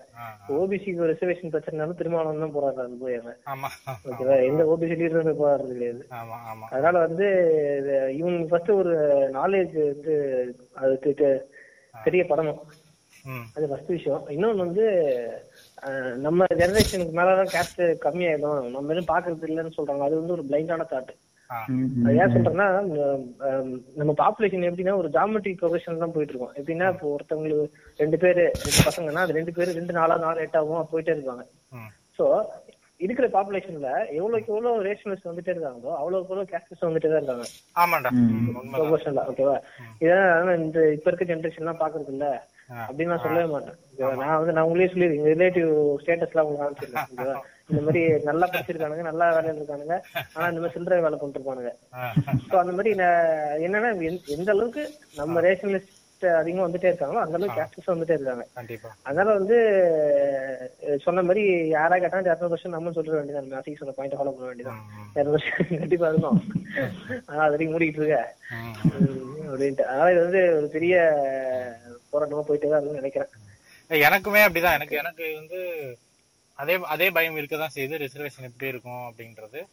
ஓபிசிக்கு 0.58 1.10
ரிசர்வேஷன் 1.12 1.54
பிரச்சனைனாலும் 1.54 2.00
திருமாவளவன் 2.02 2.44
தான் 2.46 2.56
போராடுறாரு 2.58 3.00
போய் 3.04 3.18
ஓகேவா 4.10 4.38
எந்த 4.50 4.64
ஓபிசி 4.74 4.98
லீடரும் 5.02 5.42
போராடுறது 5.44 5.76
கிடையாது. 5.78 6.04
அதனால 6.74 6.96
வந்து 7.08 7.28
இவங்க 8.20 8.48
ஃபர்ஸ்ட் 8.52 8.74
ஒரு 8.82 8.96
நாலேஜ் 9.40 9.78
வந்து 9.92 10.16
அதுக்கு 10.84 11.30
தெரிய 12.08 12.24
படணும் 12.32 12.62
அது 13.56 13.70
ஃபர்ஸ்ட் 13.70 13.96
விஷயம். 13.98 14.24
இன்னொன்னு 14.36 14.66
வந்து 14.68 14.86
நம்ம 16.26 16.46
ஜெனரேஷனுக்கு 16.60 17.14
மேலதான் 17.20 17.54
கேஸ்ட் 17.54 17.82
கம்மியாயிடும். 18.06 18.60
நம்ம 18.76 18.92
எதுவும் 18.94 19.12
பாக்குறது 19.14 19.50
இல்லைன்னு 19.50 19.78
சொல்றாங்க. 19.78 20.04
அது 20.08 20.20
வந்து 20.20 20.36
ஒரு 20.38 20.44
பிளைண்டான 20.50 20.88
தாட் 20.92 21.14
ஏன் 22.22 22.32
சொல்றேன்னா 22.36 22.68
நம்ம 24.00 24.12
பாப்புலேஷன் 24.22 24.68
எப்படின்னா 24.70 24.96
ஒரு 25.02 25.10
ஜாமெட்ரி 25.18 25.52
ப்ரொஃபஷன் 25.60 26.04
தான் 26.04 26.14
போயிட்டு 26.16 26.34
இருக்கோம். 26.34 26.56
எப்படின்னா 26.60 26.88
இப்போ 26.94 27.08
ஒருத்தவங்களுக்கு 27.16 27.66
ரெண்டு 28.02 28.20
பேரு 28.24 28.46
ரெண்டு 28.64 28.86
பசங்கன்னா 28.88 29.26
அது 29.26 29.38
ரெண்டு 29.40 29.54
பேரு 29.58 29.78
ரெண்டு 29.80 29.96
நாளா 30.00 30.16
நாலு 30.24 30.44
எட்டாவும் 30.46 30.90
போயிட்டே 30.94 31.16
இருப்பாங்க. 31.16 31.46
சோ 32.18 32.26
இருக்கிற 33.06 33.28
பாப்புலேஷன்ல 33.36 33.90
எவ்வளவுக்கு 34.18 34.52
எவ்வளவு 34.54 34.84
ரேஷனலிஸ்ட் 34.88 35.30
வந்துட்டே 35.30 35.54
இருக்காங்களோ 35.54 35.94
அவ்வளவுக்கு 36.02 36.32
எவ்வளவு 36.32 36.52
கேஸ்டிஸ்ட் 36.52 36.88
வந்துட்டே 36.88 37.10
தான் 37.14 37.22
இருக்காங்க. 37.22 37.48
ப்ரொபோஷன்ல 38.76 39.24
ஓகேவா 39.32 39.56
இதான் 40.04 40.54
இந்த 40.66 40.80
இப்ப 40.98 41.10
இருக்க 41.12 41.32
ஜென்ரேஷன் 41.32 41.64
எல்லாம் 41.66 41.82
பாக்குறது 41.84 42.14
இல்ல. 42.16 42.28
அப்படின்னு 42.70 43.04
நான் 43.06 43.22
சொல்லவே 43.22 43.48
மாட்டேன்? 43.48 43.76
நான் 44.22 44.38
வந்து 44.38 44.54
நான் 44.54 44.66
உங்களே 44.66 44.88
சொல்லி 44.88 45.08
எங்க 45.12 45.34
ரிலேட்டிவ் 45.34 45.70
ஸ்டேட்டஸ் 46.00 46.32
எல்லாம் 46.32 46.48
உங்களுக்கு 46.48 46.88
ஓகேவா? 46.94 47.36
இந்த 47.70 47.82
மாதிரி 47.82 48.02
நல்லா 48.24 48.48
படிச்சிருக்கானுங்க 48.48 49.04
நல்லா 49.04 49.28
வேலையில 49.32 49.54
இருக்கானுங்க 49.56 49.96
ஆனா 50.34 50.48
இந்த 50.48 50.60
மாதிரி 50.60 50.74
சில்லறை 50.74 51.00
வேலை 51.00 51.20
ஆ, 51.96 52.12
சோ 52.46 52.56
அந்த 52.56 52.74
மாதிரி 52.74 52.92
என்னன்னா 53.62 53.82
எந்த- 54.04 54.32
எந்த 54.34 54.52
அளவுக்கு 54.52 54.84
நம்ம 55.16 55.42
ரேஷனலிஸ்ட் 55.42 56.02
அதிகமா 56.36 56.64
வந்துட்டே 56.64 56.90
இருக்காங்களோ 56.90 57.22
அந்த 57.22 57.36
அளவுக்கு 57.36 57.60
கேஸ்டிஸ்ட் 57.60 57.92
வந்துட்டே 57.92 58.16
இருக்காங்க. 58.16 58.44
அதனால 59.04 59.34
வந்து 59.34 59.58
சொன்ன 61.04 61.24
மாதிரி 61.24 61.44
யாரா 61.70 61.98
கேட்டாலும் 61.98 62.28
இரநூறு 62.28 62.48
வருஷம் 62.48 62.72
நம்ம 62.72 62.90
சொல்ற 62.92 63.12
வேண்டியதான் 63.16 63.50
நான் 63.50 63.78
சொன்ன 63.78 63.94
பாயிண்ட் 63.94 64.16
ஃபாலோ 64.16 64.32
பண்ண 64.32 64.48
வேண்டியதான் 64.48 64.80
இரநூறு 65.16 65.36
வருஷம் 65.36 65.52
கண்டிப்பா 65.82 66.10
இருக்கும். 66.10 66.40
ஆனா 67.28 67.42
அது 67.42 67.52
வரைக்கும் 67.52 67.74
மூடிக்கிட்டு 67.74 68.02
இருக்க. 68.02 68.20
அப்படின்ட்டு. 69.48 69.84
அதனால 69.86 70.12
இது 70.12 70.24
வந்து 70.24 70.58
ஒரு 70.58 70.68
பெரிய 70.70 70.96
போராட்டமா 72.16 72.42
போயிட்டே 72.42 72.70
தான் 72.70 72.82
இருக்கும்னு 72.82 73.02
நினைக்கிறேன். 73.02 73.28
எனக்குமே 73.90 74.48
அப்படிதான். 74.48 74.74
எனக்கு 74.74 74.96
எனக்கு 74.96 75.34
வந்து 75.34 75.60
அதே 76.54 76.80
அதே 76.84 77.12
பயம் 77.12 77.38
இருக்கதான் 77.38 77.68
செய்யுது. 77.76 78.08
ரிசர்வேஷன் 78.08 78.42
எப்படி 78.42 78.68
இருக்கும் 78.68 79.14
அப்படின்றது. 79.14 79.66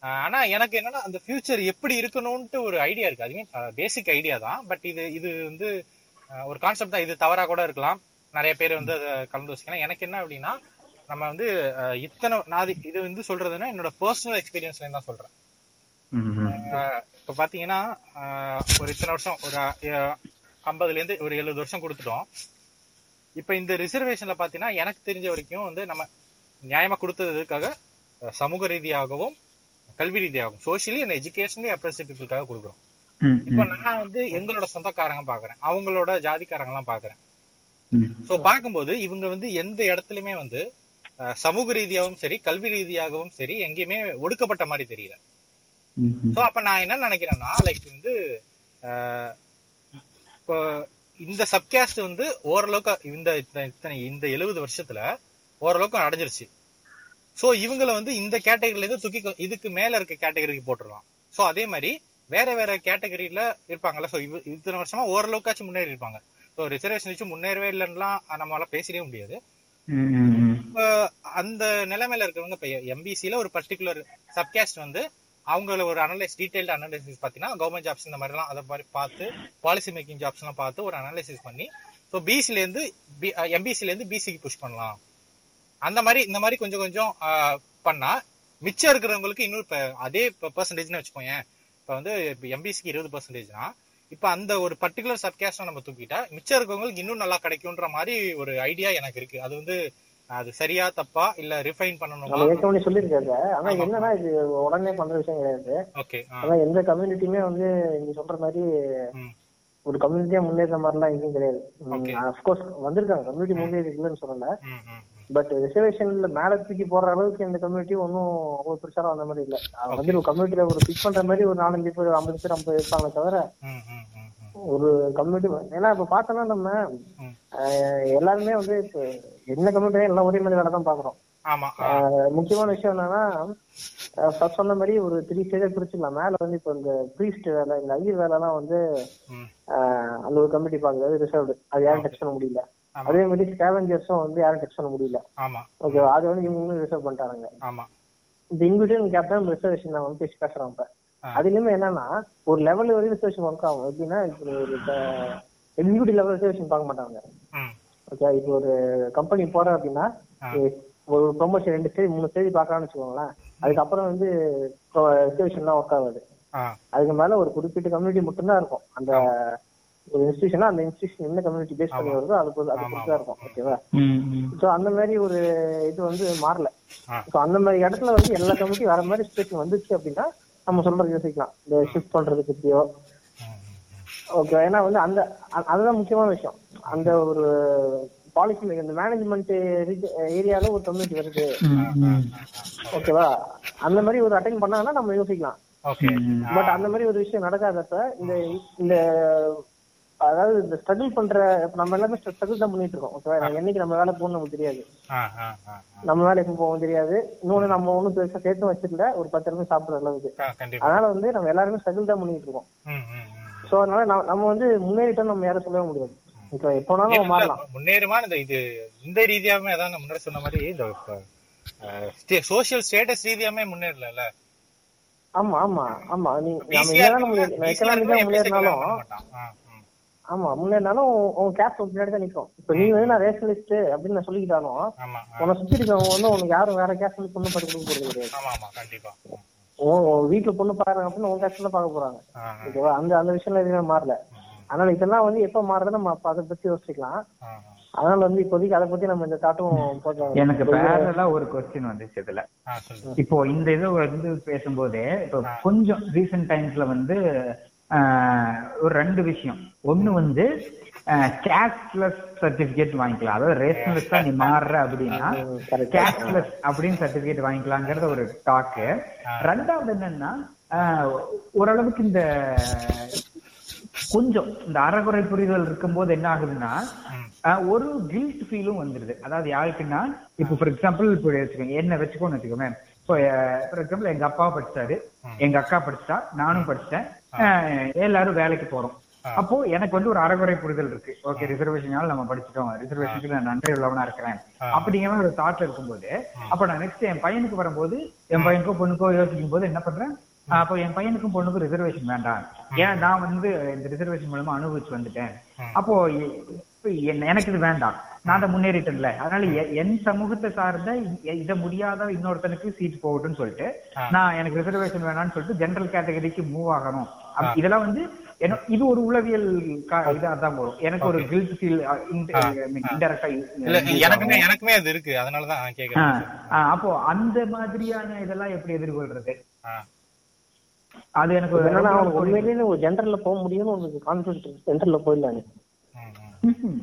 ஆனா 0.00 0.42
எனக்கு 0.42 0.78
என்னன்னா 0.78 1.00
அந்த 1.06 1.20
ஃபியூச்சர் 1.26 1.64
எப்படி 1.64 2.00
இருக்கணும்ட்டு 2.00 2.62
ஒரு 2.62 2.80
ஐடியா 2.80 3.06
இருக்கு. 3.06 3.24
அதுமே 3.24 3.72
பேசிக் 3.74 4.08
ஐடியா 4.08 4.38
தான். 4.38 4.66
பட் 4.66 4.78
இது 4.82 5.12
இது 5.12 5.44
வந்து 5.44 5.84
ஒரு 6.44 6.58
கான்செப்ட் 6.58 6.90
தான். 6.90 7.00
இது 7.00 7.16
தவறா 7.16 7.46
கூட 7.46 7.62
இருக்கலாம். 7.62 8.02
நிறைய 8.32 8.54
பேர் 8.54 8.74
வந்து 8.74 9.08
அதை 9.08 9.26
கலந்து 9.26 9.52
வச்சுக்கலாம் 9.52 9.78
எனக்கு 9.78 10.06
என்ன 10.10 10.24
அப்படின்னா 10.24 10.58
நம்ம 11.08 11.26
வந்து 11.26 11.74
இத்தனை 12.00 12.42
நான் 12.46 12.66
இது- 12.66 13.00
வந்து 13.00 13.22
சொல்றதுன்னா 13.28 13.68
என்னோட 13.74 13.88
பர்சனல் 14.00 14.40
எக்ஸ்பீரியன்ஸ்ல 14.40 14.90
தான் 14.90 15.02
சொல்றேன். 15.04 15.30
இப்ப 17.26 17.46
பாத்தீங்கன்னா 17.46 17.96
ஒரு 18.80 18.92
இத்தனை 18.92 19.16
வருஷம் 19.16 19.36
ஒரு 19.42 19.56
ஐம்பதுல 20.70 20.98
இருந்து 21.00 21.16
ஒரு 21.26 21.34
எழுபது 21.40 21.60
வருஷம் 21.62 21.82
கொடுத்துட்டோம். 21.84 22.26
இப்ப 23.40 23.54
இந்த 23.60 23.72
ரிசர்வேஷன்ல 23.84 24.34
பாத்தீங்கன்னா 24.40 24.70
எனக்கு 24.82 25.00
தெரிஞ்ச 25.08 25.26
வரைக்கும் 25.32 25.66
வந்து 25.68 25.82
நம்ம 25.90 26.02
நியாயமா 26.72 26.96
கொடுத்ததுக்காக 27.02 27.68
சமூக 28.40 28.66
ரீதியாகவும் 28.72 29.34
கல்வி 30.00 30.20
ரீதியாகவும் 30.24 30.62
சோசியலி 30.66 31.00
அண்ட் 31.04 31.16
எஜுகேஷனலி 31.20 31.70
அப்ரஸிவ் 31.74 32.08
பீப்புளுக்காக 32.08 32.44
கொடுக்குறோம். 32.50 32.78
இப்ப 33.48 33.64
நான் 33.72 34.00
வந்து 34.04 34.20
எங்களோட 34.38 34.66
சொந்தக்காரங்க 34.74 35.24
பாக்குறேன். 35.32 35.58
அவங்களோட 35.68 36.10
ஜாதிக்காரங்க 36.26 36.72
எல்லாம் 36.72 36.90
பாக்குறேன் 36.92 37.18
சோ 38.28 38.34
பார்க்கும்போது 38.46 38.92
இவங்க 39.06 39.26
வந்து 39.34 39.48
எந்த 39.62 39.80
இடத்துலயுமே 39.92 40.34
வந்து 40.42 40.60
சமூக 41.44 41.72
ரீதியாகவும் 41.78 42.20
சரி 42.22 42.36
கல்வி 42.46 42.68
ரீதியாகவும் 42.74 43.32
சரி 43.38 43.54
எங்கேயுமே 43.66 43.98
ஒடுக்கப்பட்ட 44.24 44.64
மாதிரி 44.70 44.84
தெரியல. 44.92 45.14
சோ 46.34 46.40
அப்ப 46.48 46.60
நான் 46.68 46.82
என்ன 46.84 47.00
நினைக்கிறேன்னா 47.06 47.50
லைக் 47.68 47.84
வந்து 47.94 48.12
இப்போ 50.42 50.88
இந்த 51.18 51.46
சப்காஸ்ட் 51.50 52.00
வந்து 52.00 52.38
ஓரளவுக்கு 52.42 53.12
இந்த 53.12 53.42
இத்தனை- 53.52 54.04
இந்த 54.04 54.28
எழுபது 54.28 54.66
வருஷத்துல 54.66 55.16
ஓரளவுக்கு 55.58 55.98
அடைஞ்சிருச்சு. 55.98 56.48
சோ 57.42 57.44
இவங்கள 57.44 57.84
வந்து 57.84 58.14
இந்த 58.14 58.38
கேட்டகரியில 58.38 58.76
இருந்து 58.76 58.98
தூக்கி 58.98 59.34
இதுக்கு 59.36 59.70
மேல 59.70 59.98
இருக்க 60.00 60.30
கேட்டகரிக்கு 60.30 60.60
போட்டுடலாம். 60.66 61.04
சோ 61.38 61.40
அதே 61.40 61.66
மாதிரி 61.66 62.02
வேற 62.26 62.54
வேற 62.54 62.76
கேட்டகரியில 62.76 63.56
இருப்பாங்கல்ல. 63.68 64.04
சோ 64.12 64.20
இவ 64.20 64.40
இத்தனை 64.44 64.80
வருஷமா 64.80 64.94
ஓரளவுக்காச்சும் 64.94 65.58
முன்னேறி 65.58 65.92
இருப்பாங்க. 65.92 66.20
சோ 66.56 66.60
ரிசர்வேஷன் 66.60 67.04
வச்சு 67.04 67.38
முன்னேறவே 67.38 67.74
இல்லைன்னுலாம் 67.74 68.18
நம்மளால 68.28 68.62
பேசவே 68.62 69.02
முடியாது. 69.02 69.42
அந்த 71.22 71.84
நிலைமையில 71.88 72.26
இருக்கிறவங்க 72.26 72.50
இப்ப 72.50 72.66
எம்பிசில 72.66 73.34
ஒரு 73.34 73.50
பர்டிகுலர் 73.54 74.04
சப்காஸ்ட் 74.34 74.74
வந்து 74.74 75.10
அவங்கள 75.46 75.84
ஒரு 75.90 76.00
அனலைஸ் 76.06 76.36
டீடைல்டு 76.40 76.74
அனலைசிஸ் 76.76 77.20
பார்த்தீங்கன்னா 77.22 77.56
கவர்மெண்ட் 77.60 77.86
ஜாப்ஸ் 77.88 78.08
இந்த 78.08 78.18
மாதிரிலாம் 78.22 78.50
அதை 78.52 78.62
மாதிரி 78.68 78.84
பார்த்து 78.98 79.24
பாலிசி 79.64 79.92
மேக்கிங் 79.96 80.20
ஜாப்ஸ்லாம் 80.22 80.60
பார்த்து 80.60 80.86
ஒரு 80.88 80.96
அனலைசிஸ் 81.00 81.46
பண்ணி 81.48 81.66
ஸோ 82.12 82.18
பிசிலேருந்து 82.28 82.82
பி 83.20 83.28
எம்பிசிலேருந்து 83.58 84.06
பிசிக்கு 84.12 84.42
புஷ் 84.44 84.62
பண்ணலாம். 84.62 84.96
அந்த 85.82 86.00
மாதிரி 86.02 86.20
இந்த 86.28 86.38
மாதிரி 86.38 86.56
கொஞ்சம் 86.56 86.82
கொஞ்சம் 86.84 87.12
பண்ணால் 87.18 87.58
பண்ணா 87.86 88.10
மிச்சம் 88.62 88.90
இருக்கிறவங்களுக்கு 88.92 89.46
இன்னும் 89.46 89.64
இப்போ 89.64 89.78
அதே 90.06 90.22
பர்சன்டேஜ்னு 90.58 90.98
வச்சுக்கோங்க 91.00 91.34
இப்போ 91.78 91.92
வந்து 91.98 92.12
எம்பிசிக்கு 92.56 92.92
இருபது 92.92 93.12
பர்சன்டேஜ்னா 93.14 93.64
இப்போ 94.12 94.26
அந்த 94.28 94.52
ஒரு 94.60 94.74
பர்டிகுலர் 94.82 95.22
சப்கேஸ்டை 95.24 95.66
நம்ம 95.68 95.82
தூக்கிட்டா 95.86 96.18
மிச்சம் 96.36 96.56
இருக்கிறவங்களுக்கு 96.58 97.02
இன்னும் 97.04 97.22
நல்லா 97.24 97.38
கிடைக்கும்ன்ற 97.44 97.88
மாதிரி 97.96 98.14
ஒரு 98.42 98.52
ஐடியா 98.70 98.90
எனக்கு 99.00 99.20
இருக்கு. 99.20 99.38
அது 99.40 99.54
வந்து 99.60 99.76
அது 100.32 100.50
சரியா 100.58 100.84
தப்பா 100.98 101.24
இல்ல 101.36 101.54
ரிஃபைன் 101.66 102.00
பண்ணணுமா? 102.00 102.30
நம்ம 102.32 102.48
ஏற்கனவே 102.50 102.82
சொல்லியிருக்காங்க 102.84 103.34
ஆனா 103.56 103.70
என்னன்னா 103.76 104.10
இது 104.18 104.30
உடனே 104.66 104.92
பண்ற 104.98 105.14
விஷயம் 105.20 105.40
கிடையாது. 105.40 105.74
ஓகே 106.02 106.20
ஆனா 106.40 106.54
எந்த 106.66 106.80
கம்யூனிட்டியுமே 106.90 107.42
வந்து 107.48 107.66
நீங்க 107.94 108.14
சொல்ற 108.18 108.36
மாதிரி 108.38 108.62
ஒரு 109.86 109.96
கம்யூனிட்டியா 109.98 110.40
முன்னேற 110.40 110.76
மாதிரிலாம் 110.82 111.12
எங்கேயும் 111.12 111.36
கிடையாது. 111.36 111.60
அப்கோர்ஸ் 112.24 112.62
வந்திருக்காங்க. 112.84 113.24
கம்யூனிட்டி 113.28 113.56
முன்னேறி 113.60 113.90
இல்லைன்னு 113.92 114.22
சொல்லல. 114.22 114.48
பட் 115.30 115.50
ரிசர்வேஷன்ல 115.64 116.28
மேல 116.36 116.56
தூக்கி 116.60 116.84
போடுற 116.86 117.12
அளவுக்கு 117.14 117.46
இந்த 117.48 117.58
கம்யூனிட்டி 117.58 117.94
ஒன்றும் 118.04 118.30
அவ்வளவு 118.58 118.80
பெருசாலாம் 118.82 119.14
அந்த 119.14 119.26
மாதிரி 119.28 119.44
இல்ல. 119.46 119.58
வந்து 119.98 120.14
ஒரு 120.14 120.26
கம்யூனிட்டியில 120.28 120.66
ஒரு 120.72 120.80
பிக் 120.88 121.04
பண்ற 121.04 121.22
மாதிரி 121.30 121.44
ஒரு 121.50 121.58
நாலஞ்சு 121.62 121.92
பேர் 121.96 122.18
ஐம்பது 122.18 122.42
பேர் 122.42 122.56
ஐம்பது 122.56 122.80
இருப்பாங்க 122.80 123.10
தவிர 123.18 123.36
ஒரு 124.70 124.88
கம்யூனிட்டி 125.14 125.48
ஏன்னா 125.76 125.90
இப்ப 125.94 126.06
பார்த்தோம்னா 126.10 126.44
நம்ம 126.46 126.68
எல்லாருமே 128.16 128.54
வந்து 128.58 128.76
இப்ப 128.84 129.00
என்ன 129.48 129.70
கம்யூனிட்டி 129.72 130.06
எல்லாம் 130.06 130.28
ஒரே 130.28 130.40
மாதிரி 130.40 130.58
வேலை 130.58 130.72
தான் 130.72 130.88
பாக்குறோம் 130.88 131.18
முக்கியமான 132.36 132.68
விஷயம் 132.72 132.92
என்னன்னா 132.94 133.22
ஃபர்ஸ்ட் 134.32 134.58
சொன்ன 134.58 134.74
மாதிரி 134.74 134.94
ஒரு 135.00 135.16
த்ரீ 135.28 135.40
ஸ்டேஜா 135.42 135.68
பிரிச்சுக்கலாம். 135.70 136.18
மேல 136.18 136.40
வந்து 136.40 136.58
இப்போ 136.58 136.72
இந்த 136.74 136.90
ப்ரீஸ்ட் 137.16 137.48
வேலை 137.54 137.74
இந்த 137.80 137.92
ஐயர் 137.96 138.20
வேலைலாம் 138.20 138.56
வந்து 138.58 138.78
ம். 139.32 139.48
ஆஹ், 139.74 140.18
அந்த 140.20 140.36
ஒரு 140.40 140.50
கமிட்டி 140.50 140.78
பாக்குறது 140.80 141.20
ரிசர்வ்டு 141.22 141.54
அது 141.72 141.86
யாரும் 141.86 142.04
டச் 142.04 142.20
பண்ண 142.20 142.32
முடியல. 142.34 142.62
அதே 143.10 143.22
மாதிரி 143.28 143.44
ஸ்கேவஞ்சர்ஸும் 143.52 144.22
வந்து 144.22 144.38
யாரும் 144.40 144.62
டச் 144.62 144.78
பண்ண 144.78 144.90
முடியல. 144.90 145.18
ஓகே 145.80 146.00
அது 146.14 146.26
வந்து 146.30 146.44
இவங்க 146.48 146.76
ரிசர்வ் 146.80 147.06
பண்ணிட்டாங்க 147.06 147.50
இந்த 148.50 148.62
இன்விடேஷன் 148.66 149.12
கேப்டன் 149.14 149.50
ரிசர்வேஷன் 149.50 149.94
நான் 149.94 150.06
வந்து 150.06 150.22
பேசி 150.22 150.36
பேசுறேன் 150.40 150.70
இப்ப. 150.72 150.86
அதுலயுமே 151.24 151.74
என்னன்னா 151.76 152.06
ஒரு 152.50 152.60
லெவல் 152.68 152.94
வரைக்கும் 152.94 153.14
ரிசர்வேஷன் 153.16 153.46
ஒர்க் 153.48 153.66
ஆகும். 153.68 153.86
எப்படின்னா 153.90 154.18
இப்போ 154.30 154.44
ஒரு 154.62 154.74
எக்ஸிக்யூட்டிவ் 155.78 156.18
லெவல் 156.18 156.34
ரிசர்வேஷன் 156.36 156.72
பார்க்க 156.72 156.90
மாட்டாங்க. 156.90 157.18
ம். 157.60 157.72
ஓகே 158.08 158.30
இப்போ 158.38 158.52
ஒரு 158.60 158.72
கம்பெனி 159.18 159.44
போறேன் 159.54 159.76
அப்படின்னா 159.76 160.06
ஒரு 161.14 161.24
ப்ரொமோஷன் 161.38 161.74
ரெண்டு 161.76 161.90
ஸ்டேஜ் 161.92 162.12
மூணு 162.14 162.30
ஸ்டேஜ் 162.30 162.56
பார்க்கலாம்னு 162.56 162.86
வச்சுக்கோங்களேன். 162.86 163.32
அதுக்கப்புறம் 163.62 164.08
வந்து 164.10 164.28
ரிசர்வேஷன்லாம் 165.28 165.78
ஒர்க் 165.80 165.96
ஆகாது. 165.98 166.20
அதுக்கு 166.94 167.14
மேல 167.20 167.36
ஒரு 167.42 167.50
குறிப்பிட்ட 167.56 167.88
கம்யூனிட்டி 167.92 168.22
மட்டும்தான் 168.26 168.60
இருக்கும். 168.60 168.84
அந்த 168.98 169.12
ஒரு 170.08 170.22
இன்ஸ்டியூஷனா 170.26 170.68
அந்த 170.70 170.82
இன்ஸ்டியூஷன் 170.86 171.26
என்ன 171.28 171.42
கம்யூனிட்டி 171.44 171.74
பேஸ் 171.78 171.96
பண்ணி 171.96 172.12
வருதோ 172.14 172.34
அது 172.38 172.50
அது 172.74 172.84
பொறுத்து 172.84 173.10
தான் 173.10 173.18
இருக்கும். 173.18 173.38
ஓகேவா. 173.46 173.76
சோ 174.60 174.66
அந்த 174.76 174.88
மாதிரி 174.96 175.14
ஒரு 175.26 175.38
இது 175.90 176.00
வந்து 176.08 176.24
மாறல. 176.44 176.68
சோ 177.32 177.36
அந்த 177.44 177.58
மாதிரி 177.64 177.84
இடத்துல 177.84 178.14
வந்து 178.16 178.36
எல்லா 178.38 178.54
கமிட்டி 178.54 178.86
வர 178.92 179.02
மாதிரி 179.10 179.26
சுச்சுவேஷன் 179.28 179.62
வந்துச்சு 179.62 179.92
அப்படின்னா 179.98 180.26
நம்ம 180.66 180.82
சொல்றது 180.86 181.14
யோசிக்கலாம். 181.14 181.52
இந்த 181.64 181.76
ஷிஃப்ட் 181.92 182.14
பண்றது 182.16 182.42
பத்தியோ. 182.48 182.80
ஓகே 184.40 184.56
ஏன்னா 184.66 184.80
வந்து 184.86 185.00
அந்த 185.06 185.20
அதுதான் 185.72 185.98
முக்கியமான 186.00 186.28
விஷயம். 186.34 186.58
அந்த 186.92 187.10
ஒரு 187.30 187.46
பாலிசி 188.36 188.66
இந்த 188.82 188.94
மேனேஜ்மெண்ட் 189.00 189.50
ஏரியால 190.38 190.70
ஒரு 190.76 190.82
கம்யூனிட்டி 190.86 191.18
வருது. 191.18 191.46
ஓகேவா 192.96 193.26
அந்த 193.88 193.98
மாதிரி 194.06 194.22
ஒரு 194.26 194.36
அட்டைன் 194.38 194.62
பண்ணாங்கன்னா 194.62 194.96
நம்ம 194.98 195.14
யோசிக்கலாம். 195.18 195.58
பட் 196.54 196.72
அந்த 196.76 196.86
மாதிரி 196.92 197.08
ஒரு 197.10 197.18
விஷயம் 197.22 197.46
நடக்காதப்ப 197.46 197.96
இந்த 198.20 198.34
இந்த 198.82 198.94
அதாவது 200.24 200.56
இந்த 200.62 200.76
ஸ்ட்ரகிள் 200.80 201.10
பண்ற 201.10 201.36
நம்ம 201.74 201.96
எல்லாமே 201.96 202.16
ஸ்ட்ரகிள் 202.20 202.60
தான் 202.60 202.72
பண்ணிட்டு 202.72 202.94
இருக்கோம். 202.94 203.14
ஓகேவா 203.16 203.36
என்னைக்கு 203.52 203.82
நம்ம 203.82 203.96
வேலை 203.96 204.12
போகணும் 204.12 204.36
நமக்கு 204.36 204.54
தெரியாது. 204.54 204.80
நம்ம 206.08 206.26
வேலை 206.28 206.40
எப்போ 206.42 206.54
போகவும் 206.54 206.84
தெரியாது. 206.84 207.14
இன்னொன்னு 207.42 207.72
நம்ம 207.72 207.94
ஒண்ணும் 207.94 208.16
பெருசா 208.16 208.40
சேர்த்து 208.40 208.70
வச்சிருந்த 208.70 209.06
ஒரு 209.20 209.28
பத்து 209.28 209.52
ரூபாய் 209.52 209.70
சாப்பிடுற 209.72 210.00
அளவுக்கு. 210.00 210.30
அதனால 210.82 211.04
வந்து 211.12 211.30
நம்ம 211.36 211.50
எல்லாருமே 211.52 211.80
ஸ்ட்ரகிள் 211.82 212.10
தான் 212.10 212.20
பண்ணிட்டு 212.22 212.48
இருக்கோம். 212.48 212.68
சோ 213.70 213.76
அதனால 213.82 214.02
நம்ம- 214.24 214.48
வந்து 214.48 214.66
முன்னேறிட்டோம் 214.84 215.30
நம்ம 215.30 215.46
யாரும் 215.46 215.66
சொல்லவே 215.66 215.86
முடியாது. 215.86 216.14
இப்போ 216.52 216.68
எப்போனாலும் 216.78 217.14
நம்ம 217.14 217.32
மாறலாம். 217.32 217.60
முன்னேறுமா? 217.74 218.16
இந்த 218.24 218.38
இது 218.44 218.58
இந்த 219.04 219.20
ரீதியாவே 219.30 219.74
அதான் 219.74 220.00
முன்னாடி 220.00 220.22
சொன்ன 220.24 220.42
மாதிரி 220.42 220.60
இந்த 220.70 220.86
சோசியல் 222.48 222.84
ஸ்டேட்டஸ் 222.86 223.26
ரீதியாமே 223.28 223.64
முன்னேறல 223.70 224.24
ஆமா 225.34 225.58
ஆமா 225.60 225.84
ஆமா. 226.14 226.30
நீ 226.44 226.50
நம்ம 226.72 226.96
எக்கனாமிக்கா 227.68 228.16
முன்னேறினாலும் 228.20 228.82
ஆமா 230.28 230.48
முன்னேனாலும் 230.58 231.08
உன் 231.42 231.54
கேஸ்ட் 231.58 231.80
பின்னாடி 231.80 232.12
தான் 232.14 232.24
நிக்கும். 232.24 232.48
இப்ப 232.60 232.74
நீ 232.78 232.84
வந்து 232.94 233.10
நான் 233.12 233.24
ரேஷனலிஸ்ட் 233.24 233.74
அப்படின்னு 233.92 234.16
நான் 234.18 234.28
சொல்லிக்கிட்டாலும் 234.28 234.78
உன்னை 235.40 235.54
சுத்தி 235.60 235.76
இருக்கவங்க 235.78 236.12
வந்து 236.14 236.30
உனக்கு 236.34 236.54
யாரும் 236.56 236.78
வேற 236.82 236.92
கேஸ்ட் 237.00 237.18
வந்து 237.20 237.34
பொண்ணு 237.34 237.50
பார்த்து 237.54 237.72
கொடுக்க 237.72 237.88
போறது 237.90 238.10
கிடையாது. 238.10 238.32
உன் 239.78 240.30
வீட்டுல 240.32 240.52
பொண்ணு 240.60 240.74
பாருங்க 240.80 241.08
அப்படின்னு 241.08 241.30
உன் 241.32 241.42
கேஸ்ட்ல 241.44 241.70
பார்க்க 241.74 241.96
போறாங்க. 241.96 242.18
ஓகேவா? 242.68 242.92
அந்த 243.00 243.12
அந்த 243.20 243.32
விஷயம்ல 243.36 243.62
எதுவுமே 243.64 243.82
மாறல. 243.92 244.16
அதனால 244.70 244.92
இதெல்லாம் 244.96 245.26
வந்து 245.28 245.40
எப்ப 245.46 245.62
மாறுதுன்னு 245.70 245.98
நம்ம 245.98 246.14
அதை 246.32 246.42
பத்தி 246.50 246.66
யோசிக்கலாம். 246.72 247.20
அதனால 247.94 248.18
வந்து 248.26 248.42
இப்போதைக்கு 248.44 248.76
அதை 248.78 248.86
பத்தி 248.92 249.06
நம்ம 249.10 249.26
இந்த 249.28 249.38
தாட்டும் 249.42 249.74
போட்டோம். 250.04 250.30
எனக்கு 250.42 250.64
பேரலா 250.74 251.24
ஒரு 251.34 251.44
கொஸ்டின் 251.54 251.90
வந்துச்சு 251.90 252.22
இதுல. 252.22 252.42
இப்போ 253.22 253.36
இந்த 253.54 253.68
இது 253.76 253.90
வந்து 253.98 254.30
பேசும்போதே 254.48 255.04
இப்போ 255.26 255.40
கொஞ்சம் 255.66 256.02
ரீசெண்ட் 256.16 256.48
டைம்ஸ்ல 256.52 256.86
வந்து 256.94 257.16
ஒரு 258.82 258.92
ரெண்டு 259.00 259.22
விஷயம். 259.30 259.60
ஒண்ணு 259.92 260.10
வந்து 260.20 260.44
கேஷ்லெஸ் 261.46 262.20
சர்டிபிகேட் 262.40 262.92
வாங்கிக்கலாம். 263.00 263.38
அதாவது 263.38 263.54
ரேஷனலிஸ்டா 263.62 264.18
நீ 264.26 264.32
மாறுற 264.42 264.74
அப்படின்னா. 264.84 265.28
கேஷ்லெஸ் 265.94 266.52
அப்படின்னு 266.68 267.00
சர்டிபிகேட் 267.02 267.44
வாங்கிக்கலாங்கிறது 267.46 268.06
ஒரு 268.14 268.24
டாக்கு 268.48 268.86
ரெண்டாவது 269.48 269.92
என்னன்னா 269.96 270.32
ஓரளவுக்கு 271.60 272.02
இந்த 272.08 272.22
கொஞ்சம் 274.14 274.48
இந்த 274.66 274.78
அறகுறை 274.88 275.22
புரிதல் 275.32 275.66
இருக்கும்போது 275.68 276.10
என்ன 276.16 276.26
ஆகுதுன்னா 276.34 276.72
ஒரு 277.72 277.88
கில்ட் 278.12 278.44
ஃபீலும் 278.48 278.80
வந்துருது. 278.82 279.14
அதாவது 279.26 279.48
யாருக்குன்னா 279.54 280.00
இப்போ 280.42 280.54
ஃபார் 280.58 280.70
எக்ஸாம்பிள் 280.72 281.08
இப்போ 281.16 281.30
வச்சுக்கோங்க 281.34 281.80
என்ன 281.82 281.98
வச்சுக்கோன்னு 282.02 282.38
வச்சுக்கோங்க 282.38 282.68
இப்போ 283.00 283.14
ஃபார் 283.68 283.82
எக்ஸாம்பிள் 283.82 284.12
எங்க 284.12 284.26
அப்பா 284.30 284.46
படிச்சாரு. 284.56 284.96
எங்க 285.46 285.58
அக்கா 285.62 285.80
படிச்சா 285.88 286.18
நானும் 286.40 286.68
படிச்சேன். 286.70 287.06
எல்லாரும் 288.06 288.38
வேலைக்கு 288.40 288.66
போறோம். 288.72 288.96
அப்போ 289.40 289.56
எனக்கு 289.76 289.96
வந்து 289.96 290.10
ஒரு 290.12 290.20
அறகுறை 290.22 290.54
புரிதல் 290.62 290.90
இருக்கு. 290.92 291.12
ஓகே 291.30 291.48
ரிசர்வேஷனால 291.50 292.10
நம்ம 292.10 292.24
படிச்சிட்டோம். 292.30 292.70
ரிசர்வேஷனுக்கு 292.82 293.32
நான் 293.34 293.48
நன்றி 293.50 293.72
உள்ளவனா 293.76 294.04
இருக்கிறேன். 294.06 294.38
அப்படிங்கிற 294.76 295.20
ஒரு 295.24 295.30
தாட்ல 295.40 295.66
இருக்கும்போது 295.66 296.10
அப்ப 296.52 296.66
நான் 296.70 296.82
நெக்ஸ்ட் 296.84 297.08
என் 297.12 297.24
பையனுக்கு 297.24 297.60
வரும்போது 297.62 297.96
என் 298.34 298.46
பையனுக்கோ 298.46 298.74
பொண்ணுக்கோ 298.80 299.10
யோசிக்கும் 299.18 299.54
போது 299.54 299.70
என்ன 299.70 299.82
பண்றேன்? 299.86 300.14
அப்போ 300.60 300.74
என் 300.84 300.96
பையனுக்கும் 300.96 301.34
பொண்ணுக்கும் 301.36 301.64
ரிசர்வேஷன் 301.66 302.12
வேண்டாம். 302.12 302.44
ஏன் 302.84 303.00
நான் 303.04 303.24
வந்து 303.26 303.48
இந்த 303.76 303.86
ரிசர்வேஷன் 303.94 304.32
மூலமா 304.32 304.56
அனுபவிச்சு 304.58 304.96
வந்துட்டேன்? 304.96 305.32
அப்போ 305.78 305.94
எனக்கு 307.32 307.50
இது 307.50 307.66
வேண்டாம். 307.68 307.96
நான் 308.26 308.38
அதை 308.38 308.48
முன்னேறிட்டேன்ல. 308.54 309.08
அதனால 309.22 309.66
என் 309.82 309.96
சமூகத்தை 310.06 310.48
சார்ந்த 310.58 310.92
இத 311.42 311.52
முடியாத 311.64 312.10
இன்னொருத்தனுக்கு 312.16 312.68
சீட் 312.78 313.02
போகட்டும்னு 313.04 313.40
சொல்லிட்டு 313.40 313.68
நான் 314.14 314.38
எனக்கு 314.40 314.60
ரிசர்வேஷன் 314.60 315.06
வேணாம்னு 315.08 315.34
சொல்லிட்டு 315.34 315.60
ஜெனரல் 315.62 315.94
கேட்டகரிக்கு 315.94 316.44
மூவ் 316.54 316.72
ஆகணும். 316.76 317.08
இதெல்லாம் 317.54 317.80
வந்து 317.80 318.02
இது 318.68 318.86
ஒரு 318.86 319.04
உளவியல் 319.04 319.46
கா- 319.90 320.06
இதா 320.12 320.38
தான் 320.38 320.56
போகும் 320.56 320.78
எனக்கு 320.78 321.06
ஒரு 321.06 321.18
கில்ட் 321.26 321.52
ஃபீல் 321.52 321.76
இன்டெரக்டா 322.88 323.28
எனக்குமே 324.04 324.38
எனக்குமே 324.42 324.72
அது 324.72 324.88
இருக்கு. 324.88 325.12
அதனாலதான் 325.18 325.76
கேக்குறேன். 325.76 326.22
அப்போ 326.70 326.98
அந்த 327.04 327.46
மாதிரியான 327.46 328.20
இதெல்லாம் 328.20 328.50
எப்படி 328.50 328.74
எதிர்கொள்றது? 328.74 329.34
அது 331.10 331.34
எனக்கு 331.34 331.56
உண்மையிலேயே 332.20 332.62
ஒரு 332.62 332.80
ஜென்ரல்ல 332.80 333.14
போக 333.18 333.36
முடியும்னு 333.42 334.02
கான்பிடன்ஸ் 334.06 334.42
இருக்கு. 334.42 334.64
ஜென்ரல்ல 334.66 334.98
போயிடலாம். 335.06 335.40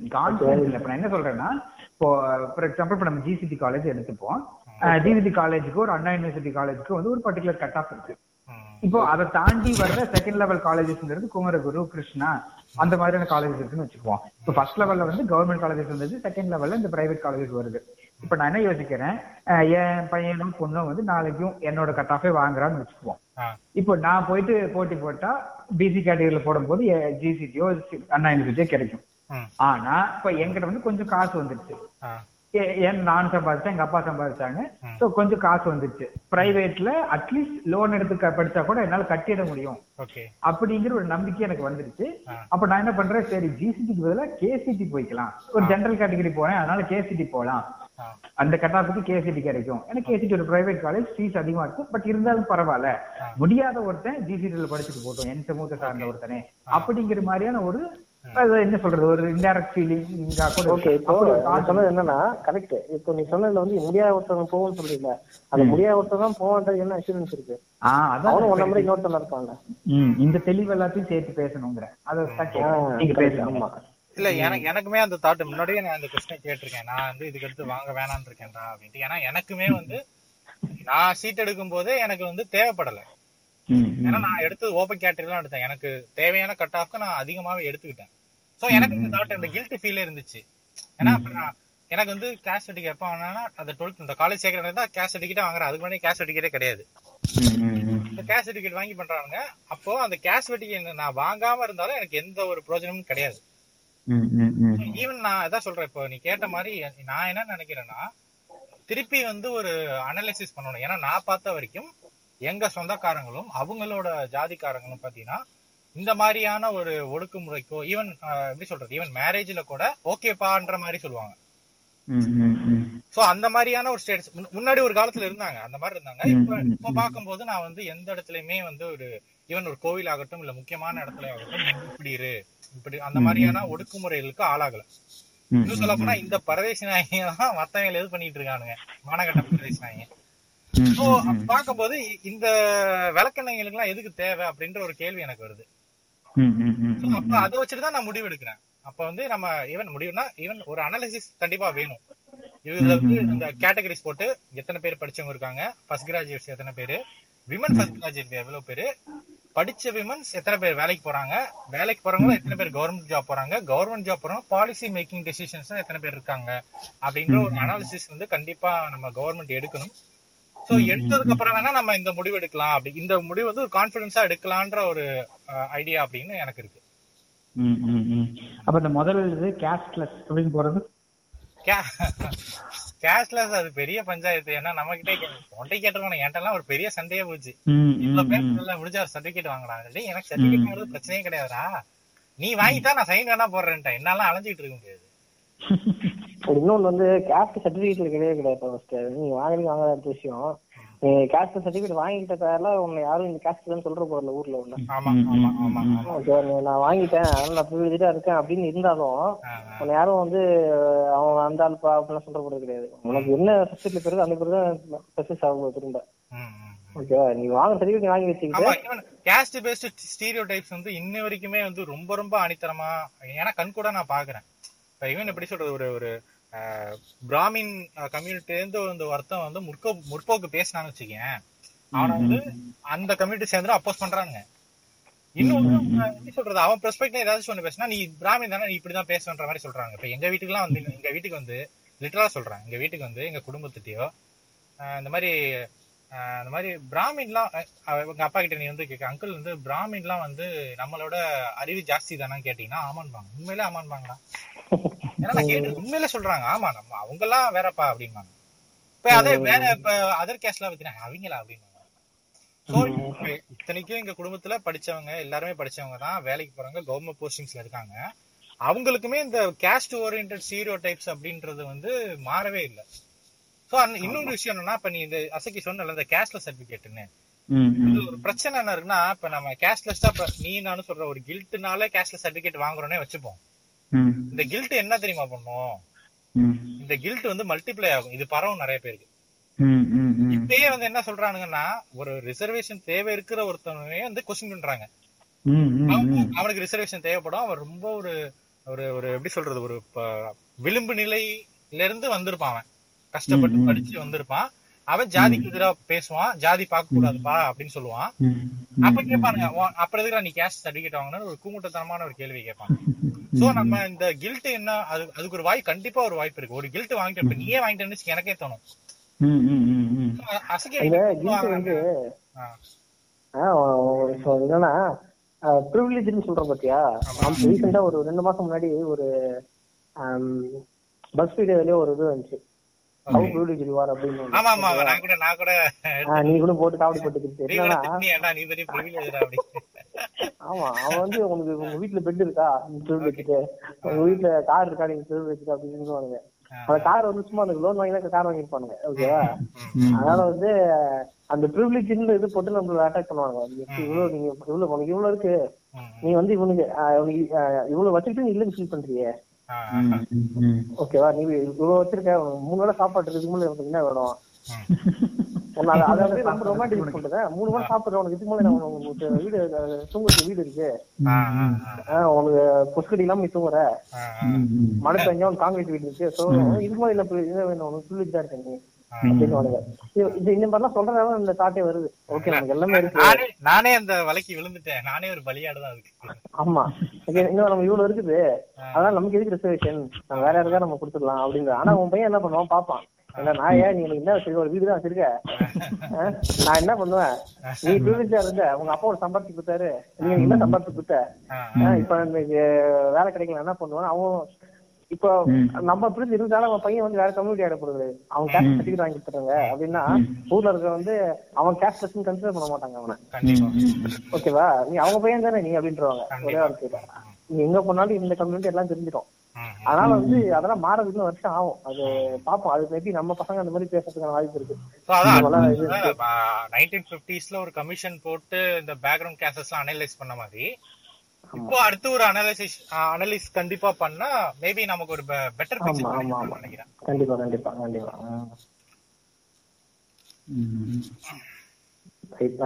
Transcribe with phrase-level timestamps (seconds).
[0.10, 0.78] கான்பிடன்ஸ் இல்ல.
[0.78, 1.50] இப்ப நான் என்ன சொல்றேன்னா
[1.92, 2.08] இப்போ
[2.48, 4.42] ஃபார் எக்ஸாம்பிள் இப்ப நம்ம ஜிசிடி காலேஜ் எடுத்துப்போம்.
[5.04, 8.14] ஜிசிடி காலேஜுக்கு ஒரு அண்ணா யூனிவர்சிட்டி காலேஜுக்கு வந்து ஒரு பர்டிகுலர் கட் ஆஃப் இருக்கு.
[8.86, 12.30] இப்போ அதை தாண்டி வர்ற செகண்ட் லெவல் காலேஜஸ்ங்கிறது குமரகுரு கிருஷ்ணா
[12.84, 14.22] அந்த மாதிரியான காலேஜஸ் இருக்குன்னு வச்சுக்குவோம்.
[14.40, 17.82] இப்போ ஃபர்ஸ்ட் லெவல்ல வந்து கவர்மெண்ட் காலேஜஸ் இருந்தது செகண்ட் லெவல்ல இந்த பிரைவேட் காலேஜஸ் வருது.
[18.24, 19.18] இப்போ நான் என்ன யோசிக்கிறேன்
[19.82, 23.20] என் பையனும் பொண்ணும் வந்து நாளைக்கும் என்னோட கட் ஆஃபே வாங்குறான்னு வச்சுக்குவோம்.
[23.82, 25.32] இப்போ நான் போயிட்டு போட்டி போட்டா
[25.80, 26.84] பிசி கேட்டகரியில போடும்போது
[27.22, 27.68] ஜிசிடியோ
[28.16, 29.06] அண்ணா யூனிவர்சிட்டியோ கிடைக்கும்.
[29.70, 31.76] ஆனா இப்ப என்கிட்ட வந்து கொஞ்சம் காசு வந்துருச்சு.
[32.88, 34.62] ஏன் நான் சம்பாதிச்சேன் எங்க அப்பா சம்பாதிச்சாங்க.
[35.00, 36.06] சோ கொஞ்சம் காசு வந்துருச்சு.
[36.34, 39.78] பிரைவேட்ல அட்லீஸ்ட் லோன் எடுத்து படிச்சா கூட என்னால கட்டிட முடியும்.
[40.50, 42.08] அப்படிங்கிற ஒரு நம்பிக்கை எனக்கு வந்துருச்சு.
[42.54, 43.30] அப்ப நான் என்ன பண்றேன்?
[43.34, 45.32] சரி ஜிசிடிக்கு பதிலா கேசிடி போய்க்கலாம்.
[45.56, 47.64] ஒரு ஜெனரல் கேட்டகரி போறேன் அதனால கேசிடி போலாம்.
[48.42, 49.82] அந்த கட்டாப்புக்கு கேசிடி கிடைக்கும்.
[49.90, 52.92] ஏன்னா கேசிடி ஒரு பிரைவேட் காலேஜ் ஃபீஸ் அதிகமா இருக்கும் பட் இருந்தாலும் பரவாயில்ல.
[53.42, 56.40] முடியாத ஒருத்தன் ஜிசிடில படிச்சுட்டு போட்டோம் என் சமூகத்தை சார்ந்த ஒருத்தனே.
[56.78, 57.82] அப்படிங்கிற மாதிரியான ஒரு
[58.26, 59.06] அது என்ன சொல்றது?
[59.12, 60.08] ஒரு இன்டைரக்ட் ஃபீலிங்
[60.74, 61.14] ஓகே இப்போ
[61.46, 65.12] நான் சொன்னது என்னன்னா கரெக்ட் இப்போ நீ சொன்னதுல வந்து முடியாத ஒருத்தவங்க போவோம்னு சொல்றீங்க.
[65.52, 67.56] அந்த முடியாத ஒருத்தர் தான் போவான்றது என்ன அஷூரன்ஸ் இருக்கு?
[68.30, 69.52] அவனும் ஒன்ன மாதிரி இன்னொருத்தன் இருப்பாங்க
[69.94, 71.88] ம், இந்த தெளிவு எல்லாத்தையும் சேர்த்து பேசணுங்கிற.
[72.06, 72.26] அதை.
[73.00, 73.64] நீங்க பேசணும்
[74.18, 76.88] இல்ல எனக்கு எனக்குமே அந்த தாட் முன்னாடியே நான் அந்த கொஸ்டின் கேட்டிருக்கேன்.
[76.90, 79.04] நான் வந்து இதுக்கு அடுத்து வாங்க வேணாம்னு இருக்கேன்டா அப்படின்ட்டு.
[79.06, 79.98] ஏன்னா எனக்குமே வந்து
[80.88, 83.02] நான் சீட் எடுக்கும் போதே எனக்கு வந்து தேவைப்படல.
[84.08, 85.66] ஏன்னா நான் எடுத்தது ஓபன் கேட்டரி தான் எடுத்தேன்.
[85.68, 85.90] எனக்கு
[86.20, 88.12] தேவையான கட் ஆஃப்க்கு நான் அதிகமாவே எடுத்துக்கிட்டேன்.
[88.62, 90.40] சோ எனக்கு இந்த தாட் இந்த கில்ட் ஃபீலே இருந்துச்சு.
[91.00, 91.14] ஏன்னா
[91.92, 95.70] எனக்கு வந்து கேஷ் சர்டிஃபிகேட் எப்ப வாங்கினா அந்த டுவெல்த் இந்த காலேஜ் சேர்க்கறது தான் கேஷ் சர்டிஃபிகேட் வாங்குறேன்.
[95.70, 96.84] அதுக்கு முன்னாடி கேஷ் சர்டிஃபிகேட்டே கிடையாது.
[98.12, 99.38] இந்த கேஷ் சர்டிஃபிகேட் வாங்கி பண்றாங்க
[99.74, 103.40] அப்போ அந்த கேஷ் சர்டிஃபிகேட் நான் வாங்காம இருந்தாலும் எனக்கு எந்த ஒரு பிரயோஜனமும் கிடையாது.
[105.02, 106.74] ஈவன் நான் அதான் சொல்றேன் இப்போ நீ கேட்ட மாதிரி
[107.12, 108.00] நான் என்ன நினைக்கிறேன்னா
[108.92, 109.72] திருப்பி வந்து ஒரு
[110.10, 110.84] அனலைசிஸ் பண்ணணும்.
[110.86, 111.90] ஏன்னா நான் பார்த்த வரைக்கும்
[112.42, 115.40] எங்க சொந்தக்காரங்களும் அவங்களோட ஜாதிக்காரங்களும் பாத்தீங்கன்னா
[115.96, 118.10] இந்த மாதிரியான ஒரு ஒடுக்குமுறைக்கோ ஈவன்
[118.52, 121.34] எப்படி சொல்றது ஈவன் மேரேஜ்ல கூட ஓகேப்பான்ற மாதிரி சொல்லுவாங்க.
[123.16, 126.24] சோ அந்த மாதிரியான ஒரு ஸ்டேட்ஸ் முன்னாடி ஒரு காலத்துல இருந்தாங்க அந்த மாதிரி இருந்தாங்க.
[126.36, 129.08] இப்ப இப்ப பார்க்கும்போது நான் வந்து எந்த இடத்துலயுமே வந்து ஒரு
[129.50, 132.34] ஈவன் ஒரு கோவில் ஆகட்டும் இல்ல முக்கியமான இடத்துல ஆகட்டும் இப்படி இரு.
[132.78, 134.84] இப்படி அந்த மாதிரியான ஒடுக்குமுறைகளுக்கு ஆளாகல.
[135.52, 138.76] இன்னும் சொல்ல போனா இந்த பரதேசி நாயங்க தான் மத்தவங்க எது பண்ணிட்டு இருக்கானுங்க.
[139.10, 140.08] மானகட்ட பரதேசி நாயங்க
[140.98, 141.06] சோ
[141.52, 141.96] பார்க்கும்போது
[142.30, 142.48] இந்த
[143.18, 145.64] விளக்கெண்ணங்களுக்கு எல்லாம் எதுக்கு தேவை அப்படின்ற ஒரு கேள்வி எனக்கு வருது.
[147.20, 148.60] அப்ப அதை வச்சுட்டு தான் நான் முடிவு எடுக்கிறேன்
[148.90, 152.02] அப்ப வந்து நம்ம ஈவன் முடிவுனா ஈவன் ஒரு அனாலிசிஸ் கண்டிப்பா வேணும்.
[152.68, 154.26] இதுல வந்து இந்த கேட்டகரிஸ் போட்டு
[154.62, 156.98] எத்தனை பேர் படிச்சவங்க இருக்காங்க ஃபர்ஸ்ட் கிராஜுவேட்ஸ் எத்தனை பேரு
[157.48, 158.86] விமன் ஃபர்ஸ்ட் கிராஜுவேட் எவ்வளவு பேரு
[159.56, 161.36] படிச்ச விமன்ஸ் எத்தனை பேர் வேலைக்கு போறாங்க
[161.76, 166.16] வேலைக்கு போறவங்க எத்தனை பேர் கவர்மெண்ட் ஜாப் போறாங்க கவர்மெண்ட் ஜாப் போறவங்க பாலிசி மேக்கிங் டெசிஷன்ஸ் எத்தனை பேர்
[166.18, 166.50] இருக்காங்க
[167.06, 169.94] அப்படின்ற ஒரு அனாலிசிஸ் வந்து கண்டிப்பா நம்ம கவர்மெண்ட் எடுக்கணும்.
[170.70, 172.74] சோ எடுத்ததுக்கு அப்புறம் வேணா நம்ம இந்த முடிவு எடுக்கலாம்.
[172.76, 175.04] அப்படி இந்த முடிவு வந்து ஒரு கான்பிடன்ஸா எடுக்கலான்ற ஒரு
[175.80, 176.80] ஐடியா அப்படின்னு எனக்கு இருக்கு.
[178.66, 180.82] அப்ப இந்த முதல் இது கேஷ்லெஸ் அப்படின்னு போறது?
[183.04, 184.52] கேஷ்லெஸ் அது பெரிய பஞ்சாயத்து.
[184.60, 185.16] ஏன்னா நம்ம கிட்டே
[185.60, 186.16] உன்ட்டே கேட்டிருக்கோம்.
[186.26, 187.52] என்கிட்ட ஒரு பெரிய சண்டையே போச்சு.
[188.06, 188.48] இவ்வளவு பேர்
[188.82, 191.64] முடிஞ்ச ஒரு சர்டிபிகேட் வாங்குறாங்க டேய், எனக்கு சர்டிபிகேட் பிரச்சனையே கிடையாதுடா.
[192.40, 194.00] நீ வாங்கிட்டா நான் சைன் வேணா போடுறேன்ட்டேன்.
[194.00, 195.06] என்னால அலைஞ்சிட்டு இருக்க முடியாது.
[196.56, 200.50] இன்னொன்னு வந்து கேஸ்ட் சர்டிபிகேட்ல கிடையவே கிடையாது ஃபர்ஸ்ட் நீங்க வாங்குறீங்க வாங்காத விஷயம்.
[201.04, 204.76] நீ கேஸ்ட் சர்டிபிகேட் வாங்கிட்ட பேர்ல உன்னை யாரும் இந்த கேஸ்ட் தான் சொல்ற போறல ஊர்ல உள்ள.
[204.96, 206.38] ஆமா ஆமா ஆமா ஆமா ஓகே
[206.68, 209.22] நான் வாங்கிட்டேன் அதனால நான் ப்ரிவிலேஜா இருக்கேன் அப்படின்னு இருந்தாலும்.
[209.82, 210.42] உன்னை யாரும் வந்து
[211.18, 212.88] அவன் அந்த ஆள்பா அப்படிலாம் சொல்ற போறது கிடையாது.
[213.10, 214.80] உனக்கு என்ன சப்ஜெக்ட்ல பிறகு அந்த பிறகு தான்
[215.20, 216.02] சக்சஸ் ஆகும் திரும்ப.
[217.00, 218.98] ஓகேவா நீ வாங்குற சர்டிபிகேட் நீ வாங்கி வச்சுக்கிட்டு.
[219.30, 222.92] கேஸ்ட் பேஸ்ட் ஸ்டீரியோ டைப்ஸ் வந்து இன்ன வரைக்குமே வந்து ரொம்ப ரொம்ப அனித்தரமா
[223.40, 224.46] ஏன்னா கண் கூட நான் பாக்குறேன்.
[225.02, 226.10] ஈவன் எப்படி சொல்றது ஒரு ஒரு
[227.24, 227.74] பிராமின்
[228.14, 231.38] கம்யூனிட்டில இருந்து வந்து ஒருத்தன் வந்து முற்போ முற்போக்கு பேசினான்னு வச்சுக்கேன்.
[231.92, 232.38] அவனை வந்து
[232.90, 234.38] அந்த கம்யூனிட்டி சேர்ந்து அப்போஸ் பண்றாங்க
[235.36, 239.46] இன்னொன்னு அஹ், எப்படி சொல்றது அவன் பெர்ஸ்பெக்டிவ் ஏதாச்சும் ஒண்ணு பேசினா நீ பிராமின் தானே நீ இப்படிதான் பேசுன்ற
[239.46, 239.94] மாதிரி சொல்றாங்க.
[239.98, 241.58] இப்ப எங்க வீட்டுக்குலாம் வந்து எங்க வீட்டுக்கு வந்து
[242.02, 242.64] லிட்டரலா சொல்றேன்.
[242.66, 244.08] எங்க வீட்டுக்கு வந்து எங்க குடும்பத்திட்டயோ
[245.00, 245.30] இந்த மாதிரி
[246.12, 247.50] இந்த மாதிரி பிராமின்லாம்
[248.12, 250.46] உங்க அப்பா கிட்ட நீ வந்து கேட்க அங்கிள் வந்து பிராமின்லாம் வந்து
[250.82, 251.16] நம்மளோட
[251.62, 253.28] அறிவு ஜாஸ்தி தானே கேட்டீங்கன்னா ஆமான்பாங்க.
[253.38, 254.16] உண்மையிலே ஆமான்பாங்களா
[255.22, 256.46] ஏன்னா நான் கேட்டு உண்மையிலே சொல்றாங்க.
[256.54, 258.32] ஆமா நம்ம அவங்க எல்லாம் வேறப்பா அப்படிம்பாங்க.
[258.96, 259.92] இப்ப அதே வேற இப்ப
[260.22, 261.68] அதர் கேஸ்ட்லாம் பத்தினா அவங்களா அப்படிம்பாங்க.
[263.54, 267.94] இத்தனைக்கும் எங்க குடும்பத்துல படிச்சவங்க எல்லாருமே படிச்சவங்க தான் வேலைக்கு போறாங்க கவர்மெண்ட் போஸ்டிங்ஸ்ல இருக்காங்க.
[268.62, 271.92] அவங்களுக்குமே இந்த கேஸ்ட் ஓரியன்ட் ஸ்டீரியோ டைப்ஸ் அப்படின்றது வந்து
[272.28, 272.84] மாறவே இல்லை.
[273.72, 277.04] சோ இன்னொரு விஷயம் என்னன்னா இப்ப நீ இந்த அசக்கி சொன்னல இந்த கேஸ்ட்ல சர்டிபிகேட்னு.
[277.90, 282.18] இது ஒரு பிரச்சனை என்ன இருக்குன்னா இப்ப நம்ம கேஷ்லெஸ்ஸா இப்ப நீ நானும் சொல்ற ஒரு கில்ட்னால கேஷ்ல
[282.24, 283.40] சர்டிபிகேட் வாங்குறோன்னே வச்சுப்போம்.
[284.32, 285.76] இந்த கில்ட் என்ன தெரியுமா பண்ணும்.
[286.82, 288.16] இந்த கில்ட் வந்து மல்டிப்ளை ஆகும்.
[288.18, 289.08] இது பரவும் நிறைய பேருக்கு.
[290.36, 291.64] இப்பயே வந்து என்ன சொல்றானுங்கன்னா
[292.00, 294.86] ஒரு ரிசர்வேஷன் தேவை இருக்கிற ஒருத்தவனே வந்து கொஸ்டின் பண்றாங்க.
[296.40, 297.46] அவனுக்கு ரிசர்வேஷன் தேவைப்படும்.
[297.46, 298.14] அவன் ரொம்ப ஒரு
[298.68, 299.78] ஒரு ஒரு எப்படி சொல்றது ஒரு
[300.66, 302.68] விளிம்பு நிலையில இருந்து வந்திருப்பான் அவன்.
[303.14, 304.50] கஷ்டப்பட்டு படிச்சு வந்திருப்பான்.
[304.88, 306.32] அவன் ஜாதிக்கு எதிரா பேசுவான்.
[306.44, 308.12] ஜாதி பார்க்க கூடாதுப்பா அப்படின்னு சொல்லுவான்.
[308.88, 312.78] அப்ப கேட்பானுங்க "உன் அப்புறம் எதுக்குடா நீ கேஷ் சர்டிபிகேட் வாங்கினு ஒரு கூமுட்டத்தனமான ஒரு கேள்வி கேட்பாங்க
[313.40, 316.60] சோ நம்ம இந்த கில்ட் என்ன அது அதுக்கு ஒரு வாய் கண்டிப்பா ஒரு வாய்ப்பு இருக்கு.
[316.62, 318.64] ஒரு கில்ட் வாங்கிட்டு நீயே வாங்கிட்டேன்னு எனக்கே தோணும்.
[324.46, 324.72] என்னன்னா
[325.72, 326.80] ப்ரிவிலேஜ்னு சொல்றோம் பாத்தியா?
[327.44, 329.06] ரீசெண்டா ஒரு ரெண்டு மாசம் முன்னாடி ஒரு
[331.14, 332.38] பஸ் ஃபீடியோலயே ஒரு இது வந்துச்சு.
[333.78, 334.38] ஆர் அப்படின்னு ஒண்ணு.
[334.40, 335.52] ஆமா ஆமா நான் கூட நான் கூட
[336.10, 338.10] ஆஹ் நீ கூட போட்டு காவடி போட்டுக்கிட்டு என்னன்னா நீ
[338.74, 339.06] பெரிய
[340.48, 342.50] ஆமா அவன் வந்து உனக்கு உங்க வீட்டுல பெட் இருக்கா?
[342.68, 343.38] நீ திரும்ப வச்சுட்டு
[343.86, 344.88] உங்க வீட்டுல கார் இருக்கா?
[344.92, 346.20] நீங்க திரும்ப வச்சுட்டு அப்படின்னு சொல்லுவானுங்க.
[346.68, 349.20] அந்த கார் வந்து சும்மா அந்த லோன் வாங்கி கார் வாங்கிருப்பானுங்க ஓகேவா
[349.96, 350.50] அதனால வந்து
[351.30, 353.42] அந்த ப்ரிவிலேஜ் இது போட்டு நம்மள அட்டாக் பண்ணுவாங்க
[353.82, 355.36] இவ்வளவு நீங்க இவ்வளவு உனக்கு இவ்வளவு இருக்கு.
[356.04, 356.66] நீ வந்து இவனுக்கு
[357.72, 359.10] இவ்வளவு வச்சுக்கிட்டு இல்லைன்னு ஃபீல் பண்றியே.
[360.78, 364.16] ஓகேவா நீ இவ்வளவு வச்சிருக்க மூணு வேளை சாப்பாடு இதுக்கு மேல உனக்கு என்ன வேணும்?
[365.86, 368.52] அதை- வந்து ரொம்ப ரொமான்டிக் சொல்றேன் மூணு வேளை சாப்பிடுற உனக்கு இதுக்கு மேல?
[368.58, 370.70] உனக்கு வீடு அஹ், தூங்குறதுக்கு வீடு இருக்கு.
[372.12, 372.42] உனக்கு
[372.76, 373.60] பொஸ்கடி இல்லாம நீ தூங்குற.
[374.80, 376.14] மழை பெஞ்சா உனக்கு காங்கிரீட் வீடு இருக்கு.
[376.18, 376.24] சோ
[376.62, 378.56] இதுக்கு மேல இது வேணும் உனக்கு ப்ரிவிலேஜ் தான் இருக்க நீ.
[380.00, 381.90] இது இந்த மாதிரிலாம் சொல்றதால இந்த தாட்டே வருது.
[382.16, 383.02] ஓகே நமக்கு எல்லாமே இருக்கு.
[383.04, 384.86] நானே நானே அந்த வலைக்கு விழுந்துட்டேன்.
[384.90, 385.92] நானே ஒரு பலியாடுதான் அதுக்கு.
[386.44, 386.64] ஆமா.
[387.30, 388.20] இன்னும் நம்ம இவ்வளவு இருக்குது.
[388.74, 391.56] அதனால நமக்கு எதுக்கு ரிசர்வேஷன் நம்ம வேற யாருக்கா நம்ம கொடுத்துடலாம் அப்படிங்கிற.
[391.64, 392.54] ஆனா உன் பையன் என்ன பண்ணுவான்?
[392.56, 392.86] பாப்பான்
[393.38, 394.44] நான் ஏன் நீ என்ன வச்சிருக்க?
[394.44, 395.08] ஒரு வீடு தான் வச்சிருக்க?
[396.46, 397.16] நான் என்ன பண்ணுவேன்?
[397.64, 397.72] நீ
[398.20, 398.44] இருந்த.
[398.60, 399.70] உங்க அப்பா ஒரு சம்பாதிச்சு கொடுத்தாரு.
[400.02, 401.00] நீ என்ன சம்பாதிச்சு கொடுத்த?
[401.82, 401.98] இப்ப
[402.96, 404.16] வேலை கிடைக்கல என்ன பண்ணுவான் அவன்
[404.92, 405.10] இப்போ
[405.70, 409.84] நம்ம பிரிஞ்சு இருந்தாலும் அவன் பையன் வந்து வேற கம்யூனிட்டி ஆயிடப்படுது அவன் கேஸ்ட் சர்டிஃபிகேட் வாங்கி தராங்க அப்படின்னா
[410.36, 410.94] ஊர்ல இருக்க வந்து
[411.42, 412.96] அவன் கேஸ்ட் பர்சன் கன்சிடர் பண்ண மாட்டாங்க அவனை.
[413.16, 413.50] கண்டிப்பா.
[414.18, 416.06] ஓகேவா நீ அவங்க பையன் தானே நீ அப்படின்றவாங்க.
[416.28, 416.80] ஒரே வார்த்தையில
[417.30, 419.08] நீ எங்க போனாலும் இந்த கம்யூனிட்டி எல்லாம் தெரிஞ்சிடும்.
[419.70, 421.60] அதனால வந்து அதெல்லாம் மாறதுக்கு வருஷம் ஆகும்.
[421.70, 421.84] அது
[422.28, 424.56] பாப்போம் அது மேபி நம்ம பசங்க அந்த மாதிரி பேசுறதுக்கான வாய்ப்பு இருக்கு.
[426.56, 430.46] நைன்டீன் பிப்டிஸ்ல ஒரு கமிஷன் போட்டு இந்த பேக்ரவுண்ட் கேசஸ் எல்லாம் அனலைஸ் பண்ண மாதிரி
[431.38, 432.56] இப்போ அடுத்து ஒரு அனலைசிஸ்
[432.94, 434.10] அனலைஸ் கண்டிப்பா பண்ணா
[434.44, 435.04] மேபி நமக்கு ஒரு
[435.40, 436.70] பெட்டர் பிக்சர் ஆமா ஆமா நினைக்கிறேன்.
[436.90, 437.94] கண்டிப்பா கண்டிப்பா கண்டிப்பா.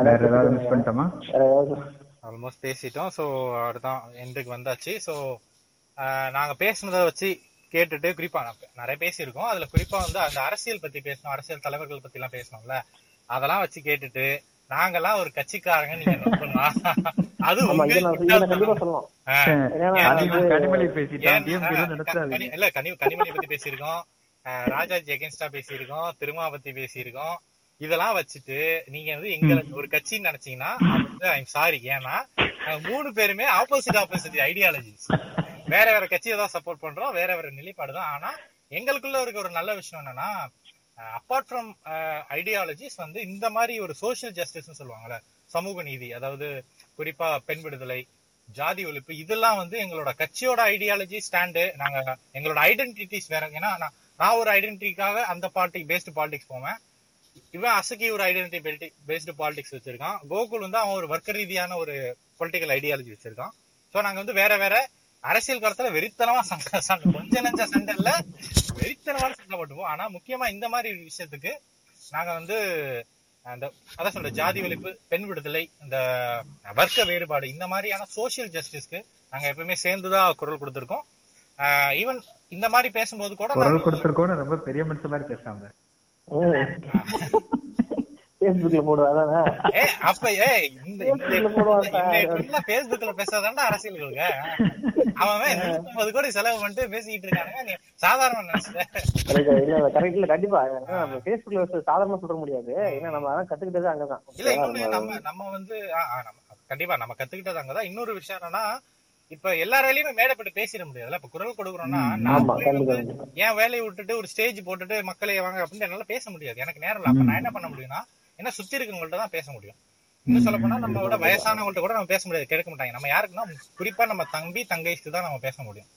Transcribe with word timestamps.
வேற 0.07 0.25
ஏதாவது 0.27 0.51
மிஸ் 0.55 0.69
பண்ணிட்டோமா? 0.71 1.05
ஆல்மோஸ்ட் 2.27 2.63
பேசிட்டோம். 2.65 3.11
சோ 3.17 3.23
அடுதான் 3.69 4.01
எண்டுக்கு 4.23 4.51
வந்தாச்சு. 4.55 4.93
சோ 5.07 5.13
நாங்க 6.37 6.53
பேசுனதை 6.63 7.01
வச்சு 7.09 7.29
கேட்டுட்டு 7.73 8.09
குறிப்பா 8.17 8.39
நான் 8.47 8.61
நிறைய 8.81 8.97
பேசியிருக்கோம். 9.03 9.49
அதுல 9.51 9.67
குறிப்பா 9.73 9.97
வந்து 10.05 10.19
அந்த 10.27 10.39
அரசியல் 10.47 10.83
பத்தி 10.85 10.99
பேசணும் 11.09 11.33
அரசியல் 11.35 11.65
தலைவர்கள் 11.67 12.03
பத்தி 12.05 12.19
எல்லாம் 12.19 12.35
பேசணும்ல. 12.37 12.77
அதெல்லாம் 13.29 13.63
வச்சு 13.63 13.79
கேட்டுட்டு 13.89 14.25
நாங்கெல்லாம் 14.73 15.19
ஒரு 15.21 15.29
கட்சிக்காரங்க 15.37 15.95
நீங்க 16.01 16.17
நம்பலாம் 16.23 16.75
அது 17.47 17.59
இல்ல 22.55 22.67
கனி 22.77 22.89
கனிமொழி 23.03 23.31
பத்தி 23.31 23.49
பேசியிருக்கோம். 23.53 24.01
ராஜாஜி 24.75 25.11
அகேன்ஸ்டா 25.15 25.47
பேசியிருக்கோம் 25.55 26.07
திருமா 26.21 26.45
பத்தி 26.53 26.71
பேசியிருக்கோம். 26.79 27.35
இதெல்லாம் 27.81 28.15
வச்சுட்டு 28.17 28.57
நீங்க 28.93 29.09
வந்து 29.15 29.29
எங்களை 29.35 29.61
ஒரு 29.79 29.87
கட்சின்னு 29.93 30.27
நினைச்சீங்கன்னா 30.29 30.71
வந்து 31.05 31.27
ஐம் 31.35 31.53
சாரி 31.55 31.79
ஏன்னா 31.95 32.15
மூணு 32.89 33.07
பேருமே 33.17 33.45
ஆப்போசிட் 33.59 33.99
ஆப்போசிட் 34.03 34.37
ஐடியாலஜிஸ் 34.49 35.07
வேற 35.73 35.85
வேற 35.95 36.03
கட்சியை 36.13 36.35
தான் 36.37 36.53
சப்போர்ட் 36.55 36.83
பண்றோம் 36.85 37.15
வேற 37.19 37.29
வேற 37.37 37.47
நிலைப்பாடு 37.59 37.93
தான். 37.97 38.11
ஆனா 38.15 38.29
எங்களுக்குள்ள 38.77 39.17
இருக்க 39.21 39.39
ஒரு 39.45 39.51
நல்ல 39.59 39.71
விஷயம் 39.79 40.01
என்னன்னா 40.01 40.29
அப்பார்ட் 40.97 41.47
ஃப்ரம் 41.49 41.69
ஐடியாலஜிஸ் 42.39 42.97
வந்து 43.03 43.19
இந்த 43.29 43.45
மாதிரி 43.49 43.75
ஒரு 43.85 43.93
சோஷியல் 44.03 44.35
ஜஸ்டிஸ்ன்னு 44.39 44.79
சொல்லுவாங்கல்ல 44.81 45.17
சமூக 45.51 45.83
நீதி 45.89 46.07
அதாவது 46.17 46.47
குறிப்பா 46.99 47.29
பெண் 47.49 47.63
விடுதலை 47.65 47.99
ஜாதி 48.49 48.83
ஒழிப்பு 48.89 49.13
இதெல்லாம் 49.23 49.59
வந்து 49.61 49.75
எங்களோட 49.83 50.11
கட்சியோட 50.21 50.61
ஐடியாலஜி 50.75 51.19
ஸ்டாண்டு 51.27 51.63
நாங்க 51.81 51.99
எங்களோட 52.37 52.59
ஐடென்டிட்டிஸ் 52.71 53.29
வேற 53.33 53.45
ஏன்னா 53.59 53.71
நான் 54.19 54.39
ஒரு 54.39 54.49
ஐடென்டிட்டிக்காக 54.57 55.21
அந்த 55.33 55.45
பார்ட்டி 55.57 55.79
பேஸ்டு 55.91 56.15
பாலிடிக்ஸ் 56.17 56.51
போவேன். 56.53 56.77
இவன் 57.57 57.75
அசகி 57.79 58.07
ஒரு 58.15 58.23
ஐடென்டிட்டி 58.29 58.89
பேஸ்டு 59.09 59.33
பாலிடிக்ஸ் 59.39 59.73
வச்சிருக்கான். 59.75 60.17
கோகுல் 60.31 60.65
வந்து 60.65 60.79
அவன் 60.81 60.97
ஒரு 60.99 61.07
வர்க்க 61.13 61.37
ரீதியான 61.39 61.77
ஒரு 61.83 61.93
பொலிட்டிக்கல் 62.39 62.73
ஐடியாலஜி 62.77 63.11
வச்சிருக்கான். 63.15 63.53
ஸோ 63.95 64.01
நாங்க 64.05 64.19
வந்து 64.23 64.39
வேற 64.41 64.53
வேற 64.63 64.75
அரசியல் 65.23 65.63
காலத்துல 65.63 65.91
வெறித்தனமா 65.95 66.41
சண்டை 66.47 66.79
சண்டை. 66.81 67.11
கொஞ்ச 67.15 67.41
நெஞ்ச 67.41 67.65
சண்டை 67.65 67.93
இல்ல. 67.97 68.09
வெறித்தனமான 68.79 69.35
சண்டை 69.39 69.55
போட்டுப்போம் 69.59 69.91
ஆனா 69.91 70.05
முக்கியமா 70.09 70.47
இந்த 70.49 70.67
மாதிரி 70.69 70.89
விஷயத்துக்கு 71.09 71.51
நாங்க 72.11 72.31
வந்து 72.33 72.57
அந்த 73.45 73.65
அதான் 73.97 74.15
சொல்ற 74.15 74.29
ஜாதி 74.31 74.59
ஒழிப்பு 74.61 74.89
பெண் 75.07 75.25
விடுதலை 75.25 75.63
இந்த 75.83 75.97
வர்க்க 76.75 77.05
வேறுபாடு 77.09 77.45
இந்த 77.49 77.65
மாதிரியான 77.67 78.07
சோசியல் 78.15 78.53
ஜஸ்டிஸ்க்கு 78.55 78.99
நாங்க 79.33 79.45
எப்பவுமே 79.51 79.75
சேர்ந்துதான் 79.83 80.37
குரல் 80.41 80.61
கொடுத்திருக்கோம். 80.61 81.03
ஈவன் 82.01 82.19
இந்த 82.51 82.67
மாதிரி 82.69 82.89
பேசும்போது 82.97 83.33
கூட 83.35 83.51
குரல் 83.57 83.85
கொடுத்துருக்கோன்னு 83.85 84.41
ரொம்ப 84.41 84.57
பெரிய 84.67 84.83
மனுஷன் 84.83 85.13
மாதிரி 85.13 85.29
பேசுறாங்க. 85.31 85.65
பேஸ்புக்ல 88.43 88.81
போடுவா 88.87 89.09
அதானே? 89.11 89.41
ஏ 89.79 89.83
அப்ப 90.09 90.31
ஏ 90.39 90.49
இந்த. 90.85 91.03
பேஸ்புக்ல 92.69 93.13
பேசாதான்டா 93.21 93.65
அவன் 95.23 95.59
நூத்தம்பது 95.61 96.11
கோடி 96.13 96.29
செலவு 96.37 96.59
பண்ணிட்டு 96.61 96.83
பேசிக்கிட்டு 96.93 97.27
இருக்கானுங்க. 97.27 97.63
நீ 97.67 97.73
சாதாரண 98.03 98.39
கண்டிப்பா. 100.31 100.61
நம்ம 100.87 101.19
பேஸ்புக்ல 101.27 101.65
சாதாரணமா 101.89 102.19
சொல்ல 102.23 102.37
முடியாது. 102.43 102.71
ஏன்னா 102.95 103.11
நம்ம 103.15 103.29
அதான் 103.33 103.49
கத்துக்கிட்டது 103.51 103.91
அங்கதான். 103.93 104.23
இல்ல 104.39 104.55
இன்னொன்னு 104.55 104.87
நம்ம 104.95 105.19
நம்ம 105.29 105.49
வந்து 105.49 105.75
கண்டிப்பா 106.71 106.97
நம்ம 107.03 107.15
கத்துக்கிட்டது 107.19 107.61
அங்கதான். 107.61 107.89
இன்னொரு 107.91 108.13
விஷயம் 108.13 108.41
என்னன்னா 108.41 108.63
இப்ப 109.31 109.51
எல்லாராலையுமே 109.63 110.11
மேடைப்பட்டு 110.17 110.57
பேசிட 110.57 110.83
முடியாதுல்ல. 110.87 111.19
இப்ப 111.19 111.29
குரல் 111.35 111.57
கொடுக்குறோம்னா 111.59 112.01
என் 113.45 113.55
வேலையை 113.55 113.81
விட்டுட்டு 113.85 114.17
ஒரு 114.17 114.27
ஸ்டேஜ் 114.27 114.59
போட்டுட்டு 114.67 114.97
மக்களை 115.03 115.39
வாங்க 115.39 115.61
அப்படின்னு 115.63 115.87
என்னால 115.87 116.05
பேச 116.13 116.29
முடியாது. 116.29 116.59
எனக்கு 116.65 116.83
நேரம் 116.85 116.99
இல்ல. 116.99 117.11
அப்ப 117.11 117.23
நான் 117.29 117.41
என்ன 117.41 117.51
பண்ண 117.51 117.67
முடியும்னா 117.69 118.01
என்ன 118.39 118.51
சுத்தி 118.57 118.77
இருக்கவங்கள்ட்ட 118.77 119.19
தான் 119.23 119.35
பேச 119.37 119.47
முடியும். 119.55 119.77
இன்னும் 120.27 120.45
சொல்ல 120.45 120.57
போனா 120.63 120.75
நம்மளோட 120.83 121.15
வயசானவங்கள்ட்ட 121.25 121.81
கூட 121.85 121.93
நம்ம 121.95 122.09
பேச 122.13 122.23
முடியாது. 122.27 122.47
கேட்க 122.51 122.67
மாட்டாங்க. 122.71 122.93
நம்ம 122.97 123.09
யாருக்குன்னா 123.13 123.45
குறிப்பா 123.79 124.03
நம்ம 124.11 124.25
தம்பி 124.35 124.61
தங்கைக்கு 124.73 125.15
தான் 125.15 125.25
நம்ம 125.27 125.39
பேச 125.47 125.57
முடியும். 125.67 125.89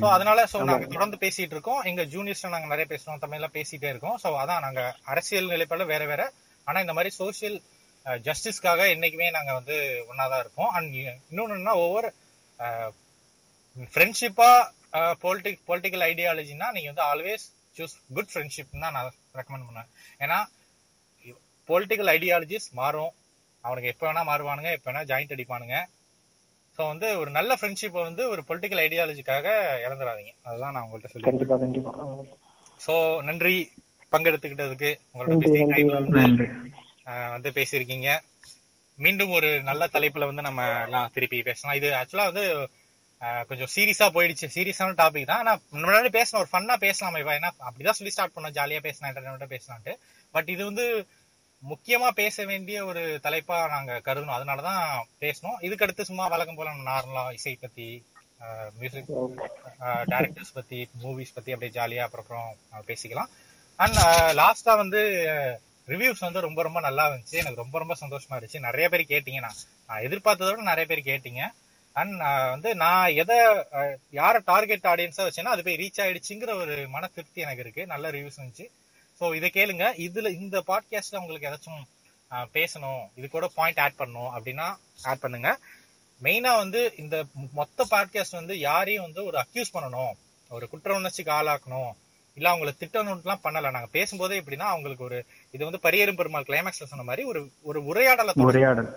சோ 0.00 0.06
அதனால 0.14 0.38
சோ 0.52 0.58
நாங்க 0.70 0.86
தொடர்ந்து 0.94 1.18
பேசிட்டு 1.24 1.54
இருக்கோம். 1.56 1.82
எங்க 1.90 2.02
ஜூனியர்ஸ் 2.14 2.42
நாங்க 2.54 2.68
நிறைய 2.72 2.86
பேசுறோம். 2.92 3.20
தமிழ்ல 3.24 3.48
பேசிட்டே 3.58 3.90
இருக்கோம். 3.92 4.16
சோ 4.22 4.30
அதான் 4.42 4.64
நாங்க 4.66 4.82
அரசியல் 5.12 5.52
நிலைப்பாடு 5.54 5.84
வேற 5.92 6.04
வேற. 6.12 6.22
ஆனா 6.66 6.80
இந்த 6.84 6.94
மாதிரி 6.96 7.12
சோசியல் 7.20 7.56
ஜஸ்டிஸ்க்காக 8.26 8.86
என்னைக்குமே 8.94 9.28
நாங்க 9.36 9.52
வந்து 9.58 9.76
ஒன்னாதான் 10.10 10.42
இருப்போம். 10.44 10.70
அண்ட் 10.76 10.94
இன்னொன்னு 11.30 11.74
ஒவ்வொரு 11.86 12.10
ஃப்ரெண்ட்ஷிப்பா 13.94 14.50
பொலிட்டிக் 15.24 15.60
பொலிட்டிக்கல் 15.68 16.04
ஐடியாலஜினா 16.08 16.66
நீங்க 16.76 16.88
வந்து 16.92 17.04
ஆல்வேஸ் 17.10 17.44
சூஸ் 17.76 17.94
குட் 18.16 18.32
ஃப்ரெண்ட்ஷிப் 18.32 18.74
தான் 18.84 18.94
நான் 18.96 19.14
ரெக்கமெண்ட் 19.38 19.66
பண்ணுவேன். 19.68 19.88
ஏன்னா 20.24 20.38
பொலிட்டிக்கல் 21.68 22.12
ஐடியாலஜிஸ் 22.16 22.68
மாறும். 22.80 23.12
அவனுக்கு 23.64 23.90
எப்ப 23.92 24.04
வேணா 24.08 24.22
மாறுவானுங்க 24.30 24.70
எப்ப 24.76 24.86
வேணா 24.90 25.02
ஜாயிண்ட் 25.10 25.34
அடிப்பானுங்க. 25.36 25.76
சோ 26.76 26.82
வந்து 26.92 27.08
ஒரு 27.20 27.30
நல்ல 27.30 27.52
ஃப்ரெண்ட்ஷிப்பை 27.60 28.00
வந்து 28.08 28.22
ஒரு 28.28 28.42
பொலிட்டிக்கல் 28.48 28.82
ஐடியாலஜிக்காக 28.86 29.46
இழந்துடாதீங்க 29.86 30.32
அதுதான் 30.42 30.72
நான் 30.72 30.84
உங்கள்ட்ட 30.86 31.10
சொல்லி 31.12 31.28
கண்டிப்பா 31.28 31.56
கண்டிப்பா. 31.56 31.92
சோ 32.86 32.94
நன்றி 33.22 33.56
பங்கெடுத்துக்கிட்டதுக்கு. 34.12 34.90
உங்களோட 35.12 35.34
வந்து, 37.34 37.50
பேசியிருக்கீங்க. 37.58 38.10
மீண்டும் 38.98 39.30
ஒரு 39.30 39.50
நல்ல 39.62 39.82
தலைப்புல 39.92 40.26
வந்து 40.30 40.42
நம்ம 40.42 40.62
எல்லாம் 40.86 41.10
திருப்பி 41.14 41.38
பேசலாம். 41.42 41.76
இது 41.76 41.88
ஆக்சுவலா 41.90 42.26
வந்து 42.30 42.44
கொஞ்சம் 43.48 43.72
சீரியஸா 43.74 44.06
போயிடுச்சு. 44.16 44.46
சீரியஸான 44.54 44.96
டாபிக் 45.00 45.30
தான். 45.30 45.40
ஆனா 45.42 45.52
முன்னாடி 45.72 46.08
பேசணும் 46.18 46.40
ஒரு 46.42 46.50
ஃபன்னா 46.52 46.76
பேசலாம். 46.76 47.16
இவ 47.22 47.32
ஏன்னா 47.38 47.50
அப்படிதான் 47.68 47.98
சொல்லி 47.98 48.12
ஸ்டார்ட் 48.14 48.34
பண்ணோம். 48.36 48.56
ஜாலியா 48.58 48.80
பேசலாம் 48.80 49.10
என்டர்டைன்மெண்டா 49.10 49.48
பேசலான்ட்டு. 49.54 49.94
பட் 50.34 50.48
இது 50.48 50.64
வந்து 50.64 50.86
முக்கியமா 51.70 52.08
பேச 52.20 52.44
வேண்டிய 52.44 52.84
ஒரு 52.84 53.02
தலைப்பா 53.22 53.56
நாங்க 53.68 54.00
கருதணும். 54.04 54.36
அதனாலதான் 54.36 54.86
பேசணும். 55.20 55.58
இதுக்கு 55.60 55.84
அடுத்து 55.84 56.04
சும்மா 56.04 56.26
வழக்கம் 56.26 56.54
போல 56.54 56.70
நம்ம 56.70 56.84
நார்மலா 56.90 57.32
இசை 57.32 57.58
பத்தி 57.60 57.86
மியூசிக் 58.78 59.10
டைரக்டர்ஸ் 60.12 60.54
பத்தி 60.54 60.78
மூவிஸ் 61.02 61.34
பத்தி 61.34 61.52
அப்படியே 61.52 61.72
ஜாலியா 61.78 62.04
அப்புறம் 62.08 62.56
பேசிக்கலாம். 62.88 63.30
அண்ட் 63.76 63.98
லாஸ்டா 64.40 64.76
வந்து 64.82 65.00
ரிவ்யூஸ் 65.92 66.24
வந்து 66.26 66.40
ரொம்ப 66.46 66.60
ரொம்ப 66.62 66.80
நல்லா 66.80 67.04
இருந்துச்சு. 67.08 67.40
எனக்கு 67.42 67.62
ரொம்ப 67.62 67.78
ரொம்ப 67.82 67.94
சந்தோஷமா 68.02 68.34
இருந்துச்சு. 68.36 68.66
நிறைய 68.68 68.88
பேர் 68.88 69.10
கேட்டீங்க. 69.12 69.40
நான் 69.46 69.60
நான் 69.86 70.02
எதிர்பார்த்ததை 70.06 70.50
விட 70.50 70.62
நிறைய 70.72 70.86
பேர் 70.90 71.08
கேட்டீங்க. 71.10 71.42
அண்ட் 72.00 72.20
வந்து 72.54 72.70
நான் 72.82 73.14
எதை 73.22 73.38
யார 74.20 74.34
டார்கெட் 74.50 74.86
ஆடியன்ஸா 74.92 75.22
வச்சேன்னா 75.28 75.54
அது 75.54 75.64
போய் 75.66 75.80
ரீச் 75.82 76.02
ஆயிடுச்சுங்கிற 76.04 76.52
ஒரு 76.62 76.76
மன 76.94 77.10
திருப்தி 77.16 77.40
எனக்கு 77.46 77.64
இருக்கு. 77.64 77.82
நல்ல 77.94 78.10
ரிவ்யூஸ் 78.10 78.40
இருந்துச்சு. 78.40 78.66
ஸோ 79.22 79.28
இதை 79.38 79.48
கேளுங்க. 79.54 79.86
இதுல 80.06 80.28
இந்த 80.40 80.56
பாட்காஸ்ட்ல 80.68 81.20
உங்களுக்கு 81.22 81.48
ஏதாச்சும் 81.50 81.82
பேசணும் 82.56 83.02
இது 83.18 83.26
கூட 83.28 83.46
பாயிண்ட் 83.56 83.80
ஆட் 83.84 83.98
பண்ணணும் 83.98 84.30
அப்படின்னா 84.36 84.66
ஆட் 85.10 85.20
பண்ணுங்க. 85.24 85.50
மெயினா 86.22 86.52
வந்து 86.62 86.80
இந்த 87.02 87.16
மொத்த 87.58 87.86
பாட்காஸ்ட் 87.90 88.38
வந்து 88.38 88.54
யாரையும் 88.58 89.04
வந்து 89.06 89.20
ஒரு 89.28 89.36
அக்யூஸ் 89.42 89.74
பண்ணணும். 89.76 90.14
ஒரு 90.50 90.64
குற்ற 90.72 90.94
உணர்ச்சிக்கு 91.00 91.32
ஆளாக்கணும். 91.32 91.90
இல்ல 92.36 92.46
அவங்கள 92.52 92.72
திட்டணும்லாம் 92.80 93.44
பண்ணல. 93.46 93.72
நாங்க 93.76 93.90
பேசும்போதே 93.98 94.38
எப்படின்னா 94.40 94.68
அவங்களுக்கு 94.74 95.04
ஒரு 95.04 95.18
இது 95.54 95.62
வந்து 95.68 95.82
பரியரும் 95.86 96.18
பெருமாள் 96.20 96.48
கிளைமேக்ஸ்ல 96.50 96.88
சொன்ன 96.92 97.06
மாதிரி 97.10 97.24
ஒரு 97.32 97.42
ஒரு 97.62 97.80
உரையாடலை. 97.84 98.34
உரையாடல். 98.48 98.90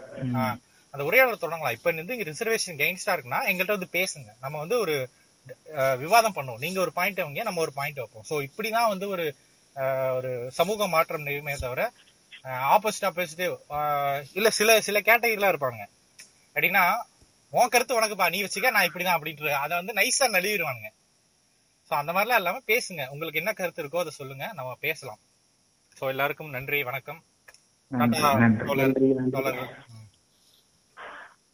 அந்த 0.94 1.04
உரையாடலை 1.10 1.38
தொடங்கலாம். 1.42 1.76
இப்ப 1.78 1.92
வந்து 1.92 2.18
இங்க 2.18 2.28
ரிசர்வேஷன் 2.32 2.80
கெயின்ஸ்டா 2.82 3.16
இருக்குன்னா 3.16 3.42
எங்கள்கிட்ட 3.52 3.78
வந்து 3.78 3.96
பேசுங்க. 4.00 4.30
நம்ம 4.40 4.56
வந்து 4.64 4.78
ஒரு 4.80 4.96
விவாதம் 6.04 6.36
பண்ணுவோம். 6.36 6.62
நீங்க 6.66 6.80
ஒரு 6.80 6.92
பாயிண்ட் 7.00 7.20
வைங்க 7.22 7.44
நம்ம 7.44 7.62
ஒரு 7.62 7.74
பாயிண்ட் 7.80 8.00
வைப்போம். 8.02 8.28
சோ 8.30 8.36
இப்படிதான் 8.48 8.92
வந்து 8.94 9.08
ஒரு 9.16 9.26
ஒரு 10.18 10.32
சமூக 10.58 10.88
மாற்றம் 10.94 11.26
நிகழுமே 11.28 11.56
தவிர 11.64 11.84
ஆப்போசிட் 12.76 13.08
ஆப்போசிட் 13.10 13.44
இல்ல 14.40 14.50
சில 14.60 14.70
சில 14.88 15.00
கேட்டகரிலாம் 15.10 15.54
இருப்பாங்க. 15.54 15.82
அப்படின்னா 16.56 16.84
உன் 17.54 17.72
கருத்து 17.74 17.98
உனக்குப்பா 18.00 18.28
நீ 18.36 18.40
வச்சுக்க 18.44 18.72
நான் 18.76 18.88
இப்படிதான் 18.90 19.18
அப்படின்ட்டு 19.18 19.56
அதை 19.64 19.74
வந்து 19.80 19.98
நைஸா 20.00 20.28
நழுவிடுவானுங்க. 20.36 20.90
சோ 21.90 21.94
அந்த 22.02 22.12
மாதிரிலாம் 22.16 22.42
இல்லாம 22.42 22.62
பேசுங்க. 22.72 23.04
உங்களுக்கு 23.14 23.42
என்ன 23.42 23.54
கருத்து 23.60 23.84
இருக்கோ 23.84 24.04
அதை 24.04 24.14
சொல்லுங்க. 24.20 24.46
நம்ம 24.60 24.72
பேசலாம். 24.86 25.22
சோ 26.00 26.04
எல்லாருக்கும் 26.14 26.56
நன்றி 26.58 26.82
வணக்கம். 26.90 27.22
நன்றி 27.92 28.22